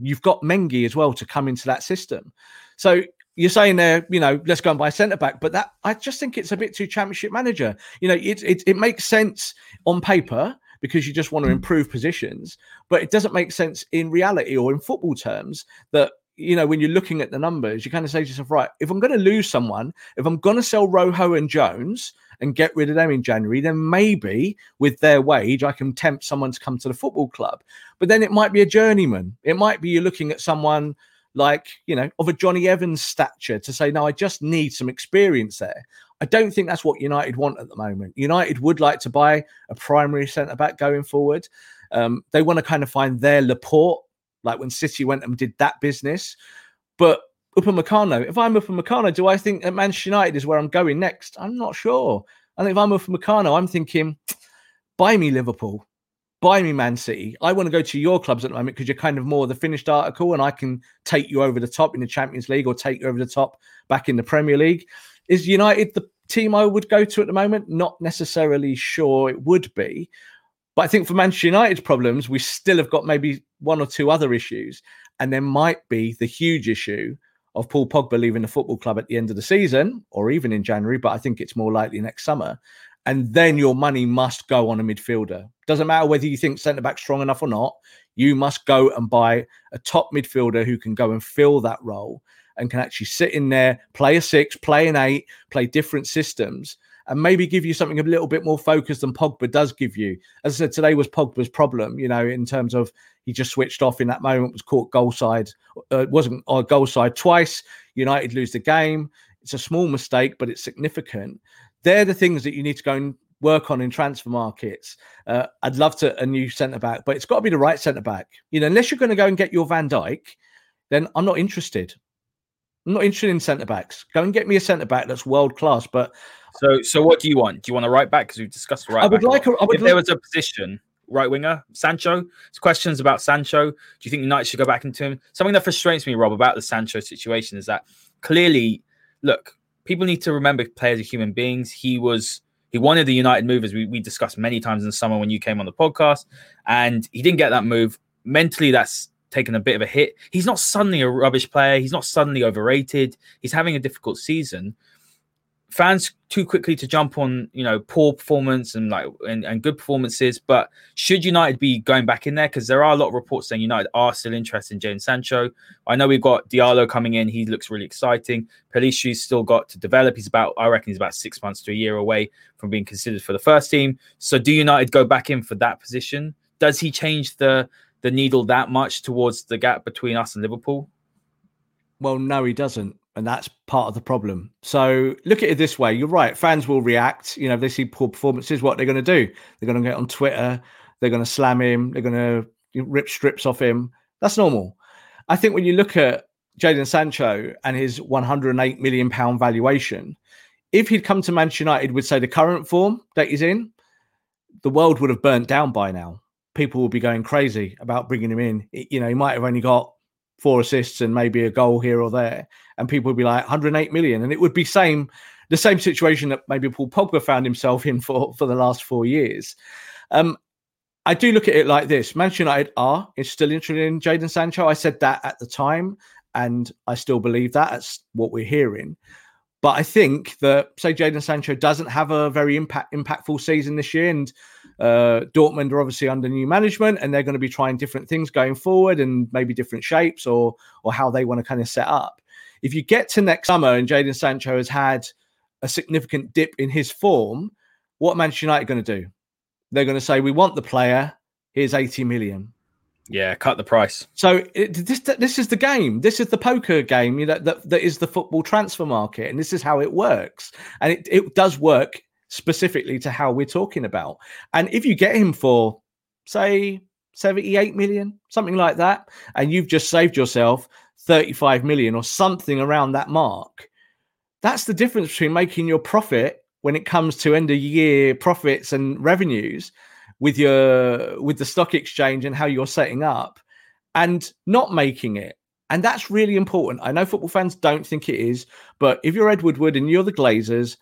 You've 0.00 0.22
got 0.22 0.42
Mengi 0.42 0.84
as 0.84 0.96
well 0.96 1.12
to 1.12 1.26
come 1.26 1.48
into 1.48 1.66
that 1.66 1.82
system. 1.82 2.32
So 2.76 3.02
you're 3.36 3.50
saying 3.50 3.76
there, 3.76 4.06
you 4.10 4.20
know, 4.20 4.40
let's 4.46 4.60
go 4.60 4.70
and 4.70 4.78
buy 4.78 4.88
a 4.88 4.92
centre 4.92 5.16
back, 5.16 5.40
but 5.40 5.52
that 5.52 5.70
I 5.82 5.94
just 5.94 6.20
think 6.20 6.38
it's 6.38 6.52
a 6.52 6.56
bit 6.56 6.74
too 6.74 6.86
championship 6.86 7.32
manager. 7.32 7.76
You 8.00 8.08
know, 8.08 8.14
it, 8.14 8.42
it 8.42 8.62
it 8.66 8.76
makes 8.76 9.04
sense 9.04 9.54
on 9.84 10.00
paper 10.00 10.56
because 10.80 11.06
you 11.06 11.14
just 11.14 11.32
want 11.32 11.44
to 11.44 11.50
hmm. 11.50 11.56
improve 11.56 11.90
positions, 11.90 12.58
but 12.88 13.02
it 13.02 13.10
doesn't 13.10 13.34
make 13.34 13.52
sense 13.52 13.84
in 13.92 14.10
reality 14.10 14.56
or 14.56 14.72
in 14.72 14.78
football 14.78 15.14
terms 15.14 15.64
that 15.92 16.12
you 16.36 16.56
know 16.56 16.66
when 16.66 16.80
you're 16.80 16.90
looking 16.90 17.20
at 17.20 17.30
the 17.30 17.38
numbers, 17.38 17.84
you 17.84 17.90
kind 17.90 18.04
of 18.04 18.10
say 18.10 18.22
to 18.22 18.28
yourself, 18.28 18.50
right, 18.50 18.70
if 18.80 18.90
I'm 18.90 19.00
going 19.00 19.12
to 19.12 19.18
lose 19.18 19.48
someone, 19.48 19.92
if 20.16 20.26
I'm 20.26 20.38
going 20.38 20.56
to 20.56 20.62
sell 20.62 20.86
Rojo 20.86 21.34
and 21.34 21.48
Jones 21.48 22.12
and 22.40 22.56
get 22.56 22.74
rid 22.74 22.90
of 22.90 22.96
them 22.96 23.10
in 23.10 23.22
January, 23.22 23.60
then 23.60 23.88
maybe 23.88 24.56
with 24.78 24.98
their 25.00 25.22
wage, 25.22 25.62
I 25.62 25.72
can 25.72 25.92
tempt 25.92 26.24
someone 26.24 26.52
to 26.52 26.60
come 26.60 26.78
to 26.78 26.88
the 26.88 26.94
football 26.94 27.28
club. 27.28 27.62
But 27.98 28.08
then 28.08 28.22
it 28.22 28.32
might 28.32 28.52
be 28.52 28.60
a 28.60 28.66
journeyman. 28.66 29.36
It 29.44 29.56
might 29.56 29.80
be 29.80 29.90
you're 29.90 30.02
looking 30.02 30.32
at 30.32 30.40
someone 30.40 30.96
like, 31.34 31.68
you 31.86 31.96
know, 31.96 32.10
of 32.18 32.28
a 32.28 32.32
Jonny 32.32 32.68
Evans 32.68 33.02
stature 33.02 33.58
to 33.58 33.72
say, 33.72 33.90
no, 33.90 34.06
I 34.06 34.12
just 34.12 34.42
need 34.42 34.72
some 34.72 34.88
experience 34.88 35.58
there. 35.58 35.84
I 36.20 36.26
don't 36.26 36.52
think 36.52 36.68
that's 36.68 36.84
what 36.84 37.00
United 37.00 37.36
want 37.36 37.58
at 37.58 37.68
the 37.68 37.76
moment. 37.76 38.16
United 38.16 38.60
would 38.60 38.80
like 38.80 39.00
to 39.00 39.10
buy 39.10 39.44
a 39.68 39.74
primary 39.74 40.26
centre 40.26 40.56
back 40.56 40.78
going 40.78 41.02
forward. 41.02 41.48
Um, 41.90 42.24
they 42.30 42.42
want 42.42 42.58
to 42.58 42.62
kind 42.62 42.82
of 42.82 42.90
find 42.90 43.20
their 43.20 43.42
Laporte, 43.42 44.03
like 44.44 44.60
when 44.60 44.70
City 44.70 45.04
went 45.04 45.24
and 45.24 45.36
did 45.36 45.54
that 45.58 45.80
business. 45.80 46.36
But 46.98 47.20
Upamecano, 47.58 48.28
if 48.28 48.38
I'm 48.38 48.54
Upamecano, 48.54 49.12
do 49.12 49.26
I 49.26 49.36
think 49.36 49.62
that 49.62 49.74
Manchester 49.74 50.10
United 50.10 50.36
is 50.36 50.46
where 50.46 50.58
I'm 50.58 50.68
going 50.68 50.98
next? 50.98 51.36
I'm 51.38 51.56
not 51.56 51.74
sure. 51.74 52.24
Think 52.58 52.70
if 52.70 52.76
I'm 52.76 52.90
Upamecano, 52.90 53.56
I'm 53.56 53.66
thinking, 53.66 54.16
buy 54.96 55.16
me 55.16 55.30
Liverpool, 55.30 55.86
buy 56.40 56.62
me 56.62 56.72
Man 56.72 56.96
City. 56.96 57.36
I 57.40 57.52
want 57.52 57.66
to 57.66 57.72
go 57.72 57.82
to 57.82 57.98
your 57.98 58.20
clubs 58.20 58.44
at 58.44 58.50
the 58.50 58.56
moment 58.56 58.76
because 58.76 58.86
you're 58.86 58.96
kind 58.96 59.18
of 59.18 59.24
more 59.24 59.46
the 59.46 59.54
finished 59.54 59.88
article, 59.88 60.32
and 60.32 60.42
I 60.42 60.50
can 60.50 60.82
take 61.04 61.30
you 61.30 61.42
over 61.42 61.58
the 61.58 61.66
top 61.68 61.94
in 61.94 62.00
the 62.00 62.06
Champions 62.06 62.48
League 62.48 62.66
or 62.66 62.74
take 62.74 63.00
you 63.00 63.08
over 63.08 63.18
the 63.18 63.26
top 63.26 63.60
back 63.88 64.08
in 64.08 64.16
the 64.16 64.22
Premier 64.22 64.56
League. 64.56 64.86
Is 65.28 65.48
United 65.48 65.94
the 65.94 66.08
team 66.28 66.54
I 66.54 66.64
would 66.64 66.88
go 66.88 67.04
to 67.04 67.20
at 67.20 67.26
the 67.26 67.32
moment? 67.32 67.68
Not 67.68 68.00
necessarily 68.00 68.74
sure 68.74 69.30
it 69.30 69.42
would 69.42 69.72
be. 69.74 70.10
But 70.76 70.82
I 70.82 70.88
think 70.88 71.06
for 71.06 71.14
Manchester 71.14 71.46
United's 71.46 71.80
problems, 71.80 72.28
we 72.28 72.40
still 72.40 72.78
have 72.78 72.90
got 72.90 73.06
maybe 73.06 73.42
one 73.64 73.80
or 73.80 73.86
two 73.86 74.10
other 74.10 74.32
issues. 74.32 74.82
And 75.20 75.32
there 75.32 75.40
might 75.40 75.88
be 75.88 76.14
the 76.18 76.26
huge 76.26 76.68
issue 76.68 77.16
of 77.54 77.68
Paul 77.68 77.88
Pogba 77.88 78.18
leaving 78.18 78.42
the 78.42 78.48
football 78.48 78.76
club 78.76 78.98
at 78.98 79.06
the 79.06 79.16
end 79.16 79.30
of 79.30 79.36
the 79.36 79.42
season 79.42 80.04
or 80.10 80.30
even 80.30 80.52
in 80.52 80.64
January, 80.64 80.98
but 80.98 81.12
I 81.12 81.18
think 81.18 81.40
it's 81.40 81.56
more 81.56 81.72
likely 81.72 82.00
next 82.00 82.24
summer. 82.24 82.58
And 83.06 83.32
then 83.32 83.58
your 83.58 83.74
money 83.74 84.06
must 84.06 84.48
go 84.48 84.70
on 84.70 84.80
a 84.80 84.82
midfielder. 84.82 85.48
Doesn't 85.66 85.86
matter 85.86 86.06
whether 86.06 86.26
you 86.26 86.36
think 86.36 86.58
centre 86.58 86.80
back 86.80 86.98
strong 86.98 87.20
enough 87.20 87.42
or 87.42 87.48
not, 87.48 87.74
you 88.16 88.34
must 88.34 88.66
go 88.66 88.90
and 88.90 89.10
buy 89.10 89.46
a 89.72 89.78
top 89.78 90.08
midfielder 90.12 90.64
who 90.64 90.78
can 90.78 90.94
go 90.94 91.12
and 91.12 91.22
fill 91.22 91.60
that 91.60 91.78
role 91.82 92.22
and 92.56 92.70
can 92.70 92.80
actually 92.80 93.06
sit 93.06 93.32
in 93.32 93.48
there, 93.48 93.80
play 93.92 94.16
a 94.16 94.20
six, 94.20 94.56
play 94.56 94.88
an 94.88 94.96
eight, 94.96 95.26
play 95.50 95.66
different 95.66 96.06
systems, 96.06 96.78
and 97.06 97.20
maybe 97.20 97.46
give 97.46 97.64
you 97.64 97.74
something 97.74 98.00
a 98.00 98.02
little 98.02 98.26
bit 98.26 98.44
more 98.44 98.58
focused 98.58 99.02
than 99.02 99.12
Pogba 99.12 99.50
does 99.50 99.72
give 99.72 99.96
you. 99.96 100.16
As 100.44 100.54
I 100.54 100.64
said, 100.64 100.72
today 100.72 100.94
was 100.94 101.08
Pogba's 101.08 101.48
problem, 101.48 101.98
you 101.98 102.08
know, 102.08 102.26
in 102.26 102.46
terms 102.46 102.74
of 102.74 102.90
he 103.26 103.32
just 103.32 103.52
switched 103.52 103.82
off 103.82 104.00
in 104.00 104.08
that 104.08 104.22
moment, 104.22 104.52
was 104.52 104.62
caught 104.62 104.90
goal 104.90 105.12
side, 105.12 105.50
uh, 105.90 106.06
wasn't 106.10 106.42
on 106.46 106.64
goal 106.64 106.86
side 106.86 107.16
twice. 107.16 107.62
United 107.94 108.34
lose 108.34 108.52
the 108.52 108.58
game. 108.58 109.10
It's 109.42 109.54
a 109.54 109.58
small 109.58 109.86
mistake, 109.86 110.36
but 110.38 110.48
it's 110.48 110.64
significant. 110.64 111.40
They're 111.82 112.04
the 112.04 112.14
things 112.14 112.42
that 112.44 112.54
you 112.54 112.62
need 112.62 112.78
to 112.78 112.82
go 112.82 112.94
and 112.94 113.14
work 113.40 113.70
on 113.70 113.82
in 113.82 113.90
transfer 113.90 114.30
markets. 114.30 114.96
Uh, 115.26 115.46
I'd 115.62 115.76
love 115.76 115.96
to 115.96 116.18
a 116.20 116.26
new 116.26 116.48
centre 116.48 116.78
back, 116.78 117.04
but 117.04 117.16
it's 117.16 117.26
got 117.26 117.36
to 117.36 117.42
be 117.42 117.50
the 117.50 117.58
right 117.58 117.78
centre 117.78 118.00
back. 118.00 118.28
You 118.50 118.60
know, 118.60 118.66
unless 118.66 118.90
you're 118.90 118.98
going 118.98 119.10
to 119.10 119.16
go 119.16 119.26
and 119.26 119.36
get 119.36 119.52
your 119.52 119.66
Van 119.66 119.88
Dijk, 119.88 120.20
then 120.90 121.08
I'm 121.14 121.24
not 121.24 121.38
interested. 121.38 121.94
I'm 122.86 122.94
not 122.94 123.04
interested 123.04 123.30
in 123.30 123.40
centre 123.40 123.66
backs. 123.66 124.04
Go 124.14 124.22
and 124.22 124.32
get 124.32 124.48
me 124.48 124.56
a 124.56 124.60
centre 124.60 124.86
back 124.86 125.08
that's 125.08 125.26
world 125.26 125.56
class. 125.56 125.86
But 125.86 126.12
so, 126.56 126.82
so 126.82 127.02
what 127.02 127.20
do 127.20 127.28
you 127.28 127.36
want? 127.36 127.62
Do 127.62 127.70
you 127.70 127.74
want 127.74 127.86
a 127.86 127.90
right 127.90 128.10
back? 128.10 128.28
Because 128.28 128.40
we've 128.40 128.50
discussed 128.50 128.88
right. 128.88 129.04
I 129.04 129.06
would 129.06 129.22
like. 129.22 129.46
A, 129.46 129.50
I 129.50 129.64
would 129.64 129.76
if 129.76 129.82
there 129.82 129.96
was 129.96 130.08
a 130.08 130.16
position, 130.16 130.80
right 131.08 131.28
winger, 131.28 131.64
Sancho. 131.72 132.24
It's 132.48 132.58
questions 132.58 133.00
about 133.00 133.20
Sancho. 133.20 133.70
Do 133.70 133.76
you 134.02 134.10
think 134.10 134.22
United 134.22 134.46
should 134.46 134.58
go 134.58 134.64
back 134.64 134.84
into 134.84 135.04
him? 135.04 135.20
Something 135.32 135.54
that 135.54 135.64
frustrates 135.64 136.06
me, 136.06 136.14
Rob, 136.14 136.32
about 136.32 136.54
the 136.54 136.62
Sancho 136.62 137.00
situation 137.00 137.58
is 137.58 137.66
that 137.66 137.84
clearly, 138.20 138.82
look, 139.22 139.56
people 139.84 140.06
need 140.06 140.22
to 140.22 140.32
remember 140.32 140.64
players 140.64 141.00
are 141.00 141.04
human 141.04 141.32
beings. 141.32 141.70
He 141.70 141.98
was. 141.98 142.40
He 142.70 142.78
wanted 142.78 143.06
the 143.06 143.14
United 143.14 143.44
move, 143.46 143.62
as 143.62 143.72
we, 143.72 143.86
we 143.86 144.00
discussed 144.00 144.36
many 144.36 144.58
times 144.58 144.82
in 144.82 144.88
the 144.88 144.92
summer 144.92 145.16
when 145.16 145.30
you 145.30 145.38
came 145.38 145.60
on 145.60 145.66
the 145.66 145.72
podcast, 145.72 146.26
and 146.66 147.08
he 147.12 147.22
didn't 147.22 147.38
get 147.38 147.50
that 147.50 147.64
move. 147.64 148.00
Mentally, 148.24 148.72
that's 148.72 149.10
taken 149.30 149.54
a 149.54 149.60
bit 149.60 149.76
of 149.76 149.82
a 149.82 149.86
hit. 149.86 150.14
He's 150.30 150.46
not 150.46 150.58
suddenly 150.58 151.00
a 151.00 151.08
rubbish 151.08 151.50
player. 151.50 151.78
He's 151.78 151.92
not 151.92 152.04
suddenly 152.04 152.42
overrated. 152.42 153.16
He's 153.42 153.52
having 153.52 153.76
a 153.76 153.78
difficult 153.78 154.16
season. 154.16 154.74
Fans 155.74 156.12
too 156.28 156.46
quickly 156.46 156.76
to 156.76 156.86
jump 156.86 157.18
on, 157.18 157.50
you 157.52 157.64
know, 157.64 157.80
poor 157.80 158.12
performance 158.12 158.76
and 158.76 158.90
like 158.90 159.06
and, 159.28 159.44
and 159.44 159.60
good 159.60 159.76
performances. 159.76 160.38
But 160.38 160.70
should 160.94 161.24
United 161.24 161.58
be 161.58 161.80
going 161.80 162.06
back 162.06 162.28
in 162.28 162.36
there? 162.36 162.46
Because 162.46 162.68
there 162.68 162.84
are 162.84 162.92
a 162.92 162.96
lot 162.96 163.08
of 163.08 163.14
reports 163.14 163.48
saying 163.48 163.60
United 163.60 163.88
are 163.92 164.14
still 164.14 164.34
interested 164.34 164.74
in 164.74 164.78
Jadon 164.78 165.02
Sancho. 165.02 165.50
I 165.88 165.96
know 165.96 166.06
we've 166.06 166.20
got 166.20 166.48
Diallo 166.48 166.88
coming 166.88 167.14
in. 167.14 167.26
He 167.26 167.44
looks 167.44 167.70
really 167.70 167.84
exciting. 167.84 168.48
Pellistri's 168.72 169.20
still 169.20 169.42
got 169.42 169.68
to 169.70 169.78
develop. 169.80 170.14
He's 170.14 170.28
about, 170.28 170.54
I 170.58 170.68
reckon, 170.68 170.92
he's 170.92 170.96
about 170.96 171.12
six 171.12 171.42
months 171.42 171.60
to 171.62 171.72
a 171.72 171.74
year 171.74 171.96
away 171.96 172.30
from 172.56 172.70
being 172.70 172.84
considered 172.84 173.24
for 173.24 173.32
the 173.32 173.40
first 173.40 173.68
team. 173.68 173.98
So 174.18 174.38
do 174.38 174.52
United 174.52 174.92
go 174.92 175.04
back 175.04 175.28
in 175.28 175.42
for 175.42 175.56
that 175.56 175.80
position? 175.80 176.36
Does 176.60 176.78
he 176.78 176.92
change 176.92 177.36
the 177.36 177.68
the 178.02 178.12
needle 178.12 178.44
that 178.44 178.70
much 178.70 179.02
towards 179.02 179.42
the 179.42 179.58
gap 179.58 179.84
between 179.84 180.16
us 180.16 180.36
and 180.36 180.42
Liverpool? 180.42 180.88
Well, 181.98 182.20
no, 182.20 182.44
he 182.44 182.52
doesn't. 182.52 182.96
And 183.16 183.26
that's 183.26 183.48
part 183.66 183.88
of 183.88 183.94
the 183.94 184.00
problem. 184.00 184.50
So 184.62 185.14
look 185.24 185.42
at 185.42 185.48
it 185.48 185.58
this 185.58 185.78
way. 185.78 185.92
You're 185.92 186.08
right. 186.08 186.36
Fans 186.36 186.66
will 186.66 186.82
react. 186.82 187.36
You 187.36 187.48
know, 187.48 187.54
if 187.54 187.60
they 187.60 187.68
see 187.68 187.84
poor 187.84 188.08
performances, 188.08 188.60
what 188.60 188.76
they're 188.76 188.86
going 188.86 188.96
to 188.96 189.02
do? 189.02 189.32
They're 189.60 189.72
going 189.72 189.82
to 189.82 189.88
get 189.88 189.96
on 189.96 190.08
Twitter. 190.08 190.60
They're 191.00 191.10
going 191.10 191.22
to 191.22 191.30
slam 191.30 191.60
him. 191.60 191.92
They're 191.92 192.02
going 192.02 192.14
to 192.14 192.82
rip 192.82 193.08
strips 193.08 193.46
off 193.46 193.62
him. 193.62 193.92
That's 194.20 194.36
normal. 194.36 194.76
I 195.28 195.36
think 195.36 195.54
when 195.54 195.64
you 195.64 195.74
look 195.74 195.96
at 195.96 196.24
Jadon 196.58 196.86
Sancho 196.86 197.54
and 197.62 197.76
his 197.76 198.00
108 198.00 198.80
million 198.80 199.10
pound 199.10 199.38
valuation, 199.38 200.16
if 200.72 200.88
he'd 200.88 201.04
come 201.04 201.22
to 201.22 201.32
Manchester 201.32 201.64
United 201.64 201.92
with, 201.92 202.06
say, 202.06 202.18
the 202.18 202.26
current 202.26 202.66
form 202.66 203.00
that 203.14 203.28
he's 203.28 203.42
in, 203.42 203.70
the 204.62 204.70
world 204.70 205.00
would 205.00 205.10
have 205.10 205.22
burnt 205.22 205.46
down 205.46 205.70
by 205.70 205.92
now 205.92 206.20
people 206.54 206.82
would 206.82 206.90
be 206.90 207.00
going 207.00 207.22
crazy 207.22 207.76
about 207.80 208.08
bringing 208.08 208.30
him 208.30 208.38
in. 208.38 208.68
You 208.72 209.00
know, 209.00 209.08
he 209.08 209.14
might 209.14 209.34
have 209.34 209.44
only 209.44 209.60
got 209.60 209.92
four 210.38 210.60
assists 210.60 211.00
and 211.00 211.14
maybe 211.14 211.44
a 211.44 211.50
goal 211.50 211.80
here 211.80 212.00
or 212.00 212.10
there, 212.10 212.48
and 212.78 212.88
people 212.88 213.10
would 213.10 213.16
be 213.16 213.24
like 213.24 213.44
108 213.44 213.92
million, 213.92 214.22
and 214.22 214.32
it 214.32 214.40
would 214.40 214.54
be 214.54 214.64
same 214.64 215.10
the 215.50 215.56
same 215.56 215.78
situation 215.78 216.30
that 216.30 216.42
maybe 216.48 216.70
Paul 216.70 216.88
Pogba 216.88 217.22
found 217.22 217.46
himself 217.46 217.86
in 217.86 218.00
for 218.00 218.34
for 218.34 218.46
the 218.46 218.54
last 218.54 218.84
four 218.84 219.06
years. 219.06 219.56
Um, 220.10 220.36
I 221.06 221.14
do 221.14 221.32
look 221.32 221.48
at 221.48 221.56
it 221.56 221.66
like 221.66 221.88
this: 221.88 222.16
Manchester 222.16 222.44
United 222.44 222.72
are 222.76 223.08
is 223.16 223.30
still 223.30 223.52
interested 223.52 223.86
in 223.86 224.00
Jadon 224.00 224.30
Sancho. 224.30 224.66
I 224.66 224.74
said 224.74 225.00
that 225.00 225.24
at 225.24 225.38
the 225.38 225.46
time, 225.46 225.96
and 226.34 226.70
I 226.86 226.94
still 226.94 227.20
believe 227.20 227.52
that. 227.52 227.70
That's 227.70 228.00
what 228.14 228.32
we're 228.32 228.44
hearing. 228.44 228.96
But 229.64 229.78
I 229.78 229.82
think 229.82 230.36
that 230.40 230.72
say 230.78 230.92
Jadon 230.92 231.22
Sancho 231.22 231.54
doesn't 231.54 231.86
have 231.86 232.10
a 232.10 232.28
very 232.28 232.56
impact 232.56 232.92
impactful 232.92 233.40
season 233.40 233.76
this 233.76 233.94
year, 233.94 234.10
and 234.10 234.32
uh, 234.78 235.20
Dortmund 235.32 235.72
are 235.72 235.80
obviously 235.80 236.08
under 236.08 236.28
new 236.28 236.46
management, 236.46 236.98
and 237.00 237.14
they're 237.14 237.22
going 237.22 237.34
to 237.34 237.38
be 237.38 237.48
trying 237.48 237.76
different 237.76 238.08
things 238.08 238.30
going 238.30 238.54
forward, 238.54 239.00
and 239.00 239.28
maybe 239.32 239.54
different 239.54 239.84
shapes 239.84 240.26
or 240.26 240.54
or 240.82 240.92
how 240.92 241.10
they 241.10 241.24
want 241.24 241.38
to 241.38 241.44
kind 241.44 241.60
of 241.60 241.68
set 241.68 241.88
up. 241.88 242.20
If 242.64 242.74
you 242.74 242.82
get 242.82 243.10
to 243.10 243.22
next 243.22 243.46
summer 243.46 243.74
and 243.74 243.86
Jadon 243.86 244.16
Sancho 244.16 244.56
has 244.56 244.68
had 244.68 245.06
a 245.62 245.68
significant 245.68 246.32
dip 246.32 246.50
in 246.58 246.70
his 246.70 246.90
form, 246.90 247.50
what 247.98 248.16
Manchester 248.16 248.46
United 248.46 248.66
going 248.66 248.82
to 248.82 249.00
do? 249.00 249.06
They're 249.70 249.84
going 249.84 249.96
to 249.96 250.00
say, 250.00 250.20
"We 250.20 250.32
want 250.32 250.56
the 250.56 250.62
player. 250.62 251.12
Here's 251.52 251.74
80 251.74 252.04
million. 252.04 252.52
Yeah, 253.08 253.34
cut 253.34 253.58
the 253.58 253.64
price. 253.64 254.06
So 254.14 254.42
it, 254.54 254.72
this 254.86 255.00
this 255.00 255.38
is 255.38 255.48
the 255.48 255.56
game. 255.56 256.00
This 256.00 256.20
is 256.20 256.28
the 256.28 256.38
poker 256.38 256.80
game. 256.80 257.18
You 257.18 257.26
know 257.26 257.38
that 257.38 257.68
that 257.68 257.82
is 257.82 257.98
the 257.98 258.06
football 258.06 258.42
transfer 258.42 258.86
market, 258.86 259.28
and 259.28 259.38
this 259.38 259.52
is 259.52 259.62
how 259.62 259.80
it 259.80 259.92
works. 259.92 260.52
And 260.80 260.92
it, 260.92 261.06
it 261.10 261.34
does 261.34 261.58
work 261.58 262.02
specifically 262.28 262.98
to 263.00 263.10
how 263.10 263.30
we're 263.30 263.44
talking 263.44 263.84
about. 263.84 264.16
And 264.54 264.72
if 264.72 264.86
you 264.86 264.94
get 264.94 265.16
him 265.16 265.34
for 265.34 265.82
say 266.24 266.80
78 267.14 267.76
million, 267.76 268.18
something 268.30 268.56
like 268.56 268.78
that, 268.78 269.08
and 269.34 269.52
you've 269.52 269.68
just 269.68 269.90
saved 269.90 270.16
yourself 270.16 270.66
35 271.00 271.64
million 271.64 271.94
or 271.94 272.04
something 272.04 272.60
around 272.60 272.92
that 272.92 273.08
mark, 273.08 273.68
that's 274.42 274.64
the 274.64 274.74
difference 274.74 275.08
between 275.08 275.32
making 275.32 275.66
your 275.66 275.78
profit 275.78 276.44
when 276.62 276.76
it 276.76 276.86
comes 276.86 277.16
to 277.18 277.34
end 277.34 277.50
of 277.50 277.58
year 277.58 278.14
profits 278.14 278.72
and 278.72 279.02
revenues 279.02 279.72
with 280.20 280.38
your 280.38 281.20
with 281.22 281.38
the 281.38 281.44
stock 281.44 281.74
exchange 281.74 282.24
and 282.24 282.34
how 282.34 282.46
you're 282.46 282.66
setting 282.66 283.02
up 283.02 283.38
and 283.94 284.32
not 284.46 284.72
making 284.72 285.16
it. 285.16 285.36
And 285.70 285.82
that's 285.82 286.10
really 286.10 286.36
important. 286.36 286.82
I 286.84 286.92
know 286.92 287.04
football 287.04 287.28
fans 287.28 287.54
don't 287.54 287.86
think 287.86 288.08
it 288.08 288.16
is 288.16 288.46
but 288.78 289.00
if 289.02 289.14
you're 289.14 289.30
ed 289.30 289.42
woodward 289.42 289.76
and 289.76 289.90
you're 289.90 290.02
the 290.02 290.12
glazers 290.12 290.76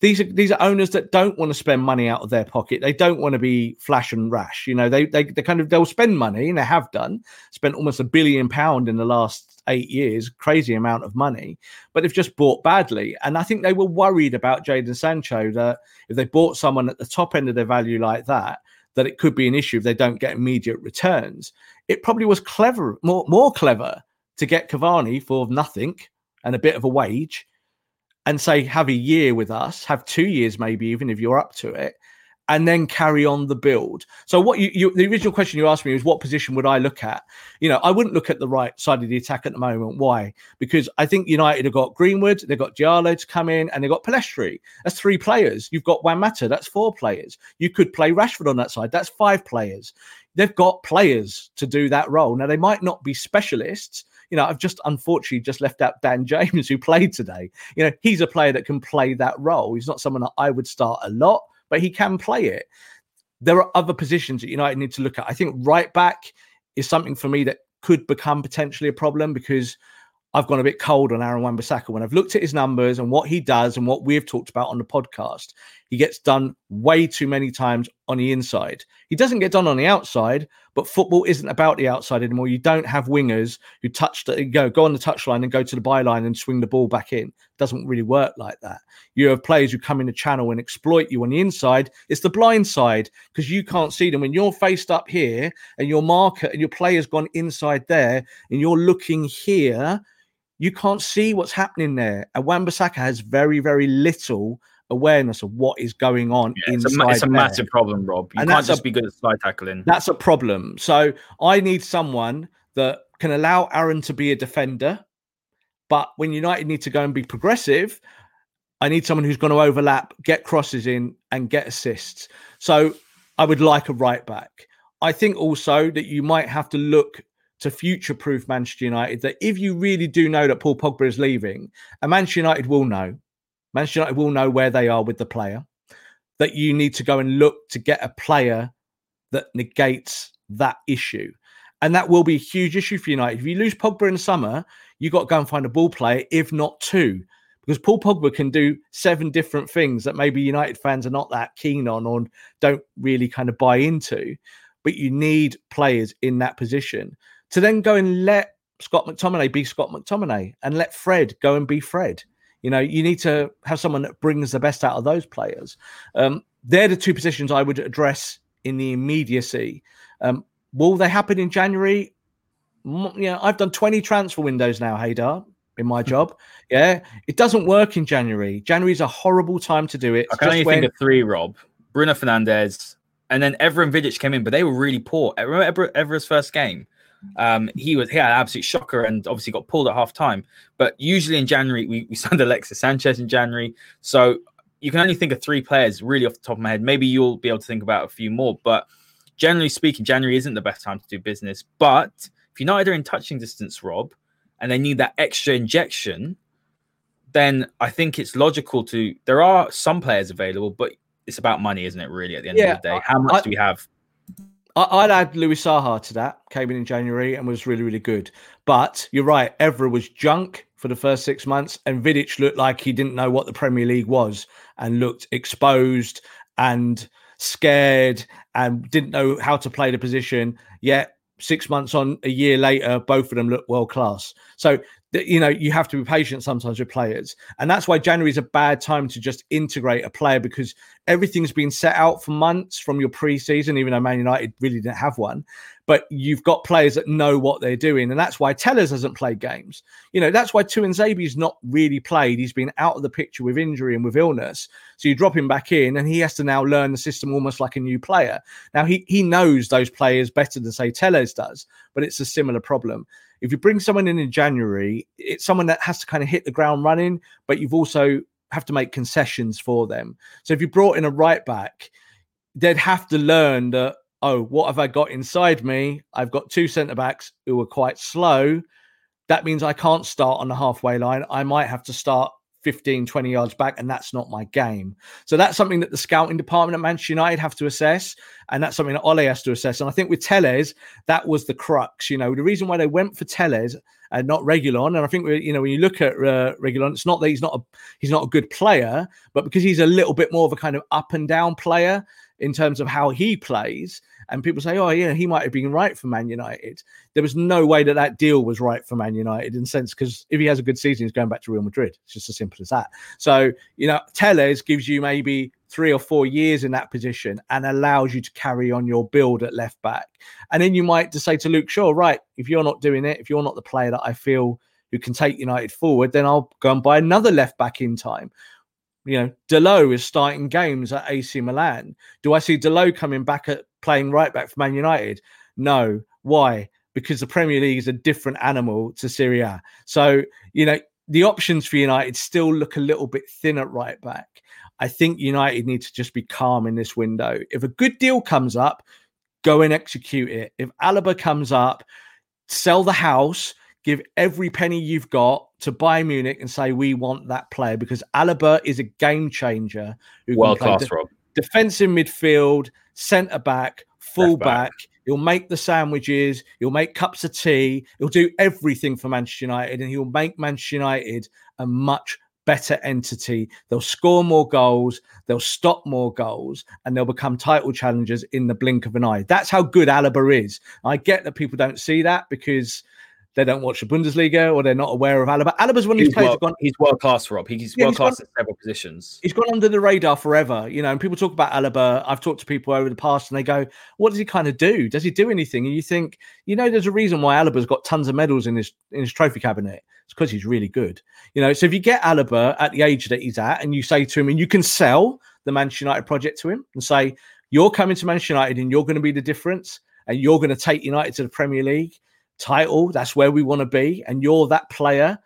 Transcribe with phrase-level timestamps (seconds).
[0.00, 2.80] these are these are owners that don't want to spend money out of their pocket.
[2.80, 4.66] They don't want to be flash and rash.
[4.66, 7.74] You know they they, they kind of they'll spend money and they have done spent
[7.74, 11.58] almost a billion pound in the last eight years crazy amount of money
[11.92, 15.78] but they've just bought badly and i think they were worried about jadon sancho that
[16.08, 18.60] if they bought someone at the top end of their value like that
[18.98, 21.52] that it could be an issue if they don't get immediate returns.
[21.86, 24.02] It probably was clever, more more clever
[24.38, 26.00] to get Cavani for nothing
[26.42, 27.46] and a bit of a wage
[28.26, 31.54] and say have a year with us, have two years maybe even if you're up
[31.56, 31.94] to it,
[32.48, 34.06] and then carry on the build.
[34.26, 36.78] So what you, you the original question you asked me was what position would I
[36.78, 37.22] look at?
[37.60, 39.98] You know, I wouldn't look at the right side of the attack at the moment.
[39.98, 40.32] Why?
[40.58, 43.90] Because I think United have got Greenwood, they've got Diallo to come in, and they've
[43.90, 44.60] got Pellistri.
[44.84, 45.68] That's three players.
[45.70, 47.38] You've got Juan Mata, that's four players.
[47.58, 49.92] You could play Rashford on that side, that's five players.
[50.34, 52.36] They've got players to do that role.
[52.36, 54.04] Now they might not be specialists.
[54.30, 57.50] You know, I've just unfortunately just left out Dan James, who played today.
[57.76, 59.74] You know, he's a player that can play that role.
[59.74, 62.66] He's not someone that I would start a lot but he can play it.
[63.40, 65.26] There are other positions that United need to look at.
[65.28, 66.32] I think right back
[66.76, 69.76] is something for me that could become potentially a problem because
[70.34, 71.88] I've gone a bit cold on Aaron Wan-Bissaka.
[71.88, 74.68] When I've looked at his numbers and what he does and what we've talked about
[74.68, 75.54] on the podcast,
[75.90, 78.84] he gets done way too many times on the inside.
[79.08, 82.46] He doesn't get done on the outside, but football isn't about the outside anymore.
[82.46, 85.74] You don't have wingers who touch the go go on the touchline and go to
[85.74, 87.28] the byline and swing the ball back in.
[87.28, 88.80] It doesn't really work like that.
[89.14, 91.90] You have players who come in the channel and exploit you on the inside.
[92.08, 95.88] It's the blind side because you can't see them when you're faced up here and
[95.88, 100.02] your marker and your player's gone inside there and you're looking here
[100.58, 102.26] you can't see what's happening there.
[102.34, 104.60] And Wan-Bissaka has very, very little
[104.90, 106.92] awareness of what is going on yeah, inside.
[106.92, 108.32] It's a, it's a massive problem, Rob.
[108.34, 109.82] You And can't that's a- just be good at slide tackling.
[109.86, 110.76] That's a problem.
[110.78, 115.04] So I need someone that can allow Aaron to be a defender,
[115.88, 118.00] but when United need to go and be progressive,
[118.80, 122.28] I need someone who's going to overlap, get crosses in, and get assists.
[122.58, 122.94] So
[123.36, 124.68] I would like a right back.
[125.02, 127.20] I think also that you might have to look
[127.60, 131.18] to future proof Manchester United that if you really do know that Paul Pogba is
[131.18, 131.70] leaving,
[132.00, 133.18] and Manchester United will know,
[133.74, 135.64] Manchester United will know where they are with the player,
[136.38, 138.70] that you need to go and look to get a player
[139.32, 141.30] that negates that issue.
[141.80, 143.40] And that will be a huge issue for United.
[143.40, 144.64] If you lose Pogba in the summer,
[144.98, 147.22] you've got to go and find a ball player, if not two.
[147.64, 151.54] Because Paul Pogba can do seven different things that maybe United fans are not that
[151.56, 152.24] keen on or
[152.60, 154.34] don't really kind of buy into.
[154.84, 157.14] But you need players in that position
[157.50, 161.66] to then go and let Scott McTominay be Scott McTominay and let Fred go and
[161.66, 162.22] be Fred.
[162.62, 165.76] You know, you need to have someone that brings the best out of those players.
[166.14, 169.82] Um, they're the two positions I would address in the immediacy.
[170.20, 172.12] Um, will they happen in January?
[172.84, 175.44] Mm, Yeah, I've done 20 transfer windows now, Haider,
[175.78, 176.36] in my job.
[176.70, 178.60] Yeah, it doesn't work in January.
[178.60, 180.26] January is a horrible time to do it.
[180.32, 181.56] I can only when- think of three, Rob.
[181.92, 182.96] Bruno Fernandes,
[183.30, 185.32] and then Evra and Vidic came in, but they were really poor.
[185.38, 186.86] Remember Evra, Evra's first game?
[187.36, 190.44] Um, he was he had an absolute shocker and obviously got pulled at half time.
[190.76, 193.74] But usually in January, we, we signed Alexis Sanchez in January.
[194.00, 194.38] So
[194.80, 196.82] you can only think of three players really off the top of my head.
[196.82, 198.58] Maybe you'll be able to think about a few more.
[198.62, 198.86] But
[199.36, 201.64] generally speaking, January isn't the best time to do business.
[201.78, 202.12] But
[202.52, 204.12] if United are in touching distance, Rob,
[204.60, 206.36] and they need that extra injection,
[207.32, 209.14] then I think it's logical to.
[209.24, 210.92] There are some players available, but
[211.26, 212.08] it's about money, isn't it?
[212.10, 213.86] Really, at the end Yeah, of the day, how much I- do we have?
[214.78, 216.40] I, I'd add Louis Saha to that.
[216.50, 218.30] Came in in January and was really, really good.
[218.64, 219.58] But you're right.
[219.58, 223.30] Evra was junk for the first six months, and Vidic looked like he didn't know
[223.30, 224.46] what the Premier League was
[224.78, 226.20] and looked exposed
[226.58, 227.08] and
[227.38, 228.24] scared
[228.54, 230.56] and didn't know how to play the position.
[230.80, 234.32] Yet six months on, a year later, both of them look world class.
[234.56, 234.78] So
[235.12, 238.36] you know you have to be patient sometimes with players, and that's why January is
[238.36, 240.74] a bad time to just integrate a player because
[241.06, 244.96] everything's been set out for months from your preseason, even though Man United really didn't
[244.96, 245.44] have one.
[245.86, 249.38] But you've got players that know what they're doing, and that's why Telles hasn't played
[249.38, 249.82] games
[250.12, 252.38] You know, that's why Tuanzebe's not really played.
[252.38, 254.68] He's been out of the picture with injury and with illness.
[254.98, 257.60] So you drop him back in, and he has to now learn the system almost
[257.60, 258.40] like a new player.
[258.74, 262.60] Now he he knows those players better than say Telles does, but it's a similar
[262.60, 263.06] problem.
[263.40, 266.44] If you bring someone in in January, it's someone that has to kind of hit
[266.44, 268.20] the ground running, but you've also
[268.50, 270.16] have to make concessions for them.
[270.42, 271.90] So if you brought in a right back,
[272.54, 276.02] they'd have to learn that, oh, what have I got inside me?
[276.14, 278.62] I've got two centre backs who are quite slow.
[279.28, 281.24] That means I can't start on the halfway line.
[281.30, 282.32] I might have to start
[282.62, 284.96] 15, 20 yards back, and that's not my game.
[285.26, 288.16] So that's something that the scouting department at Manchester United have to assess,
[288.50, 289.80] and that's something that Ole has to assess.
[289.80, 290.74] And I think with Telles,
[291.06, 292.10] that was the crux.
[292.10, 293.76] You know, the reason why they went for Telles
[294.10, 297.06] and not Regulon, and I think you know when you look at uh, Regulon, it's
[297.06, 300.14] not that he's not a he's not a good player, but because he's a little
[300.14, 302.04] bit more of a kind of up and down player
[302.40, 304.00] in terms of how he plays.
[304.30, 306.82] And people say, oh, yeah, he might have been right for Man United.
[307.14, 310.26] There was no way that that deal was right for Man United in sense because
[310.30, 311.96] if he has a good season, he's going back to Real Madrid.
[312.04, 312.90] It's just as simple as that.
[313.16, 317.66] So, you know, Telles gives you maybe three or four years in that position and
[317.66, 320.06] allows you to carry on your build at left back.
[320.52, 323.20] And then you might just say to Luke Shaw, right, if you're not doing it,
[323.20, 324.60] if you're not the player that I feel
[324.92, 328.30] who can take United forward, then I'll go and buy another left back in time
[329.04, 331.96] You know, Dalot is starting games at AC Milan.
[332.22, 335.20] Do I see Dalot coming back at playing right back for Man United?
[335.56, 336.00] No.
[336.22, 336.68] Why?
[336.94, 339.62] Because the Premier League is a different animal to Serie A.
[339.86, 340.22] So,
[340.52, 340.78] you know,
[341.08, 344.42] the options for United still look a little bit thin at right back.
[344.80, 347.38] I think United need to just be calm in this window.
[347.50, 348.82] If a good deal comes up,
[349.42, 350.52] go and execute it.
[350.58, 351.82] If Alaba comes up,
[352.48, 353.54] sell the house,
[353.84, 358.02] give every penny you've got to Bayern Munich and say we want that player because
[358.14, 359.96] Alaba is a game changer.
[360.28, 361.08] World class, de- Rob.
[361.34, 364.72] Defensive midfield, centre back, full back.
[365.06, 366.44] He'll make the sandwiches.
[366.60, 367.86] He'll make cups of tea.
[367.98, 373.48] He'll do everything for Manchester United, and he'll make Manchester United a much better entity.
[373.68, 375.00] They'll score more goals.
[375.26, 379.24] They'll stop more goals, and they'll become title challengers in the blink of an eye.
[379.28, 380.60] That's how good Alaba is.
[380.84, 382.82] I get that people don't see that because
[383.34, 385.56] they don't watch the Bundesliga or they're not aware of Alaba.
[385.58, 386.36] Alaba's one of these players.
[386.40, 387.46] Gone, he's world class, Rob.
[387.46, 389.20] He's yeah, world class in several positions.
[389.22, 390.90] He's gone under the radar forever, you know.
[390.90, 392.02] And people talk about Alaba.
[392.06, 393.66] I've talked to people over the past, and they go,
[393.98, 394.88] "What does he kind of do?
[394.88, 397.84] Does he do anything?" And you think, you know, there's a reason why Alaba's got
[397.84, 399.84] tons of medals in his in his trophy cabinet.
[400.04, 401.00] It's because he's really good,
[401.34, 401.52] you know.
[401.52, 404.20] So if you get Alaba at the age that he's at, and you say to
[404.20, 407.14] him, and you can sell the Manchester United project to him, and say,
[407.50, 410.48] "You're coming to Manchester United, and you're going to be the difference." And you're going
[410.48, 411.92] to take United to the Premier League
[412.38, 412.90] title.
[412.90, 414.04] That's where we want to be.
[414.06, 415.18] And you're that player.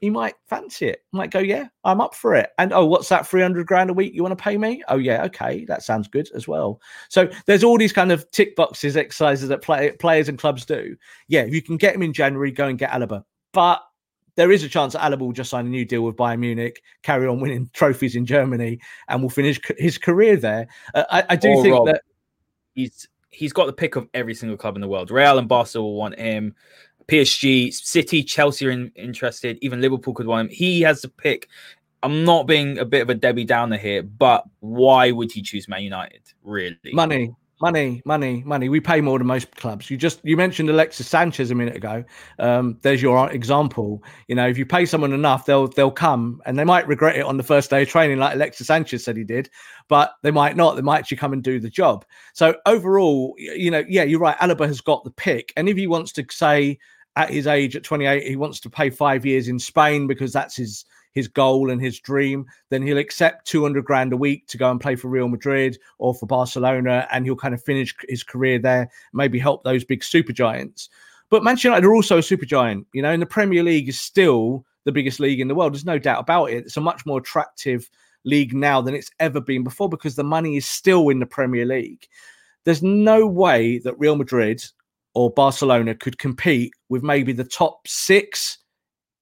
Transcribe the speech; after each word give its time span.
He 0.00 0.10
might 0.10 0.34
fancy 0.48 0.88
it. 0.88 1.04
Might 1.12 1.30
go, 1.30 1.38
yeah, 1.38 1.68
I'm 1.84 2.00
up 2.00 2.14
for 2.14 2.34
it. 2.34 2.50
And 2.58 2.72
oh, 2.72 2.84
what's 2.84 3.08
that? 3.08 3.26
300 3.26 3.66
grand 3.66 3.88
a 3.88 3.94
week 3.94 4.12
you 4.12 4.22
want 4.22 4.36
to 4.36 4.42
pay 4.42 4.58
me? 4.58 4.82
Oh, 4.88 4.98
yeah, 4.98 5.24
okay. 5.24 5.64
That 5.64 5.82
sounds 5.82 6.08
good 6.08 6.28
as 6.34 6.46
well. 6.46 6.80
So 7.08 7.30
there's 7.46 7.64
all 7.64 7.78
these 7.78 7.92
kind 7.92 8.12
of 8.12 8.30
tick 8.30 8.54
boxes 8.54 8.96
exercises 8.96 9.48
that 9.48 9.62
play, 9.62 9.92
players 9.92 10.28
and 10.28 10.38
clubs 10.38 10.66
do. 10.66 10.96
Yeah, 11.28 11.42
if 11.42 11.54
you 11.54 11.62
can 11.62 11.78
get 11.78 11.94
him 11.94 12.02
in 12.02 12.12
January, 12.12 12.50
go 12.50 12.66
and 12.66 12.78
get 12.78 12.90
Alaba. 12.90 13.24
But 13.52 13.80
there 14.36 14.50
is 14.52 14.62
a 14.62 14.68
chance 14.68 14.92
that 14.92 15.02
Alaba 15.02 15.20
will 15.20 15.32
just 15.32 15.50
sign 15.50 15.66
a 15.66 15.70
new 15.70 15.84
deal 15.84 16.02
with 16.02 16.16
Bayern 16.16 16.40
Munich, 16.40 16.82
carry 17.02 17.26
on 17.26 17.40
winning 17.40 17.70
trophies 17.72 18.16
in 18.16 18.26
Germany, 18.26 18.80
and 19.08 19.22
will 19.22 19.30
finish 19.30 19.60
his 19.78 19.96
career 19.96 20.36
there. 20.36 20.66
Uh, 20.94 21.04
I, 21.10 21.24
I, 21.30 21.36
do 21.36 21.50
or 21.50 21.62
think 21.62 21.74
Rob, 21.74 21.86
that 21.86 22.02
he's 22.74 23.08
he's 23.34 23.52
got 23.52 23.66
the 23.66 23.72
pick 23.72 23.96
of 23.96 24.08
every 24.14 24.34
single 24.34 24.56
club 24.56 24.76
in 24.76 24.80
the 24.80 24.88
world. 24.88 25.10
Real 25.10 25.38
and 25.38 25.48
Barcelona 25.48 25.88
will 25.88 25.96
want 25.96 26.18
him. 26.18 26.54
PSG, 27.08 27.72
City, 27.72 28.22
Chelsea 28.22 28.66
are 28.66 28.70
in, 28.70 28.90
interested. 28.94 29.58
Even 29.60 29.80
Liverpool 29.80 30.14
could 30.14 30.26
want 30.26 30.48
him. 30.48 30.56
He 30.56 30.80
has 30.82 31.02
the 31.02 31.08
pick. 31.08 31.48
I'm 32.02 32.24
not 32.24 32.46
being 32.46 32.78
a 32.78 32.84
bit 32.84 33.02
of 33.02 33.10
a 33.10 33.14
Debbie 33.14 33.44
Downer 33.44 33.76
here, 33.76 34.02
but 34.02 34.44
why 34.60 35.10
would 35.10 35.32
he 35.32 35.42
choose 35.42 35.68
Man 35.68 35.82
United? 35.82 36.22
Really? 36.42 36.76
Money. 36.92 37.34
Money, 37.64 38.02
money, 38.04 38.42
money. 38.44 38.68
We 38.68 38.78
pay 38.78 39.00
more 39.00 39.16
than 39.16 39.26
most 39.26 39.56
clubs. 39.56 39.88
You 39.88 39.96
just 39.96 40.20
you 40.22 40.36
mentioned 40.36 40.68
Alexis 40.68 41.08
Sanchez 41.08 41.50
a 41.50 41.54
minute 41.54 41.74
ago. 41.74 42.04
Um, 42.38 42.76
there's 42.82 43.00
your 43.00 43.30
example. 43.30 44.04
You 44.28 44.34
know, 44.34 44.46
if 44.46 44.58
you 44.58 44.66
pay 44.66 44.84
someone 44.84 45.14
enough, 45.14 45.46
they'll 45.46 45.68
they'll 45.68 45.90
come, 45.90 46.42
and 46.44 46.58
they 46.58 46.64
might 46.64 46.86
regret 46.86 47.16
it 47.16 47.24
on 47.24 47.38
the 47.38 47.42
first 47.42 47.70
day 47.70 47.80
of 47.80 47.88
training, 47.88 48.18
like 48.18 48.34
Alexis 48.34 48.66
Sanchez 48.66 49.02
said 49.02 49.16
he 49.16 49.24
did, 49.24 49.48
but 49.88 50.12
they 50.20 50.30
might 50.30 50.56
not. 50.56 50.76
They 50.76 50.82
might 50.82 50.98
actually 50.98 51.16
come 51.16 51.32
and 51.32 51.42
do 51.42 51.58
the 51.58 51.70
job. 51.70 52.04
So 52.34 52.54
overall, 52.66 53.34
you 53.38 53.70
know, 53.70 53.82
yeah, 53.88 54.02
you're 54.02 54.20
right. 54.20 54.36
Alaba 54.40 54.66
has 54.66 54.82
got 54.82 55.02
the 55.02 55.10
pick, 55.10 55.50
and 55.56 55.66
if 55.66 55.78
he 55.78 55.86
wants 55.86 56.12
to 56.12 56.26
say 56.30 56.78
at 57.16 57.30
his 57.30 57.46
age 57.46 57.76
at 57.76 57.84
28 57.84 58.26
he 58.26 58.36
wants 58.36 58.60
to 58.60 58.68
pay 58.68 58.90
five 58.90 59.24
years 59.24 59.48
in 59.48 59.58
Spain 59.58 60.06
because 60.06 60.32
that's 60.32 60.56
his 60.56 60.84
his 61.14 61.28
goal 61.28 61.70
and 61.70 61.80
his 61.80 62.00
dream, 62.00 62.44
then 62.68 62.82
he'll 62.82 62.98
accept 62.98 63.46
200 63.46 63.84
grand 63.84 64.12
a 64.12 64.16
week 64.16 64.46
to 64.48 64.58
go 64.58 64.70
and 64.70 64.80
play 64.80 64.96
for 64.96 65.08
Real 65.08 65.28
Madrid 65.28 65.78
or 65.98 66.14
for 66.14 66.26
Barcelona, 66.26 67.06
and 67.10 67.24
he'll 67.24 67.36
kind 67.36 67.54
of 67.54 67.62
finish 67.62 67.94
his 68.08 68.22
career 68.22 68.58
there, 68.58 68.90
maybe 69.12 69.38
help 69.38 69.64
those 69.64 69.84
big 69.84 70.02
super 70.02 70.32
giants. 70.32 70.90
But 71.30 71.44
Manchester 71.44 71.68
United 71.68 71.86
are 71.86 71.94
also 71.94 72.18
a 72.18 72.22
super 72.22 72.46
giant, 72.46 72.86
you 72.92 73.02
know, 73.02 73.10
and 73.10 73.22
the 73.22 73.26
Premier 73.26 73.62
League 73.62 73.88
is 73.88 74.00
still 74.00 74.64
the 74.84 74.92
biggest 74.92 75.20
league 75.20 75.40
in 75.40 75.48
the 75.48 75.54
world. 75.54 75.72
There's 75.72 75.86
no 75.86 75.98
doubt 75.98 76.20
about 76.20 76.46
it. 76.50 76.64
It's 76.64 76.76
a 76.76 76.80
much 76.80 77.06
more 77.06 77.18
attractive 77.18 77.88
league 78.24 78.54
now 78.54 78.80
than 78.80 78.94
it's 78.94 79.10
ever 79.20 79.40
been 79.40 79.64
before 79.64 79.88
because 79.88 80.16
the 80.16 80.24
money 80.24 80.56
is 80.56 80.66
still 80.66 81.08
in 81.08 81.20
the 81.20 81.26
Premier 81.26 81.64
League. 81.64 82.06
There's 82.64 82.82
no 82.82 83.26
way 83.26 83.78
that 83.78 83.98
Real 83.98 84.16
Madrid 84.16 84.64
or 85.14 85.30
Barcelona 85.30 85.94
could 85.94 86.18
compete 86.18 86.72
with 86.88 87.02
maybe 87.02 87.32
the 87.32 87.44
top 87.44 87.86
six 87.86 88.58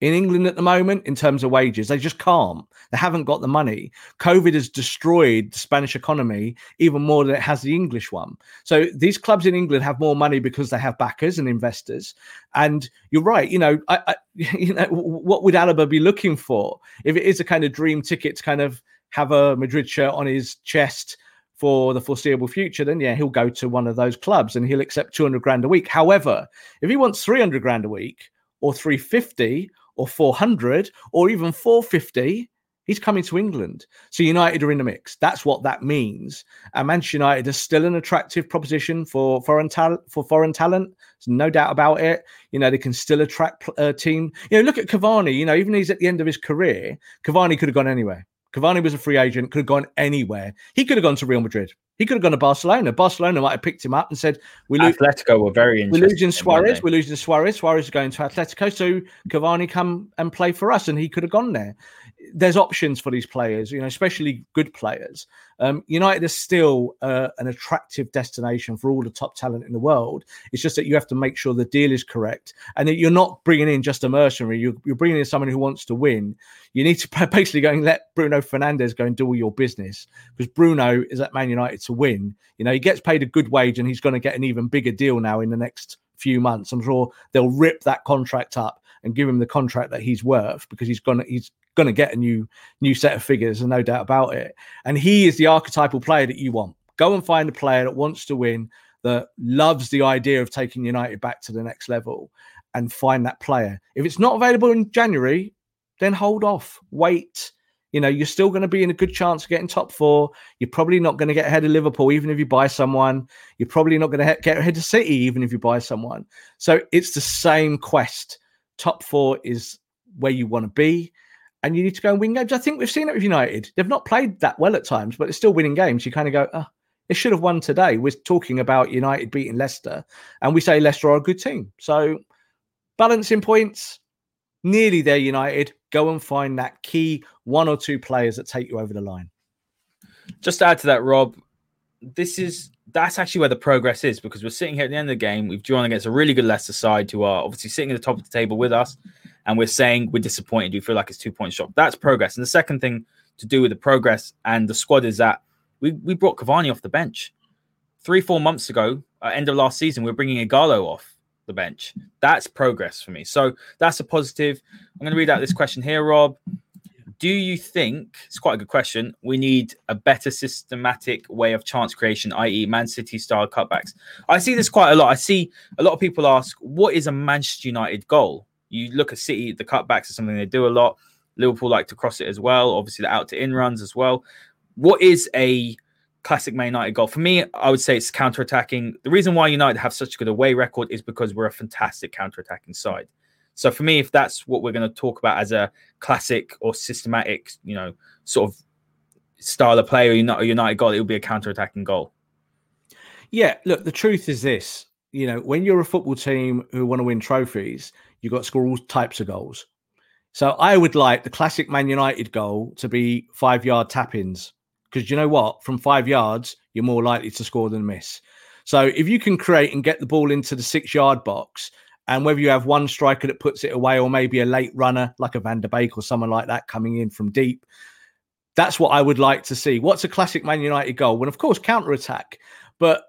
in 0.03 0.14
England 0.14 0.48
at 0.48 0.57
the 0.57 0.62
moment 0.62 1.07
in 1.07 1.14
terms 1.14 1.44
of 1.44 1.53
wages. 1.53 1.86
They 1.86 1.96
just 1.96 2.18
can't. 2.18 2.66
They 2.90 2.98
haven't 2.98 3.22
got 3.22 3.40
the 3.40 3.46
money. 3.46 3.92
COVID 4.18 4.53
has 4.53 4.68
destroyed 4.68 5.53
the 5.53 5.59
Spanish 5.61 5.94
economy 5.94 6.57
even 6.80 7.03
more 7.03 7.24
than 7.24 7.36
it 7.36 7.40
has 7.40 7.62
the 7.62 7.72
English 7.72 8.11
one. 8.11 8.36
So 8.64 8.86
these 8.96 9.16
clubs 9.16 9.46
in 9.46 9.55
England 9.55 9.84
have 9.84 10.00
more 10.00 10.16
money 10.16 10.40
because 10.40 10.70
they 10.70 10.78
have 10.78 10.98
backers 10.98 11.38
and 11.38 11.48
investors. 11.48 12.16
And 12.57 12.90
you're 13.12 13.22
right. 13.22 13.48
You 13.48 13.61
know, 13.61 13.78
I, 13.86 14.00
I 14.09 14.14
you 14.34 14.74
know, 14.74 14.88
what 14.90 15.44
would 15.44 15.55
Alaba 15.55 15.88
be 15.88 16.00
looking 16.00 16.36
for 16.36 16.80
if 17.05 17.14
it 17.14 17.22
is 17.22 17.38
a 17.38 17.44
kind 17.44 17.62
of 17.62 17.70
dream 17.72 18.03
ticket 18.03 18.34
to 18.36 18.42
kind 18.42 18.61
of 18.61 18.82
have 19.11 19.30
a 19.30 19.55
Madrid 19.57 19.88
shirt 19.88 20.12
on 20.12 20.26
his 20.26 20.57
chest? 20.57 21.16
for 21.55 21.94
the 21.94 22.00
foreseeable 22.00 22.48
future, 22.48 22.84
then 22.84 22.98
yeah, 22.98 23.14
he'll 23.14 23.28
go 23.28 23.48
to 23.48 23.68
one 23.68 23.86
of 23.86 23.94
those 23.94 24.16
clubs 24.16 24.57
and 24.57 24.66
he'll 24.66 24.80
accept 24.80 25.14
200 25.14 25.40
grand 25.40 25.64
a 25.64 25.68
week. 25.68 25.86
However, 25.86 26.44
if 26.80 26.90
he 26.90 26.96
wants 26.96 27.22
300 27.22 27.62
grand 27.62 27.84
a 27.84 27.88
week 27.88 28.32
or 28.62 28.74
350 28.74 29.70
or 30.03 30.09
400 30.09 30.90
or 31.12 31.30
even 31.30 31.53
450, 31.53 32.50
he's 32.86 32.98
coming 32.98 33.22
to 33.22 33.38
England. 33.38 33.86
So 34.11 34.24
United 34.24 34.61
are 34.64 34.72
in 34.72 34.78
the 34.78 34.84
mix. 34.84 35.14
That's 35.20 35.44
what 35.44 35.62
that 35.62 35.84
means. 35.84 36.44
And 36.74 36.88
Manchester 36.88 37.18
United 37.18 37.46
is 37.46 37.57
still 37.57 37.84
an 37.84 37.94
attractive 37.94 38.48
proposition 38.48 39.07
for 39.07 39.40
foreign 39.42 39.68
talent. 39.68 40.00
For 40.09 40.24
foreign 40.24 40.53
talent, 40.53 40.92
There's 41.20 41.28
no 41.28 41.50
doubt 41.50 41.70
about 41.70 42.00
it. 42.00 42.24
You 42.50 42.59
know 42.59 42.68
they 42.68 42.78
can 42.78 42.92
still 42.92 43.20
attract 43.20 43.68
a 43.78 43.90
uh, 43.90 43.92
team. 43.92 44.32
You 44.50 44.59
know, 44.59 44.64
look 44.64 44.76
at 44.76 44.88
Cavani. 44.88 45.34
You 45.34 45.46
know, 45.46 45.55
even 45.55 45.72
he's 45.72 45.88
at 45.88 46.00
the 46.00 46.09
end 46.09 46.20
of 46.20 46.26
his 46.26 46.36
career, 46.36 46.98
Cavani 47.24 47.57
could 47.57 47.68
have 47.68 47.74
gone 47.74 47.86
anywhere. 47.86 48.26
Cavani 48.53 48.82
was 48.82 48.94
a 48.94 48.98
free 48.98 49.16
agent, 49.16 49.50
could 49.50 49.61
have 49.61 49.66
gone 49.66 49.86
anywhere. 49.96 50.55
He 50.74 50.84
could 50.84 50.96
have 50.96 51.03
gone 51.03 51.16
to 51.16 51.26
Real 51.26 51.40
Madrid. 51.40 51.72
He 51.98 52.07
could 52.07 52.16
have 52.16 52.22
gone 52.22 52.32
to 52.32 52.38
Barcelona. 52.38 52.92
Barcelona 52.92 53.40
might 53.40 53.53
have 53.53 53.62
picked 53.62 53.84
him 53.84 53.94
up 53.94 54.11
and 54.11 54.18
said, 54.18 54.38
"We 54.68 54.78
lose." 54.78 54.96
Atletico 54.96 55.40
were 55.40 55.53
very 55.53 55.82
interested. 55.82 56.03
We're 56.03 56.09
losing 56.09 56.30
Suarez. 56.32 56.82
We're 56.82 56.90
losing 56.90 57.16
Suarez. 57.16 57.57
Suarez 57.57 57.86
is 57.86 57.90
going 57.90 58.11
to 58.11 58.22
Atletico. 58.22 58.72
So 58.72 59.00
Cavani 59.28 59.68
come 59.68 60.09
and 60.18 60.32
play 60.32 60.53
for 60.53 60.72
us, 60.72 60.88
and 60.88 60.98
he 60.98 61.09
could 61.09 61.22
have 61.22 61.30
gone 61.30 61.53
there 61.53 61.76
there's 62.35 62.57
options 62.57 63.01
for 63.01 63.11
these 63.11 63.27
players, 63.27 63.70
you 63.70 63.81
know, 63.81 63.87
especially 63.87 64.45
good 64.55 64.73
players. 64.75 65.27
Um, 65.59 65.85
United 65.87 66.25
is 66.25 66.35
still 66.35 66.97
uh, 67.03 67.29
an 67.39 67.47
attractive 67.47 68.11
destination 68.12 68.77
for 68.77 68.91
all 68.91 69.03
the 69.03 69.11
top 69.11 69.37
talent 69.37 69.64
in 69.64 69.73
the 69.73 69.79
world. 69.79 70.25
It's 70.53 70.62
just 70.62 70.77
that 70.77 70.87
you 70.87 70.95
have 70.95 71.07
to 71.09 71.14
make 71.14 71.37
sure 71.37 71.55
the 71.55 71.64
deal 71.64 71.93
is 71.93 72.05
correct 72.05 72.55
and 72.77 72.89
that 72.89 72.97
you're 72.97 73.11
not 73.11 73.43
bringing 73.45 73.68
in 73.68 73.83
just 73.83 74.05
a 74.05 74.09
mercenary. 74.09 74.59
You're, 74.59 74.75
you're 74.85 74.97
bringing 74.97 75.18
in 75.18 75.25
someone 75.25 75.49
who 75.49 75.59
wants 75.59 75.85
to 75.87 75.95
win. 75.95 76.37
You 76.73 76.85
need 76.85 76.97
to 76.97 77.27
basically 77.33 77.61
go 77.61 77.70
and 77.70 77.85
let 77.85 78.14
Bruno 78.14 78.41
Fernandes 78.41 78.97
go 78.97 79.05
and 79.05 79.16
do 79.16 79.27
all 79.27 79.37
your 79.37 79.53
business 79.53 80.07
because 80.37 80.53
Bruno 80.53 81.05
is 81.11 81.20
at 81.20 81.35
Man 81.35 81.51
United 81.51 81.81
to 81.83 81.93
win. 81.93 82.35
You 82.59 82.64
know, 82.64 82.73
he 82.73 82.79
gets 82.79 83.01
paid 83.01 83.23
a 83.23 83.27
good 83.27 83.49
wage 83.51 83.79
and 83.79 83.89
he's 83.89 84.01
going 84.01 84.14
to 84.14 84.20
get 84.20 84.35
an 84.35 84.45
even 84.45 84.68
bigger 84.68 84.93
deal 84.93 85.20
now 85.20 85.41
in 85.41 85.51
the 85.51 85.57
next 85.57 85.99
few 86.16 86.41
months. 86.41 86.73
I'm 86.73 86.83
sure 86.83 87.11
they'll 87.33 87.51
rip 87.51 87.83
that 87.83 88.05
contract 88.05 88.57
up 88.57 88.82
and 89.05 89.14
give 89.14 89.28
him 89.28 89.38
the 89.38 89.46
contract 89.46 89.90
that 89.90 90.03
he's 90.03 90.22
worth 90.22 90.68
because 90.68 90.88
he's 90.88 91.00
gonna 91.00 91.24
he's 91.26 91.50
to 91.76 91.92
get 91.92 92.12
a 92.12 92.16
new 92.16 92.48
new 92.80 92.94
set 92.94 93.14
of 93.14 93.22
figures, 93.22 93.61
and 93.61 93.70
no 93.70 93.82
doubt 93.82 94.03
about 94.03 94.34
it. 94.34 94.55
And 94.84 94.98
he 94.98 95.26
is 95.26 95.36
the 95.36 95.46
archetypal 95.46 96.00
player 96.00 96.26
that 96.26 96.38
you 96.38 96.53
want. 96.53 96.76
Go 96.96 97.14
and 97.14 97.24
find 97.24 97.48
a 97.48 97.53
player 97.53 97.84
that 97.84 97.96
wants 97.96 98.26
to 98.26 98.36
win, 98.36 98.70
that 99.03 99.28
loves 99.38 99.88
the 99.88 100.03
idea 100.03 100.42
of 100.42 100.50
taking 100.50 100.84
United 100.84 101.20
back 101.20 101.40
to 101.42 101.53
the 101.53 101.62
next 101.62 101.88
level, 101.88 102.30
and 102.74 102.92
find 102.92 103.24
that 103.26 103.40
player. 103.40 103.80
If 103.94 104.05
it's 104.05 104.18
not 104.18 104.36
available 104.36 104.70
in 104.70 104.90
January, 104.90 105.55
then 106.00 106.12
hold 106.12 106.44
off, 106.44 106.78
wait. 106.90 107.53
You 107.92 108.00
know, 108.00 108.09
you're 108.09 108.24
still 108.24 108.48
going 108.48 108.62
to 108.62 108.68
be 108.68 108.82
in 108.82 108.88
a 108.88 108.94
good 108.94 109.12
chance 109.12 109.42
of 109.42 109.50
getting 109.50 109.68
top 109.68 109.92
four. 109.92 110.30
You're 110.59 110.70
probably 110.70 110.98
not 110.98 111.18
going 111.18 111.28
to 111.28 111.34
get 111.34 111.44
ahead 111.44 111.62
of 111.62 111.70
Liverpool, 111.70 112.11
even 112.11 112.30
if 112.30 112.38
you 112.38 112.46
buy 112.46 112.66
someone. 112.66 113.28
You're 113.59 113.68
probably 113.68 113.98
not 113.98 114.07
going 114.07 114.26
to 114.26 114.38
get 114.40 114.57
ahead 114.57 114.78
of 114.78 114.82
City, 114.82 115.14
even 115.14 115.42
if 115.42 115.53
you 115.53 115.59
buy 115.59 115.78
someone. 115.78 116.24
So 116.57 116.80
it's 116.90 117.11
the 117.12 117.20
same 117.20 117.76
quest. 117.76 118.38
Top 118.83 119.05
four 119.05 119.39
is 119.45 119.78
where 120.18 120.33
you 120.33 120.49
want 120.49 120.64
to 120.64 120.68
be 120.68 121.12
and 121.62 121.76
you 121.76 121.85
need 121.85 121.95
to 121.95 122.01
go 122.01 122.11
and 122.11 122.18
win 122.18 122.35
games. 122.35 122.53
I 122.53 122.59
think 122.59 122.80
we've 122.80 122.91
seen 122.91 123.09
it 123.09 123.14
with 123.14 123.22
United. 123.22 123.70
They've 123.76 123.87
not 123.87 124.05
played 124.05 124.41
that 124.41 124.59
well 124.59 124.74
at 124.74 124.85
times, 124.85 125.16
but 125.16 125.26
they're 125.26 125.33
still 125.33 125.53
winning 125.55 125.74
games. 125.74 126.05
You 126.05 126.11
kind 126.11 126.26
of 126.26 126.33
go, 126.33 126.49
oh, 126.53 126.66
they 127.07 127.14
should 127.14 127.30
have 127.30 127.43
won 127.43 127.61
today. 127.61 127.97
We're 127.97 128.11
talking 128.11 128.59
about 128.59 128.91
United 128.91 129.30
beating 129.30 129.57
Leicester, 129.57 130.05
and 130.41 130.53
we 130.53 130.61
say 130.61 130.80
Leicester 130.80 131.11
are 131.11 131.18
a 131.18 131.22
good 131.22 131.39
team. 131.39 131.72
So 131.78 132.18
balancing 132.99 133.41
points, 133.41 134.01
nearly 134.64 135.01
there, 135.01 135.16
United. 135.16 135.72
Go 135.91 136.11
and 136.11 136.20
find 136.20 136.59
that 136.59 136.83
key 136.83 137.22
one 137.45 137.68
or 137.68 137.76
two 137.76 138.01
players 138.01 138.35
that 138.35 138.49
take 138.49 138.68
you 138.68 138.80
over 138.80 138.93
the 138.93 139.01
line. 139.01 139.30
Just 140.41 140.59
to 140.59 140.64
add 140.64 140.78
to 140.78 140.89
that, 140.89 141.05
Rob, 141.05 141.37
this 142.01 142.41
is 142.41 142.72
that's 142.93 143.18
actually 143.18 143.40
where 143.40 143.49
the 143.49 143.57
progress 143.57 144.05
is 144.05 144.20
because 144.20 144.43
we're 144.43 144.51
sitting 144.51 144.74
here 144.74 144.84
at 144.84 144.90
the 144.90 144.97
end 144.97 145.09
of 145.09 145.12
the 145.12 145.16
game. 145.16 145.49
We've 145.49 145.62
drawn 145.62 145.84
against 145.84 146.07
a 146.07 146.11
really 146.11 146.34
good 146.34 146.45
Leicester 146.45 146.72
side 146.72 147.11
who 147.11 147.22
are 147.22 147.43
obviously 147.43 147.70
sitting 147.70 147.90
at 147.90 147.95
the 147.95 148.03
top 148.03 148.18
of 148.18 148.24
the 148.24 148.30
table 148.30 148.57
with 148.57 148.72
us, 148.72 148.97
and 149.47 149.59
we're 149.59 149.66
saying 149.66 150.11
we're 150.11 150.22
disappointed. 150.22 150.72
We 150.72 150.80
feel 150.80 150.95
like 150.95 151.11
it's 151.11 151.18
two 151.18 151.32
point 151.32 151.53
shot. 151.53 151.74
That's 151.74 151.95
progress. 151.95 152.36
And 152.36 152.43
the 152.43 152.49
second 152.49 152.80
thing 152.80 153.05
to 153.38 153.47
do 153.47 153.62
with 153.62 153.70
the 153.70 153.76
progress 153.76 154.34
and 154.45 154.68
the 154.68 154.74
squad 154.74 155.05
is 155.05 155.16
that 155.18 155.43
we 155.80 155.93
we 155.93 156.14
brought 156.14 156.36
Cavani 156.36 156.70
off 156.70 156.82
the 156.82 156.88
bench 156.88 157.34
three 158.03 158.20
four 158.20 158.40
months 158.40 158.70
ago. 158.70 159.03
Uh, 159.20 159.30
end 159.32 159.49
of 159.49 159.57
last 159.57 159.78
season, 159.78 160.03
we 160.03 160.11
we're 160.11 160.16
bringing 160.16 160.47
Ighalo 160.47 160.84
off 160.84 161.14
the 161.47 161.53
bench. 161.53 161.95
That's 162.20 162.47
progress 162.47 163.01
for 163.01 163.11
me. 163.11 163.24
So 163.24 163.55
that's 163.78 164.01
a 164.01 164.05
positive. 164.05 164.61
I'm 164.72 165.05
going 165.05 165.12
to 165.12 165.16
read 165.16 165.30
out 165.30 165.40
this 165.40 165.53
question 165.53 165.82
here, 165.82 166.05
Rob 166.05 166.36
do 167.23 167.29
you 167.29 167.57
think 167.57 168.16
it's 168.27 168.41
quite 168.41 168.55
a 168.55 168.57
good 168.57 168.66
question? 168.66 169.14
We 169.23 169.39
need 169.39 169.77
a 169.89 169.95
better 169.95 170.29
systematic 170.29 171.25
way 171.29 171.53
of 171.53 171.64
chance 171.64 171.95
creation, 171.95 172.33
i.e., 172.33 172.66
Man 172.66 172.89
City 172.89 173.16
style 173.16 173.47
cutbacks. 173.47 173.95
I 174.29 174.41
see 174.41 174.57
this 174.57 174.68
quite 174.68 174.91
a 174.91 174.97
lot. 174.97 175.07
I 175.07 175.14
see 175.14 175.53
a 175.79 175.85
lot 175.85 175.93
of 175.93 176.01
people 176.01 176.27
ask, 176.27 176.57
"What 176.59 176.95
is 176.95 177.07
a 177.07 177.12
Manchester 177.12 177.68
United 177.68 178.09
goal?" 178.09 178.49
You 178.70 178.91
look 178.91 179.12
at 179.12 179.18
City, 179.18 179.53
the 179.53 179.64
cutbacks 179.64 180.11
are 180.11 180.14
something 180.14 180.35
they 180.35 180.47
do 180.47 180.66
a 180.66 180.68
lot. 180.68 180.99
Liverpool 181.37 181.68
like 181.68 181.87
to 181.89 181.95
cross 181.95 182.20
it 182.20 182.27
as 182.27 182.41
well. 182.41 182.70
Obviously, 182.70 183.05
the 183.05 183.12
out 183.12 183.29
to 183.29 183.41
in 183.41 183.55
runs 183.55 183.83
as 183.83 183.95
well. 183.95 184.25
What 184.75 185.01
is 185.01 185.31
a 185.33 185.77
classic 186.25 186.55
Man 186.55 186.66
United 186.66 186.91
goal? 186.91 187.07
For 187.07 187.20
me, 187.20 187.45
I 187.55 187.70
would 187.70 187.81
say 187.81 187.97
it's 187.97 188.11
counter 188.11 188.43
attacking. 188.43 188.97
The 189.05 189.11
reason 189.11 189.37
why 189.37 189.47
United 189.47 189.79
have 189.79 189.93
such 189.93 190.16
a 190.16 190.18
good 190.18 190.27
away 190.27 190.55
record 190.55 190.91
is 190.91 191.03
because 191.03 191.37
we're 191.37 191.47
a 191.47 191.53
fantastic 191.53 192.11
counter 192.11 192.41
attacking 192.41 192.75
side. 192.75 193.07
So 193.55 193.70
for 193.70 193.82
me, 193.82 193.98
if 193.98 194.11
that's 194.11 194.46
what 194.46 194.62
we're 194.62 194.72
going 194.72 194.88
to 194.88 194.94
talk 194.94 195.18
about 195.18 195.38
as 195.38 195.53
a 195.53 195.70
classic 196.00 196.57
or 196.61 196.74
systematic, 196.74 197.53
you 197.64 197.74
know, 197.74 197.92
sort 198.24 198.50
of 198.50 198.57
style 199.38 199.78
of 199.78 199.86
play 199.86 200.09
or 200.09 200.12
United, 200.12 200.46
United 200.46 200.76
goal, 200.76 200.90
it 200.90 200.98
will 200.98 201.05
be 201.05 201.16
a 201.16 201.20
counter-attacking 201.20 201.84
goal. 201.84 202.12
Yeah, 203.30 203.57
look, 203.64 203.84
the 203.84 203.92
truth 203.92 204.28
is 204.28 204.42
this: 204.42 204.86
you 205.12 205.26
know, 205.26 205.40
when 205.40 205.64
you're 205.64 205.80
a 205.80 205.84
football 205.84 206.14
team 206.14 206.66
who 206.72 206.86
want 206.86 207.00
to 207.00 207.05
win 207.05 207.20
trophies, 207.20 207.92
you've 208.20 208.32
got 208.32 208.38
to 208.38 208.44
score 208.44 208.66
all 208.66 208.78
types 208.78 209.20
of 209.20 209.26
goals. 209.26 209.66
So 210.32 210.50
I 210.53 210.78
would 210.78 210.94
like 210.94 211.24
the 211.24 211.30
classic 211.30 211.68
Man 211.68 211.88
United 211.88 212.32
goal 212.32 212.72
to 212.76 212.88
be 212.88 213.28
five-yard 213.34 213.90
tap-ins 213.90 214.55
because 214.90 215.11
you 215.11 215.16
know 215.16 215.28
what? 215.28 215.62
From 215.62 215.76
five 215.76 216.09
yards, 216.09 216.57
you're 216.72 216.84
more 216.84 217.03
likely 217.03 217.30
to 217.30 217.44
score 217.44 217.68
than 217.68 217.84
miss. 217.84 218.22
So 218.64 218.86
if 218.94 219.09
you 219.09 219.18
can 219.18 219.36
create 219.36 219.74
and 219.74 219.84
get 219.84 220.00
the 220.00 220.07
ball 220.07 220.30
into 220.30 220.55
the 220.55 220.62
six-yard 220.62 221.24
box 221.24 221.70
and 222.12 222.26
whether 222.26 222.40
you 222.40 222.50
have 222.50 222.66
one 222.66 222.86
striker 222.88 223.26
that 223.26 223.40
puts 223.40 223.64
it 223.64 223.72
away 223.72 223.98
or 223.98 224.10
maybe 224.10 224.40
a 224.40 224.44
late 224.44 224.70
runner 224.74 225.14
like 225.18 225.34
a 225.34 225.40
Van 225.40 225.62
der 225.62 225.68
Beek 225.68 225.96
or 225.96 226.02
someone 226.02 226.28
like 226.28 226.46
that 226.46 226.68
coming 226.68 226.96
in 226.98 227.08
from 227.08 227.32
deep, 227.32 227.64
that's 228.54 228.78
what 228.78 228.90
I 228.90 229.00
would 229.00 229.18
like 229.18 229.44
to 229.44 229.56
see. 229.56 229.78
What's 229.78 230.04
a 230.04 230.10
classic 230.10 230.44
Man 230.44 230.60
United 230.60 230.92
goal? 230.92 231.16
Well, 231.16 231.28
of 231.28 231.38
course, 231.38 231.58
counter 231.58 231.92
attack. 231.92 232.38
But 232.78 233.04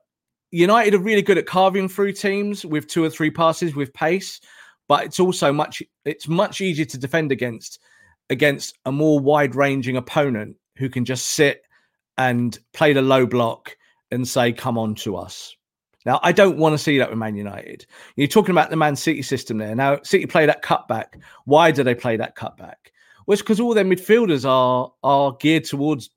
United 0.52 0.94
are 0.94 1.00
really 1.00 1.22
good 1.22 1.38
at 1.38 1.48
carving 1.48 1.90
through 1.90 2.14
teams 2.14 2.66
with 2.66 2.88
two 2.88 3.04
or 3.04 3.10
three 3.10 3.30
passes 3.30 3.76
with 3.76 3.94
pace. 3.94 4.40
But 4.88 5.04
it's 5.04 5.20
also 5.20 5.52
much 5.52 5.84
it's 6.06 6.30
much 6.30 6.62
easier 6.62 6.86
to 6.86 6.98
defend 6.98 7.34
against 7.34 7.80
against 8.30 8.78
a 8.86 8.92
more 8.92 9.20
wide 9.20 9.54
ranging 9.54 9.98
opponent 9.98 10.56
who 10.78 10.88
can 10.88 11.04
just 11.04 11.28
sit 11.28 11.64
and 12.18 12.58
play 12.72 12.94
the 12.94 13.02
low 13.02 13.26
block 13.26 13.76
and 14.12 14.26
say, 14.26 14.54
"Come 14.54 14.78
on 14.78 14.96
to 14.96 15.18
us." 15.18 15.58
Now, 16.06 16.20
I 16.24 16.32
don't 16.32 16.58
want 16.58 16.74
to 16.74 16.78
see 16.78 16.98
that 16.98 17.10
with 17.10 17.20
Man 17.20 17.36
United. 17.36 17.86
You're 18.16 18.28
talking 18.28 18.52
about 18.52 18.70
the 18.70 18.76
Man 18.76 18.96
City 18.96 19.22
system 19.22 19.58
there. 19.58 19.76
Now, 19.76 20.00
City 20.04 20.26
play 20.26 20.46
that 20.46 20.64
cutback. 20.64 21.22
Why 21.46 21.72
do 21.72 21.84
they 21.84 21.96
play 21.96 22.18
that 22.18 22.36
cutback? 22.36 22.76
Well, 23.26 23.34
it's 23.34 23.42
because 23.42 23.60
all 23.60 23.74
their 23.74 23.86
midfielders 23.86 24.48
are 24.48 24.92
are 25.04 25.38
geared 25.40 25.64
towards 25.64 26.10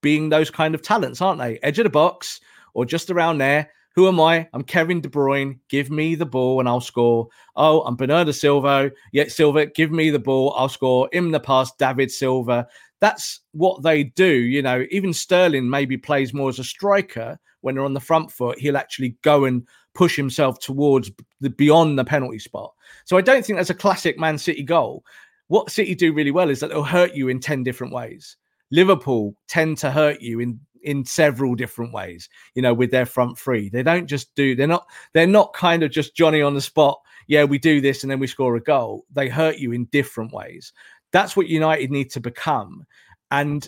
being 0.00 0.28
those 0.28 0.50
kind 0.50 0.74
of 0.74 0.82
talents, 0.82 1.20
aren't 1.20 1.40
they? 1.40 1.58
Edge 1.62 1.78
of 1.78 1.84
the 1.84 1.90
box 1.90 2.40
or 2.74 2.84
just 2.84 3.10
around 3.10 3.38
there. 3.38 3.70
Who 3.94 4.08
am 4.08 4.20
I? 4.20 4.48
I'm 4.52 4.64
Kevin 4.64 5.00
De 5.00 5.08
Bruyne. 5.08 5.58
Give 5.68 5.88
me 5.88 6.14
the 6.16 6.26
ball 6.26 6.58
and 6.58 6.68
I'll 6.68 6.80
score. 6.80 7.28
Oh, 7.54 7.82
I'm 7.82 7.96
Bernardo 7.96 8.32
Silva. 8.32 8.90
Yet 9.12 9.30
Silva, 9.30 9.66
give 9.66 9.92
me 9.92 10.10
the 10.10 10.18
ball. 10.18 10.52
I'll 10.56 10.68
score. 10.68 11.08
In 11.12 11.30
the 11.30 11.38
past, 11.38 11.78
David 11.78 12.10
Silva. 12.10 12.66
That's 13.00 13.40
what 13.52 13.82
they 13.82 14.04
do. 14.04 14.26
You 14.26 14.62
know, 14.62 14.84
even 14.90 15.12
Sterling 15.12 15.70
maybe 15.70 15.96
plays 15.96 16.34
more 16.34 16.48
as 16.48 16.58
a 16.58 16.64
striker 16.64 17.38
when 17.64 17.74
they're 17.74 17.84
on 17.84 17.94
the 17.94 18.00
front 18.00 18.30
foot, 18.30 18.58
he'll 18.58 18.76
actually 18.76 19.16
go 19.22 19.46
and 19.46 19.66
push 19.94 20.14
himself 20.16 20.60
towards 20.60 21.10
the 21.40 21.50
beyond 21.50 21.98
the 21.98 22.04
penalty 22.04 22.38
spot. 22.38 22.72
So 23.04 23.16
I 23.16 23.22
don't 23.22 23.44
think 23.44 23.56
that's 23.56 23.70
a 23.70 23.74
classic 23.74 24.18
Man 24.18 24.36
City 24.38 24.62
goal. 24.62 25.04
What 25.48 25.70
City 25.70 25.94
do 25.94 26.12
really 26.12 26.30
well 26.30 26.50
is 26.50 26.60
that 26.60 26.68
they'll 26.68 26.82
hurt 26.82 27.14
you 27.14 27.28
in 27.28 27.40
10 27.40 27.62
different 27.62 27.92
ways. 27.92 28.36
Liverpool 28.70 29.34
tend 29.48 29.78
to 29.78 29.90
hurt 29.90 30.20
you 30.20 30.40
in 30.40 30.60
in 30.82 31.02
several 31.02 31.54
different 31.54 31.94
ways, 31.94 32.28
you 32.54 32.60
know, 32.60 32.74
with 32.74 32.90
their 32.90 33.06
front 33.06 33.38
three. 33.38 33.70
They 33.70 33.82
don't 33.82 34.06
just 34.06 34.34
do, 34.34 34.54
they're 34.54 34.66
not, 34.66 34.86
they're 35.14 35.26
not 35.26 35.54
kind 35.54 35.82
of 35.82 35.90
just 35.90 36.14
Johnny 36.14 36.42
on 36.42 36.52
the 36.52 36.60
spot. 36.60 37.00
Yeah, 37.26 37.44
we 37.44 37.58
do 37.58 37.80
this 37.80 38.04
and 38.04 38.10
then 38.10 38.18
we 38.18 38.26
score 38.26 38.54
a 38.54 38.60
goal. 38.60 39.06
They 39.10 39.30
hurt 39.30 39.56
you 39.56 39.72
in 39.72 39.86
different 39.86 40.34
ways. 40.34 40.74
That's 41.10 41.36
what 41.36 41.48
United 41.48 41.90
need 41.90 42.10
to 42.10 42.20
become. 42.20 42.84
And 43.30 43.66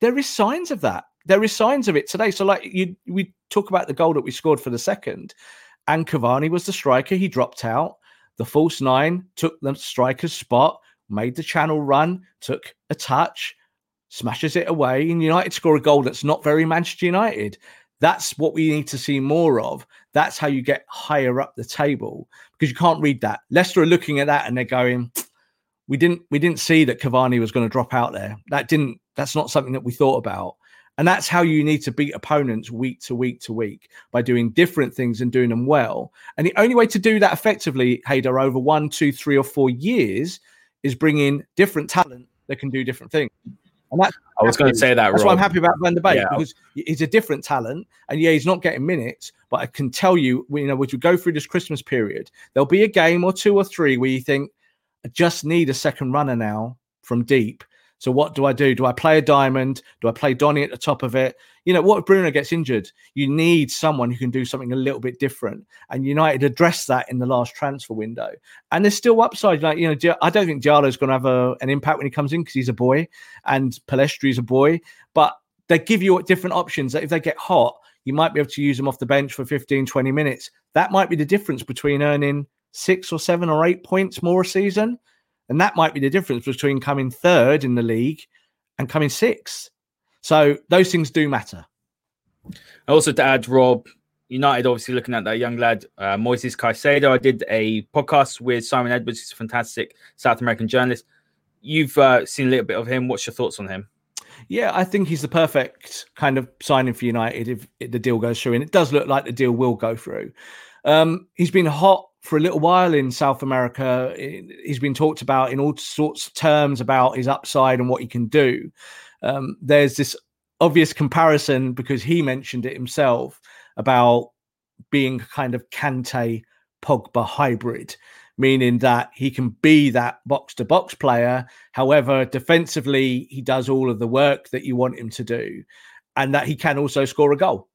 there 0.00 0.16
is 0.16 0.26
signs 0.26 0.70
of 0.70 0.80
that 0.80 1.04
there 1.26 1.42
is 1.42 1.52
signs 1.52 1.88
of 1.88 1.96
it 1.96 2.08
today. 2.08 2.30
So, 2.30 2.44
like 2.44 2.64
you, 2.64 2.96
we 3.06 3.32
talk 3.50 3.70
about 3.70 3.86
the 3.86 3.94
goal 3.94 4.14
that 4.14 4.22
we 4.22 4.30
scored 4.30 4.60
for 4.60 4.70
the 4.70 4.78
second, 4.78 5.34
and 5.88 6.06
Cavani 6.06 6.50
was 6.50 6.66
the 6.66 6.72
striker. 6.72 7.14
He 7.14 7.28
dropped 7.28 7.64
out. 7.64 7.96
The 8.36 8.44
false 8.44 8.80
nine 8.80 9.24
took 9.36 9.58
the 9.60 9.74
striker's 9.74 10.32
spot, 10.32 10.80
made 11.08 11.36
the 11.36 11.42
channel 11.42 11.80
run, 11.80 12.22
took 12.40 12.74
a 12.90 12.94
touch, 12.94 13.54
smashes 14.08 14.56
it 14.56 14.68
away, 14.68 15.10
and 15.10 15.22
United 15.22 15.52
score 15.52 15.76
a 15.76 15.80
goal 15.80 16.02
that's 16.02 16.24
not 16.24 16.44
very 16.44 16.64
Manchester 16.64 17.06
United. 17.06 17.58
That's 18.00 18.36
what 18.36 18.54
we 18.54 18.70
need 18.70 18.88
to 18.88 18.98
see 18.98 19.20
more 19.20 19.60
of. 19.60 19.86
That's 20.12 20.36
how 20.36 20.48
you 20.48 20.62
get 20.62 20.84
higher 20.88 21.40
up 21.40 21.54
the 21.56 21.64
table 21.64 22.28
because 22.52 22.70
you 22.70 22.76
can't 22.76 23.00
read 23.00 23.20
that. 23.22 23.40
Leicester 23.50 23.82
are 23.82 23.86
looking 23.86 24.20
at 24.20 24.26
that 24.26 24.46
and 24.46 24.56
they're 24.56 24.64
going, 24.64 25.10
"We 25.86 25.96
didn't, 25.96 26.22
we 26.30 26.38
didn't 26.38 26.58
see 26.58 26.84
that 26.84 27.00
Cavani 27.00 27.40
was 27.40 27.52
going 27.52 27.66
to 27.66 27.72
drop 27.72 27.94
out 27.94 28.12
there. 28.12 28.36
That 28.48 28.68
didn't. 28.68 29.00
That's 29.16 29.36
not 29.36 29.50
something 29.50 29.72
that 29.72 29.84
we 29.84 29.92
thought 29.92 30.16
about." 30.16 30.56
And 30.96 31.08
that's 31.08 31.26
how 31.26 31.42
you 31.42 31.64
need 31.64 31.78
to 31.82 31.90
beat 31.90 32.14
opponents 32.14 32.70
week 32.70 33.00
to 33.00 33.14
week 33.14 33.40
to 33.40 33.52
week 33.52 33.90
by 34.12 34.22
doing 34.22 34.50
different 34.50 34.94
things 34.94 35.20
and 35.20 35.32
doing 35.32 35.50
them 35.50 35.66
well. 35.66 36.12
And 36.36 36.46
the 36.46 36.54
only 36.56 36.74
way 36.74 36.86
to 36.86 36.98
do 36.98 37.18
that 37.18 37.32
effectively, 37.32 38.00
Haider, 38.06 38.40
over 38.40 38.58
one, 38.58 38.88
two, 38.88 39.10
three, 39.10 39.36
or 39.36 39.42
four 39.42 39.70
years 39.70 40.38
is 40.84 40.94
bring 40.94 41.18
in 41.18 41.44
different 41.56 41.90
talent 41.90 42.28
that 42.46 42.56
can 42.56 42.70
do 42.70 42.84
different 42.84 43.10
things. 43.10 43.30
And 43.90 44.02
that's 44.02 44.16
I 44.40 44.44
was 44.44 44.56
going 44.56 44.72
to 44.72 44.78
say 44.78 44.94
that. 44.94 45.10
That's 45.10 45.22
Rob. 45.22 45.26
why 45.26 45.32
I'm 45.32 45.38
happy 45.38 45.58
about 45.58 45.74
Van 45.80 45.94
der 45.94 46.00
Beek 46.00 46.16
yeah. 46.16 46.26
because 46.30 46.54
he's 46.74 47.00
a 47.00 47.06
different 47.06 47.44
talent, 47.44 47.86
and 48.08 48.20
yeah, 48.20 48.32
he's 48.32 48.46
not 48.46 48.62
getting 48.62 48.84
minutes. 48.84 49.32
But 49.50 49.60
I 49.60 49.66
can 49.66 49.90
tell 49.90 50.16
you, 50.16 50.46
you 50.50 50.66
know, 50.66 50.82
as 50.82 50.92
we 50.92 50.98
go 50.98 51.16
through 51.16 51.32
this 51.32 51.46
Christmas 51.46 51.80
period, 51.80 52.30
there'll 52.52 52.66
be 52.66 52.82
a 52.82 52.88
game 52.88 53.22
or 53.22 53.32
two 53.32 53.56
or 53.56 53.64
three 53.64 53.96
where 53.96 54.10
you 54.10 54.20
think, 54.20 54.50
I 55.04 55.08
just 55.08 55.44
need 55.44 55.70
a 55.70 55.74
second 55.74 56.12
runner 56.12 56.34
now 56.34 56.76
from 57.02 57.24
deep 57.24 57.62
so 58.04 58.10
what 58.10 58.34
do 58.34 58.44
I 58.44 58.52
do? 58.52 58.74
Do 58.74 58.84
I 58.84 58.92
play 58.92 59.16
a 59.16 59.22
diamond? 59.22 59.80
Do 60.02 60.08
I 60.08 60.12
play 60.12 60.34
Donny 60.34 60.62
at 60.62 60.70
the 60.70 60.76
top 60.76 61.02
of 61.02 61.14
it? 61.14 61.36
You 61.64 61.72
know, 61.72 61.80
what 61.80 62.00
if 62.00 62.04
Bruno 62.04 62.30
gets 62.30 62.52
injured? 62.52 62.92
You 63.14 63.26
need 63.30 63.70
someone 63.70 64.10
who 64.10 64.18
can 64.18 64.30
do 64.30 64.44
something 64.44 64.74
a 64.74 64.76
little 64.76 65.00
bit 65.00 65.18
different. 65.18 65.66
And 65.88 66.04
United 66.04 66.42
addressed 66.42 66.86
that 66.88 67.10
in 67.10 67.18
the 67.18 67.24
last 67.24 67.54
transfer 67.54 67.94
window. 67.94 68.28
And 68.72 68.84
there's 68.84 68.94
still 68.94 69.22
upside. 69.22 69.62
Like, 69.62 69.78
you 69.78 69.88
know, 69.88 70.16
I 70.20 70.28
don't 70.28 70.44
think 70.44 70.62
Diallo's 70.62 70.98
going 70.98 71.08
to 71.08 71.14
have 71.14 71.24
a, 71.24 71.56
an 71.62 71.70
impact 71.70 71.96
when 71.96 72.06
he 72.06 72.10
comes 72.10 72.34
in 72.34 72.42
because 72.42 72.52
he's 72.52 72.68
a 72.68 72.74
boy 72.74 73.08
and 73.46 73.72
Pellistri's 73.88 74.36
a 74.36 74.42
boy. 74.42 74.82
But 75.14 75.34
they 75.68 75.78
give 75.78 76.02
you 76.02 76.22
different 76.24 76.56
options 76.56 76.92
that 76.92 77.04
if 77.04 77.08
they 77.08 77.20
get 77.20 77.38
hot, 77.38 77.74
you 78.04 78.12
might 78.12 78.34
be 78.34 78.40
able 78.40 78.50
to 78.50 78.62
use 78.62 78.76
them 78.76 78.86
off 78.86 78.98
the 78.98 79.06
bench 79.06 79.32
for 79.32 79.46
15, 79.46 79.86
20 79.86 80.12
minutes. 80.12 80.50
That 80.74 80.92
might 80.92 81.08
be 81.08 81.16
the 81.16 81.24
difference 81.24 81.62
between 81.62 82.02
earning 82.02 82.48
six 82.72 83.12
or 83.12 83.18
seven 83.18 83.48
or 83.48 83.64
eight 83.64 83.82
points 83.82 84.22
more 84.22 84.42
a 84.42 84.44
season 84.44 84.98
and 85.48 85.60
that 85.60 85.76
might 85.76 85.94
be 85.94 86.00
the 86.00 86.10
difference 86.10 86.44
between 86.44 86.80
coming 86.80 87.10
third 87.10 87.64
in 87.64 87.74
the 87.74 87.82
league 87.82 88.20
and 88.78 88.88
coming 88.88 89.08
sixth. 89.08 89.70
So 90.20 90.56
those 90.68 90.90
things 90.90 91.10
do 91.10 91.28
matter. 91.28 91.64
I 92.88 92.92
also, 92.92 93.12
to 93.12 93.22
add, 93.22 93.48
Rob, 93.48 93.86
United 94.28 94.66
obviously 94.66 94.94
looking 94.94 95.14
at 95.14 95.24
that 95.24 95.38
young 95.38 95.56
lad, 95.56 95.84
uh, 95.98 96.16
Moises 96.16 96.56
Caicedo. 96.56 97.10
I 97.10 97.18
did 97.18 97.44
a 97.48 97.82
podcast 97.94 98.40
with 98.40 98.66
Simon 98.66 98.92
Edwards, 98.92 99.20
he's 99.20 99.32
a 99.32 99.36
fantastic 99.36 99.96
South 100.16 100.40
American 100.40 100.66
journalist. 100.66 101.04
You've 101.60 101.96
uh, 101.98 102.26
seen 102.26 102.48
a 102.48 102.50
little 102.50 102.66
bit 102.66 102.78
of 102.78 102.86
him. 102.86 103.08
What's 103.08 103.26
your 103.26 103.34
thoughts 103.34 103.58
on 103.60 103.68
him? 103.68 103.88
Yeah, 104.48 104.72
I 104.74 104.84
think 104.84 105.08
he's 105.08 105.22
the 105.22 105.28
perfect 105.28 106.06
kind 106.16 106.36
of 106.36 106.48
signing 106.60 106.94
for 106.94 107.04
United 107.04 107.48
if, 107.48 107.68
if 107.80 107.90
the 107.90 107.98
deal 107.98 108.18
goes 108.18 108.42
through, 108.42 108.54
and 108.54 108.62
it 108.62 108.72
does 108.72 108.92
look 108.92 109.06
like 109.06 109.24
the 109.24 109.32
deal 109.32 109.52
will 109.52 109.74
go 109.74 109.96
through. 109.96 110.32
Um, 110.84 111.28
he's 111.34 111.50
been 111.50 111.66
hot 111.66 112.08
for 112.24 112.38
a 112.38 112.40
little 112.40 112.58
while 112.58 112.94
in 112.94 113.10
South 113.10 113.42
America. 113.42 114.14
He's 114.16 114.78
been 114.78 114.94
talked 114.94 115.20
about 115.20 115.52
in 115.52 115.60
all 115.60 115.76
sorts 115.76 116.26
of 116.26 116.34
terms 116.34 116.80
about 116.80 117.16
his 117.16 117.28
upside 117.28 117.78
and 117.78 117.88
what 117.88 118.00
he 118.00 118.08
can 118.08 118.26
do. 118.26 118.70
Um, 119.22 119.56
there's 119.60 119.96
this 119.96 120.16
obvious 120.60 120.94
comparison 120.94 121.74
because 121.74 122.02
he 122.02 122.22
mentioned 122.22 122.64
it 122.64 122.72
himself 122.72 123.40
about 123.76 124.30
being 124.90 125.18
kind 125.18 125.54
of 125.54 125.68
Kante 125.68 126.42
Pogba 126.82 127.24
hybrid, 127.26 127.94
meaning 128.38 128.78
that 128.78 129.10
he 129.14 129.30
can 129.30 129.50
be 129.50 129.90
that 129.90 130.20
box 130.26 130.54
to 130.54 130.64
box 130.64 130.94
player. 130.94 131.46
However, 131.72 132.24
defensively, 132.24 133.26
he 133.30 133.42
does 133.42 133.68
all 133.68 133.90
of 133.90 133.98
the 133.98 134.08
work 134.08 134.48
that 134.48 134.64
you 134.64 134.76
want 134.76 134.98
him 134.98 135.10
to 135.10 135.24
do, 135.24 135.62
and 136.16 136.34
that 136.34 136.46
he 136.46 136.56
can 136.56 136.78
also 136.78 137.04
score 137.04 137.32
a 137.32 137.36
goal. 137.36 137.68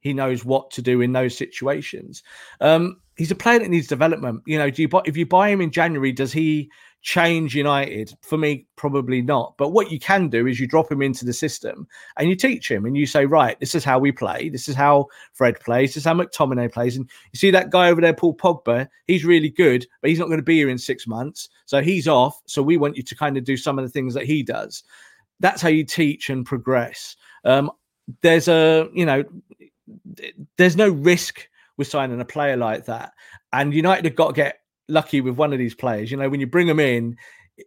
He 0.00 0.12
knows 0.12 0.44
what 0.44 0.70
to 0.72 0.82
do 0.82 1.00
in 1.00 1.12
those 1.12 1.36
situations. 1.36 2.22
Um, 2.60 3.00
he's 3.16 3.30
a 3.30 3.36
player 3.36 3.58
that 3.58 3.68
needs 3.68 3.86
development. 3.86 4.42
You 4.46 4.58
know, 4.58 4.70
do 4.70 4.82
you 4.82 4.88
buy, 4.88 5.02
if 5.04 5.16
you 5.16 5.26
buy 5.26 5.50
him 5.50 5.60
in 5.60 5.70
January, 5.70 6.10
does 6.10 6.32
he 6.32 6.70
change 7.02 7.54
United? 7.54 8.14
For 8.22 8.38
me, 8.38 8.66
probably 8.76 9.20
not. 9.20 9.54
But 9.58 9.70
what 9.70 9.90
you 9.90 9.98
can 9.98 10.28
do 10.28 10.46
is 10.46 10.58
you 10.58 10.66
drop 10.66 10.90
him 10.90 11.02
into 11.02 11.24
the 11.24 11.32
system 11.32 11.86
and 12.16 12.28
you 12.30 12.34
teach 12.34 12.70
him 12.70 12.86
and 12.86 12.96
you 12.96 13.06
say, 13.06 13.26
right, 13.26 13.60
this 13.60 13.74
is 13.74 13.84
how 13.84 13.98
we 13.98 14.10
play. 14.10 14.48
This 14.48 14.68
is 14.68 14.74
how 14.74 15.06
Fred 15.34 15.60
plays. 15.60 15.90
This 15.90 15.98
is 15.98 16.04
how 16.04 16.14
McTominay 16.14 16.72
plays. 16.72 16.96
And 16.96 17.08
you 17.32 17.38
see 17.38 17.50
that 17.50 17.70
guy 17.70 17.90
over 17.90 18.00
there, 18.00 18.14
Paul 18.14 18.36
Pogba, 18.36 18.88
he's 19.06 19.24
really 19.24 19.50
good, 19.50 19.86
but 20.00 20.08
he's 20.08 20.18
not 20.18 20.28
going 20.28 20.38
to 20.38 20.42
be 20.42 20.56
here 20.56 20.70
in 20.70 20.78
six 20.78 21.06
months. 21.06 21.50
So 21.66 21.82
he's 21.82 22.08
off. 22.08 22.40
So 22.46 22.62
we 22.62 22.78
want 22.78 22.96
you 22.96 23.02
to 23.02 23.14
kind 23.14 23.36
of 23.36 23.44
do 23.44 23.56
some 23.56 23.78
of 23.78 23.84
the 23.84 23.90
things 23.90 24.14
that 24.14 24.24
he 24.24 24.42
does. 24.42 24.82
That's 25.40 25.62
how 25.62 25.68
you 25.68 25.84
teach 25.84 26.30
and 26.30 26.44
progress. 26.44 27.16
Um, 27.44 27.70
there's 28.22 28.48
a, 28.48 28.88
you 28.92 29.06
know, 29.06 29.24
there's 30.58 30.76
no 30.76 30.88
risk 30.88 31.48
with 31.76 31.88
signing 31.88 32.20
a 32.20 32.24
player 32.24 32.56
like 32.56 32.84
that. 32.86 33.12
And 33.52 33.74
United 33.74 34.04
have 34.04 34.16
got 34.16 34.28
to 34.28 34.34
get 34.34 34.60
lucky 34.88 35.20
with 35.20 35.36
one 35.36 35.52
of 35.52 35.58
these 35.58 35.74
players. 35.74 36.10
You 36.10 36.16
know, 36.16 36.28
when 36.28 36.40
you 36.40 36.46
bring 36.46 36.66
them 36.66 36.80
in, 36.80 37.16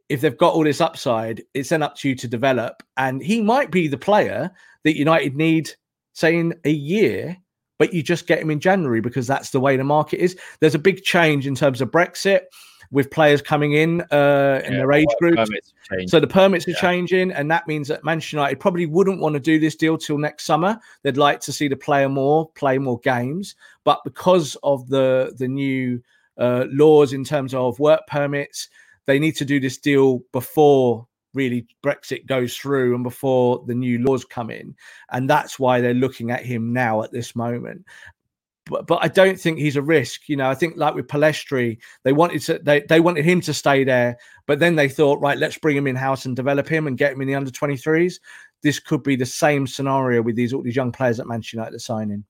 if 0.10 0.22
they've 0.22 0.38
got 0.38 0.54
all 0.54 0.64
this 0.64 0.82
upside, 0.82 1.44
it's 1.54 1.70
then 1.70 1.84
up 1.84 1.96
to 1.98 2.10
you 2.10 2.16
to 2.16 2.28
develop. 2.28 2.84
And 2.98 3.22
he 3.22 3.42
might 3.42 3.72
be 3.72 3.88
the 3.88 3.98
player 3.98 4.52
that 4.84 4.98
United 4.98 5.36
need, 5.36 5.72
say, 6.14 6.38
in 6.38 6.54
a 6.66 6.72
year, 6.72 7.38
but 7.80 7.94
you 7.94 8.04
just 8.04 8.28
get 8.28 8.40
him 8.40 8.52
in 8.52 8.60
January 8.60 9.02
because 9.02 9.28
that's 9.28 9.50
the 9.50 9.60
way 9.60 9.78
the 9.78 9.84
market 9.84 10.20
is. 10.20 10.38
There's 10.60 10.76
a 10.76 10.80
big 10.80 11.04
change 11.04 11.48
in 11.48 11.56
terms 11.56 11.82
of 11.82 11.92
Brexit 11.92 12.42
with 12.94 13.10
players 13.10 13.42
coming 13.42 13.74
in 13.74 14.02
uh, 14.12 14.62
in 14.64 14.72
yeah, 14.72 14.78
their 14.78 14.92
age 14.94 15.08
group. 15.20 15.38
So 16.08 16.20
the 16.20 16.28
permits 16.28 16.68
are 16.68 16.72
yeah. 16.72 16.80
changing, 16.80 17.32
and 17.32 17.50
that 17.52 17.68
means 17.68 17.88
that 17.90 18.06
Manchester 18.06 18.38
United 18.38 18.60
probably 18.60 18.86
wouldn't 18.86 19.20
want 19.20 19.34
to 19.34 19.40
do 19.40 19.60
this 19.60 19.76
deal 19.76 19.98
till 19.98 20.20
next 20.20 20.46
summer. 20.46 20.80
They'd 21.02 21.18
like 21.18 21.42
to 21.42 21.52
see 21.52 21.68
the 21.68 21.76
player 21.76 22.08
more, 22.08 22.50
play 22.52 22.78
more 22.78 23.00
games, 23.00 23.56
but 23.84 24.00
because 24.06 24.56
of 24.64 24.88
the 24.88 25.34
the 25.38 25.48
new 25.48 26.02
uh, 26.38 26.66
laws 26.70 27.14
in 27.14 27.24
terms 27.24 27.54
of 27.54 27.80
work 27.80 28.02
permits. 28.08 28.70
They 29.06 29.20
need 29.20 29.36
to 29.36 29.46
do 29.46 29.60
this 29.60 29.78
deal 29.78 30.22
before 30.32 31.08
really 31.34 31.66
Brexit 31.84 32.26
goes 32.26 32.56
through 32.56 32.94
and 32.96 33.04
before 33.04 33.64
the 33.66 33.76
new 33.76 34.00
laws 34.00 34.24
come 34.24 34.50
in. 34.50 34.76
And 35.12 35.30
that's 35.30 35.60
why 35.60 35.82
they're 35.82 35.94
looking 35.94 36.32
at 36.32 36.46
him 36.46 36.74
now 36.74 37.02
at 37.04 37.12
this 37.12 37.36
moment. 37.36 37.86
But, 38.66 38.88
but 38.88 39.00
I 39.02 39.10
don't 39.10 39.40
think 39.40 39.58
he's 39.58 39.76
a 39.76 39.82
risk. 39.82 40.30
You 40.30 40.38
know, 40.38 40.50
I 40.50 40.56
think 40.56 40.78
like 40.78 40.96
with 40.96 41.08
Pellistri, 41.08 41.78
they 42.04 42.14
wanted 42.14 42.42
to 42.44 42.60
they, 42.60 42.82
they 42.82 43.00
wanted 43.02 43.26
him 43.26 43.42
to 43.42 43.54
stay 43.54 43.84
there, 43.84 44.18
but 44.46 44.60
then 44.60 44.76
they 44.76 44.88
thought, 44.88 45.20
right, 45.20 45.38
let's 45.38 45.58
bring 45.58 45.76
him 45.76 45.88
in 45.88 45.96
house 45.96 46.26
and 46.26 46.36
develop 46.36 46.68
him 46.68 46.88
and 46.88 46.98
get 46.98 47.14
him 47.14 47.22
in 47.22 47.28
the 47.28 47.36
under 47.36 47.52
23s. 47.52 48.20
This 48.62 48.80
could 48.80 49.04
be 49.04 49.18
the 49.18 49.26
same 49.26 49.68
scenario 49.68 50.22
with 50.22 50.38
these 50.38 50.54
all 50.54 50.62
these 50.62 50.76
young 50.76 50.94
players 50.94 51.20
at 51.20 51.28
Manchester 51.28 51.58
United 51.58 51.80
signing. 51.80 52.24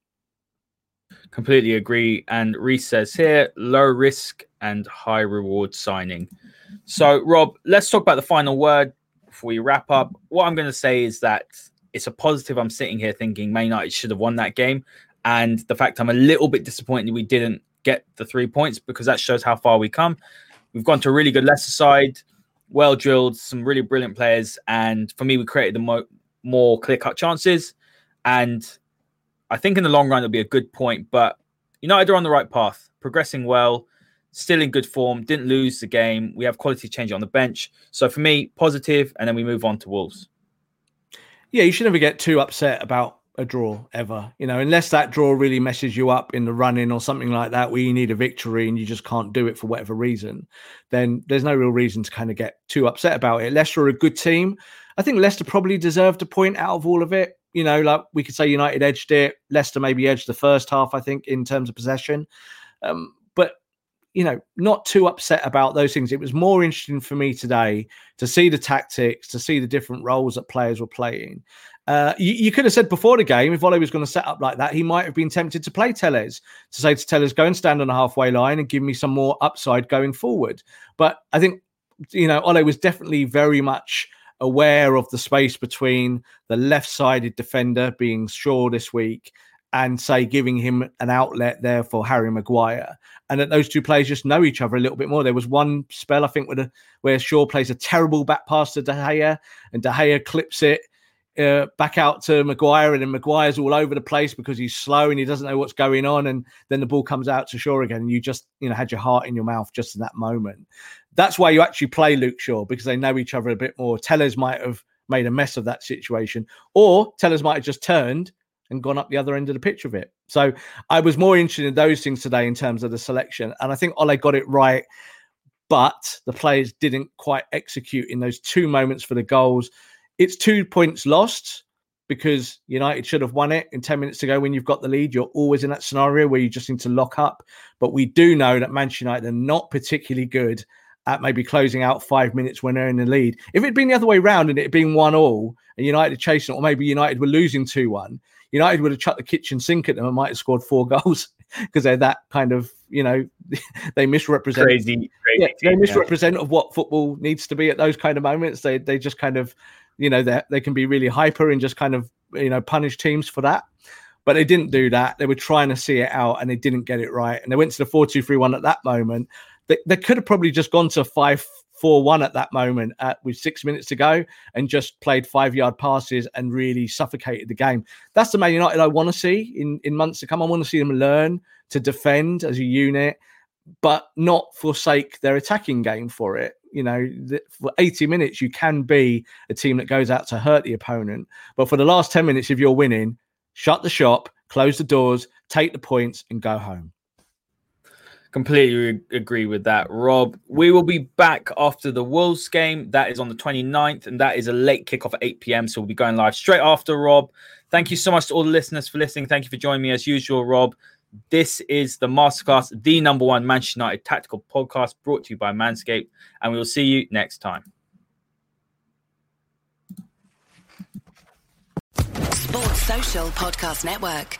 Completely 1.30 1.76
agree. 1.76 2.24
And 2.28 2.56
Reese 2.58 2.88
says 2.88 3.14
here 3.14 3.52
low 3.56 3.84
risk 3.84 4.44
and 4.62 4.88
high 4.88 5.22
reward 5.22 5.76
signing. 5.76 6.28
So, 6.86 7.24
Rob, 7.24 7.56
let's 7.66 7.90
talk 7.90 8.02
about 8.02 8.16
the 8.16 8.22
final 8.22 8.58
word 8.58 8.94
before 9.28 9.50
we 9.50 9.60
wrap 9.60 9.90
up. 9.90 10.16
What 10.30 10.46
I'm 10.46 10.56
going 10.56 10.68
to 10.68 10.74
say 10.74 11.04
is 11.04 11.20
that 11.20 11.46
it's 11.94 12.08
a 12.08 12.12
positive. 12.12 12.58
I'm 12.58 12.70
sitting 12.70 13.00
here 13.00 13.14
thinking 13.14 13.54
Man 13.54 13.66
United 13.66 13.94
should 13.94 14.10
have 14.10 14.20
won 14.20 14.36
that 14.38 14.56
game. 14.56 14.84
And 15.26 15.60
the 15.68 15.76
fact 15.76 16.00
I'm 16.00 16.10
a 16.10 16.14
little 16.14 16.48
bit 16.48 16.64
disappointed 16.64 17.14
we 17.14 17.24
didn't 17.24 17.62
get 17.84 18.06
the 18.16 18.26
three 18.26 18.48
points 18.48 18.80
because 18.80 19.06
that 19.06 19.20
shows 19.20 19.44
how 19.44 19.56
far 19.56 19.78
we 19.78 19.90
come. 19.90 20.18
We've 20.74 20.84
gone 20.84 21.00
to 21.02 21.10
a 21.10 21.12
really 21.12 21.32
good 21.32 21.46
Leicester 21.46 21.72
side, 21.72 22.20
well 22.70 22.96
drilled, 22.96 23.38
some 23.38 23.64
really 23.64 23.82
brilliant 23.82 24.16
players. 24.16 24.58
And 24.68 25.14
for 25.18 25.26
me, 25.26 25.38
we 25.38 25.46
created 25.46 25.76
the 25.76 25.80
mo- 25.80 26.06
more 26.44 26.80
clear 26.80 26.98
cut 26.98 27.18
chances. 27.18 27.74
And 28.26 28.66
I 29.50 29.58
think 29.58 29.78
in 29.78 29.84
the 29.84 29.90
long 29.90 30.10
run 30.10 30.24
it'll 30.24 30.32
be 30.32 30.40
a 30.40 30.46
good 30.46 30.72
point, 30.74 31.08
but 31.12 31.38
United 31.82 32.12
are 32.12 32.16
on 32.16 32.24
the 32.24 32.30
right 32.30 32.50
path, 32.50 32.90
progressing 33.02 33.46
well, 33.46 33.86
still 34.32 34.62
in 34.62 34.72
good 34.72 34.86
form, 34.86 35.24
didn't 35.24 35.48
lose 35.48 35.80
the 35.80 35.88
game. 35.88 36.34
We 36.36 36.46
have 36.46 36.58
quality 36.58 36.88
change 36.88 37.12
on 37.12 37.20
the 37.20 37.28
bench. 37.28 37.72
So 37.92 38.10
for 38.10 38.22
me, 38.22 38.48
positive, 38.56 39.14
and 39.20 39.28
then 39.28 39.36
we 39.36 39.44
move 39.44 39.64
on 39.64 39.78
to 39.80 39.90
Wolves. 39.90 40.30
Yeah, 41.52 41.64
you 41.64 41.72
should 41.72 41.84
never 41.84 42.00
get 42.00 42.18
too 42.18 42.40
upset 42.40 42.82
about 42.82 43.20
a 43.38 43.46
draw 43.46 43.84
ever. 43.94 44.32
You 44.38 44.48
know, 44.48 44.60
unless 44.60 44.90
that 44.90 45.12
draw 45.12 45.32
really 45.32 45.60
messes 45.60 45.98
you 45.98 46.10
up 46.10 46.34
in 46.34 46.46
the 46.46 46.54
running 46.54 46.92
or 46.92 47.02
something 47.02 47.32
like 47.32 47.52
that, 47.52 47.72
where 47.72 47.82
you 47.82 47.94
need 47.94 48.12
a 48.12 48.16
victory 48.16 48.68
and 48.70 48.78
you 48.78 48.86
just 48.86 49.04
can't 49.04 49.34
do 49.34 49.48
it 49.48 49.58
for 49.58 49.68
whatever 49.68 49.94
reason, 49.94 50.48
then 50.92 51.24
there's 51.28 51.44
no 51.44 51.56
real 51.56 51.70
reason 51.70 52.04
to 52.04 52.12
kind 52.12 52.30
of 52.30 52.36
get 52.36 52.56
too 52.70 52.88
upset 52.88 53.16
about 53.16 53.42
it. 53.42 53.54
Leicester 53.54 53.84
are 53.84 53.90
a 53.90 53.94
good 53.94 54.16
team. 54.16 54.56
I 54.98 55.02
think 55.02 55.18
Leicester 55.18 55.44
probably 55.44 55.78
deserved 55.78 56.22
a 56.22 56.26
point 56.26 56.58
out 56.58 56.76
of 56.76 56.86
all 56.86 57.02
of 57.02 57.14
it 57.14 57.34
you 57.54 57.64
know, 57.64 57.82
like 57.82 58.02
we 58.14 58.24
could 58.24 58.36
say 58.36 58.48
United 58.48 58.84
edged 58.84 59.12
it. 59.12 59.36
Leicester 59.50 59.80
maybe 59.80 60.08
edged 60.08 60.28
the 60.28 60.34
first 60.34 60.70
half, 60.70 60.94
I 60.94 61.00
think, 61.00 61.28
in 61.28 61.46
terms 61.46 61.70
of 61.70 61.76
possession. 61.76 62.28
Um, 62.82 63.14
but 63.36 63.54
you 64.14 64.24
know, 64.24 64.40
not 64.58 64.86
too 64.86 65.08
upset 65.08 65.42
about 65.46 65.76
those 65.76 65.94
things. 65.94 66.12
It 66.12 66.20
was 66.20 66.34
more 66.34 66.64
interesting 66.64 67.00
for 67.00 67.16
me 67.16 67.34
today 67.34 67.88
to 68.18 68.28
see 68.28 68.50
the 68.50 68.58
tactics, 68.58 69.28
to 69.30 69.40
see 69.40 69.60
the 69.60 69.68
different 69.68 70.04
roles 70.04 70.36
that 70.36 70.50
players 70.50 70.82
were 70.82 70.88
playing. 70.88 71.44
Uh, 71.86 72.14
you, 72.18 72.34
you, 72.34 72.52
could 72.52 72.64
have 72.64 72.74
said 72.74 72.88
before 72.88 73.18
the 73.18 73.24
game, 73.24 73.52
if 73.52 73.64
Ole 73.64 73.78
was 73.78 73.92
going 73.92 74.06
to 74.06 74.10
set 74.10 74.26
up 74.26 74.40
like 74.40 74.58
that, 74.58 74.74
he 74.74 74.84
might 74.84 75.04
have 75.04 75.14
been 75.14 75.30
tempted 75.30 75.64
to 75.64 75.72
play 75.72 75.92
Telles 75.92 76.42
to 76.72 76.82
say 76.82 76.96
to 76.96 77.06
Telles, 77.06 77.34
go 77.34 77.46
and 77.46 77.58
stand 77.58 77.82
on 77.82 77.88
the 77.88 77.94
halfway 77.94 78.32
line 78.32 78.60
and 78.60 78.70
give 78.70 78.82
me 78.82 78.94
some 78.94 79.12
more 79.12 79.38
upside 79.42 79.90
going 79.90 80.14
forward. 80.14 80.64
But 80.96 81.18
I 81.34 81.40
think, 81.40 81.62
you 82.12 82.28
know, 82.28 82.40
Ole 82.42 82.64
was 82.64 82.78
definitely 82.78 83.26
very 83.26 83.60
much 83.60 84.08
aware 84.40 84.96
of 84.96 85.10
the 85.10 85.18
space 85.18 85.58
between 85.58 86.24
the 86.48 86.56
left 86.56 86.90
sided 86.90 87.36
defender 87.36 87.94
being 88.00 88.28
Shaw 88.28 88.70
this 88.70 88.94
week 88.94 89.34
and 89.74 90.00
say 90.00 90.26
giving 90.26 90.56
him 90.56 90.90
an 91.00 91.10
outlet 91.10 91.62
there 91.62 91.84
for 91.84 92.06
Harry 92.06 92.32
Maguire, 92.32 92.98
and 93.30 93.40
that 93.40 93.50
those 93.50 93.68
two 93.68 93.82
players 93.82 94.08
just 94.08 94.24
know 94.24 94.44
each 94.44 94.62
other 94.62 94.76
a 94.76 94.80
little 94.80 94.96
bit 94.96 95.10
more. 95.10 95.24
There 95.24 95.34
was 95.34 95.48
one 95.48 95.86
spell 95.90 96.24
I 96.24 96.28
think 96.28 96.48
a, 96.58 96.72
where 97.02 97.18
Shaw 97.20 97.46
plays 97.48 97.72
a 97.72 97.76
terrible 97.76 98.24
back 98.24 98.46
pass 98.48 98.74
to 98.74 98.84
De 98.84 98.94
Gea, 98.94 99.38
and 99.74 99.82
De 99.82 99.90
Gea 99.90 100.24
clips 100.24 100.62
it 100.62 100.82
uh, 101.38 101.68
back 101.78 101.98
out 101.98 102.24
to 102.24 102.44
Maguire, 102.44 102.94
and 102.94 103.02
then 103.02 103.12
Maguire's 103.12 103.58
all 103.58 103.74
over 103.74 103.96
the 103.96 104.02
place 104.02 104.34
because 104.34 104.58
he's 104.58 104.76
slow 104.76 105.10
and 105.10 105.20
he 105.20 105.26
doesn't 105.26 105.48
know 105.48 105.58
what's 105.58 105.74
going 105.74 106.06
on, 106.06 106.28
and 106.28 106.46
then 106.70 106.80
the 106.80 106.86
ball 106.86 107.04
comes 107.04 107.28
out 107.28 107.48
to 107.48 107.58
Shaw 107.58 107.82
again, 107.82 108.02
and 108.02 108.12
you 108.12 108.22
just 108.22 108.48
you 108.60 108.70
know 108.70 108.76
had 108.76 108.92
your 108.92 109.02
heart 109.02 109.28
in 109.28 109.36
your 109.36 109.46
mouth 109.46 109.72
just 109.74 109.96
in 109.96 110.02
that 110.02 110.16
moment 110.16 110.68
that's 111.16 111.38
why 111.38 111.50
you 111.50 111.62
actually 111.62 111.88
play 111.88 112.16
Luke 112.16 112.40
Shaw 112.40 112.66
because 112.66 112.86
they 112.86 112.98
know 112.98 113.18
each 113.18 113.34
other 113.34 113.50
a 113.50 113.56
bit 113.56 113.78
more. 113.78 113.98
Telles 113.98 114.38
might 114.38 114.62
have 114.62 114.84
made 115.10 115.26
a 115.26 115.32
mess 115.32 115.58
of 115.58 115.66
that 115.66 115.84
situation, 115.84 116.48
or 116.74 117.14
Telles 117.20 117.44
might 117.44 117.56
have 117.56 117.64
just 117.64 117.84
turned 117.84 118.32
and 118.70 118.82
gone 118.82 118.98
up 118.98 119.10
the 119.10 119.18
other 119.18 119.36
end 119.36 119.50
of 119.50 119.54
the 119.54 119.60
pitch 119.60 119.84
with 119.84 119.96
it. 119.96 120.12
So 120.28 120.54
I 120.90 121.00
was 121.02 121.18
more 121.18 121.38
interested 121.38 121.66
in 121.66 121.76
those 121.76 122.02
things 122.02 122.22
today 122.22 122.48
in 122.48 122.56
terms 122.56 122.84
of 122.84 122.92
the 122.92 122.98
selection, 122.98 123.54
and 123.60 123.72
I 123.72 123.76
think 123.76 123.94
Ole 123.98 124.16
got 124.18 124.36
it 124.36 124.48
right, 124.48 124.84
but 125.70 126.20
the 126.26 126.34
players 126.34 126.74
didn't 126.74 127.10
quite 127.18 127.44
execute 127.52 128.10
in 128.10 128.20
those 128.20 128.40
two 128.40 128.68
moments 128.68 129.04
for 129.04 129.16
the 129.16 129.24
goals. 129.24 129.70
It's 130.18 130.36
two 130.36 130.66
points 130.66 131.06
lost 131.06 131.64
because 132.08 132.60
United 132.68 133.06
should 133.06 133.22
have 133.22 133.34
won 133.34 133.52
it 133.52 133.68
in 133.72 133.82
10 133.82 134.00
minutes 134.00 134.20
to 134.20 134.28
go 134.28 134.40
when 134.40 134.54
you've 134.54 134.66
got 134.66 134.82
the 134.82 134.88
lead. 134.88 135.14
You're 135.14 135.32
always 135.34 135.64
in 135.64 135.70
that 135.70 135.84
scenario 135.84 136.28
where 136.28 136.40
you 136.40 136.50
just 136.50 136.70
need 136.70 136.80
to 136.82 136.90
lock 136.90 137.18
up. 137.18 137.44
But 137.80 137.94
we 137.94 138.06
do 138.06 138.36
know 138.36 138.60
that 138.60 138.72
Manchester 138.72 139.06
United 139.06 139.28
are 139.28 139.32
not 139.32 139.72
particularly 139.72 140.26
good 140.26 140.64
at 141.06 141.22
maybe 141.22 141.44
closing 141.44 141.84
out 141.84 142.04
five 142.04 142.34
minutes 142.34 142.64
when 142.64 142.76
they're 142.76 142.88
in 142.88 142.98
the 142.98 143.06
lead. 143.06 143.38
If 143.54 143.64
it'd 143.64 143.76
been 143.76 143.90
the 143.90 143.94
other 143.94 144.08
way 144.08 144.18
around 144.18 144.50
and 144.50 144.60
it 144.60 144.64
had 144.64 144.72
been 144.72 144.94
one 144.94 145.16
all 145.16 145.56
and 145.78 145.86
United 145.86 146.20
chasing 146.20 146.54
it, 146.54 146.58
or 146.58 146.62
maybe 146.62 146.86
United 146.86 147.20
were 147.20 147.28
losing 147.28 147.66
2 147.66 147.90
1, 147.90 148.20
United 148.52 148.82
would 148.82 148.92
have 148.92 149.00
chucked 149.00 149.18
the 149.18 149.24
kitchen 149.24 149.60
sink 149.60 149.90
at 149.90 149.96
them 149.96 150.06
and 150.06 150.16
might 150.16 150.30
have 150.30 150.38
scored 150.38 150.64
four 150.64 150.88
goals 151.02 151.30
because 151.60 151.84
they're 151.84 151.98
that 151.98 152.20
kind 152.30 152.52
of, 152.52 152.72
you 152.90 153.04
know, 153.04 153.28
they 153.96 154.06
misrepresent. 154.06 154.66
Crazy, 154.66 155.10
crazy 155.24 155.56
yeah, 155.64 155.70
they 155.72 155.76
misrepresent 155.76 156.36
yeah. 156.36 156.42
of 156.42 156.50
what 156.50 156.74
football 156.74 157.18
needs 157.20 157.48
to 157.48 157.56
be 157.56 157.70
at 157.70 157.78
those 157.78 157.98
kind 157.98 158.18
of 158.18 158.24
moments. 158.24 158.62
They 158.62 158.78
they 158.78 158.98
just 158.98 159.18
kind 159.18 159.38
of, 159.38 159.56
you 159.98 160.10
know, 160.10 160.24
they 160.24 160.42
they 160.50 160.62
can 160.62 160.74
be 160.74 160.86
really 160.86 161.08
hyper 161.08 161.50
and 161.50 161.62
just 161.62 161.76
kind 161.76 161.96
of, 161.96 162.10
you 162.34 162.50
know, 162.50 162.62
punish 162.62 162.98
teams 162.98 163.28
for 163.30 163.42
that. 163.42 163.64
But 164.26 164.34
they 164.34 164.46
didn't 164.46 164.72
do 164.72 164.90
that. 164.90 165.18
They 165.18 165.26
were 165.26 165.36
trying 165.36 165.70
to 165.70 165.76
see 165.76 166.00
it 166.00 166.12
out 166.12 166.42
and 166.42 166.50
they 166.50 166.56
didn't 166.56 166.84
get 166.84 167.02
it 167.02 167.12
right. 167.12 167.42
And 167.44 167.52
they 167.52 167.58
went 167.58 167.72
to 167.74 167.78
the 167.80 167.86
4 167.86 168.06
2 168.06 168.22
3 168.22 168.38
1 168.38 168.56
at 168.56 168.62
that 168.62 168.80
moment 168.86 169.28
they, 169.68 169.78
they 169.86 169.98
could 169.98 170.18
have 170.18 170.26
probably 170.26 170.52
just 170.52 170.72
gone 170.72 170.90
to 170.90 171.06
five 171.06 171.46
four 171.74 172.04
one 172.04 172.22
at 172.22 172.34
that 172.34 172.52
moment 172.54 172.94
at, 173.00 173.20
with 173.24 173.36
six 173.36 173.66
minutes 173.66 173.88
to 173.88 173.96
go 173.96 174.24
and 174.54 174.70
just 174.70 175.00
played 175.02 175.28
five 175.28 175.56
yard 175.56 175.78
passes 175.78 176.28
and 176.36 176.54
really 176.54 176.88
suffocated 176.88 177.48
the 177.48 177.56
game. 177.56 177.84
That's 178.14 178.32
the 178.32 178.38
Man 178.38 178.54
United 178.54 178.80
I 178.80 178.88
want 178.88 179.12
to 179.12 179.18
see 179.18 179.54
in, 179.56 179.80
in 179.84 179.96
months 179.96 180.20
to 180.20 180.28
come. 180.28 180.42
I 180.42 180.46
want 180.46 180.64
to 180.64 180.70
see 180.70 180.80
them 180.80 180.94
learn 180.94 181.42
to 181.72 181.80
defend 181.80 182.44
as 182.44 182.60
a 182.60 182.64
unit, 182.64 183.18
but 183.82 184.08
not 184.16 184.56
forsake 184.56 185.20
their 185.22 185.36
attacking 185.36 185.82
game 185.82 186.10
for 186.10 186.38
it. 186.38 186.56
You 186.74 186.84
know, 186.84 187.10
for 187.50 187.72
80 187.78 188.08
minutes, 188.08 188.42
you 188.42 188.50
can 188.50 188.82
be 188.82 189.26
a 189.50 189.54
team 189.54 189.78
that 189.78 189.86
goes 189.86 190.10
out 190.10 190.28
to 190.28 190.40
hurt 190.40 190.64
the 190.64 190.74
opponent. 190.74 191.28
But 191.56 191.70
for 191.70 191.78
the 191.78 191.86
last 191.86 192.12
10 192.12 192.26
minutes, 192.26 192.50
if 192.50 192.60
you're 192.60 192.72
winning, 192.72 193.18
shut 193.54 193.84
the 193.84 193.90
shop, 193.90 194.30
close 194.50 194.78
the 194.78 194.84
doors, 194.84 195.28
take 195.50 195.74
the 195.74 195.80
points, 195.80 196.26
and 196.30 196.42
go 196.42 196.58
home. 196.58 196.92
Completely 198.32 199.00
agree 199.12 199.46
with 199.46 199.64
that, 199.66 199.86
Rob. 199.92 200.40
We 200.48 200.72
will 200.72 200.82
be 200.82 200.98
back 200.98 201.52
after 201.56 201.92
the 201.92 202.04
Wolves 202.04 202.50
game. 202.50 202.90
That 202.90 203.12
is 203.12 203.20
on 203.20 203.30
the 203.30 203.36
29th, 203.36 204.08
and 204.08 204.20
that 204.20 204.38
is 204.38 204.48
a 204.48 204.54
late 204.54 204.88
kickoff 204.88 205.14
at 205.14 205.20
8 205.22 205.40
p.m. 205.40 205.68
So 205.68 205.82
we'll 205.82 205.88
be 205.88 205.94
going 205.94 206.16
live 206.16 206.34
straight 206.34 206.60
after 206.60 206.98
Rob. 206.98 207.30
Thank 207.70 207.92
you 207.92 207.98
so 207.98 208.10
much 208.10 208.28
to 208.28 208.34
all 208.34 208.44
the 208.44 208.50
listeners 208.50 208.88
for 208.88 208.98
listening. 208.98 209.28
Thank 209.28 209.44
you 209.44 209.52
for 209.52 209.58
joining 209.58 209.84
me 209.84 209.92
as 209.92 210.08
usual, 210.08 210.46
Rob. 210.46 210.76
This 211.30 211.62
is 211.62 211.98
the 211.98 212.08
Masterclass, 212.08 212.72
the 212.84 213.02
number 213.02 213.26
one 213.26 213.46
Manchester 213.46 213.80
United 213.80 214.06
tactical 214.06 214.44
podcast 214.54 214.96
brought 215.04 215.26
to 215.26 215.34
you 215.34 215.38
by 215.38 215.52
Manscaped, 215.52 216.08
and 216.42 216.52
we 216.52 216.58
will 216.58 216.66
see 216.66 216.84
you 216.84 217.08
next 217.12 217.40
time. 217.40 217.72
Sports 222.34 222.82
Social 222.82 223.28
Podcast 223.30 223.86
Network. 223.86 224.40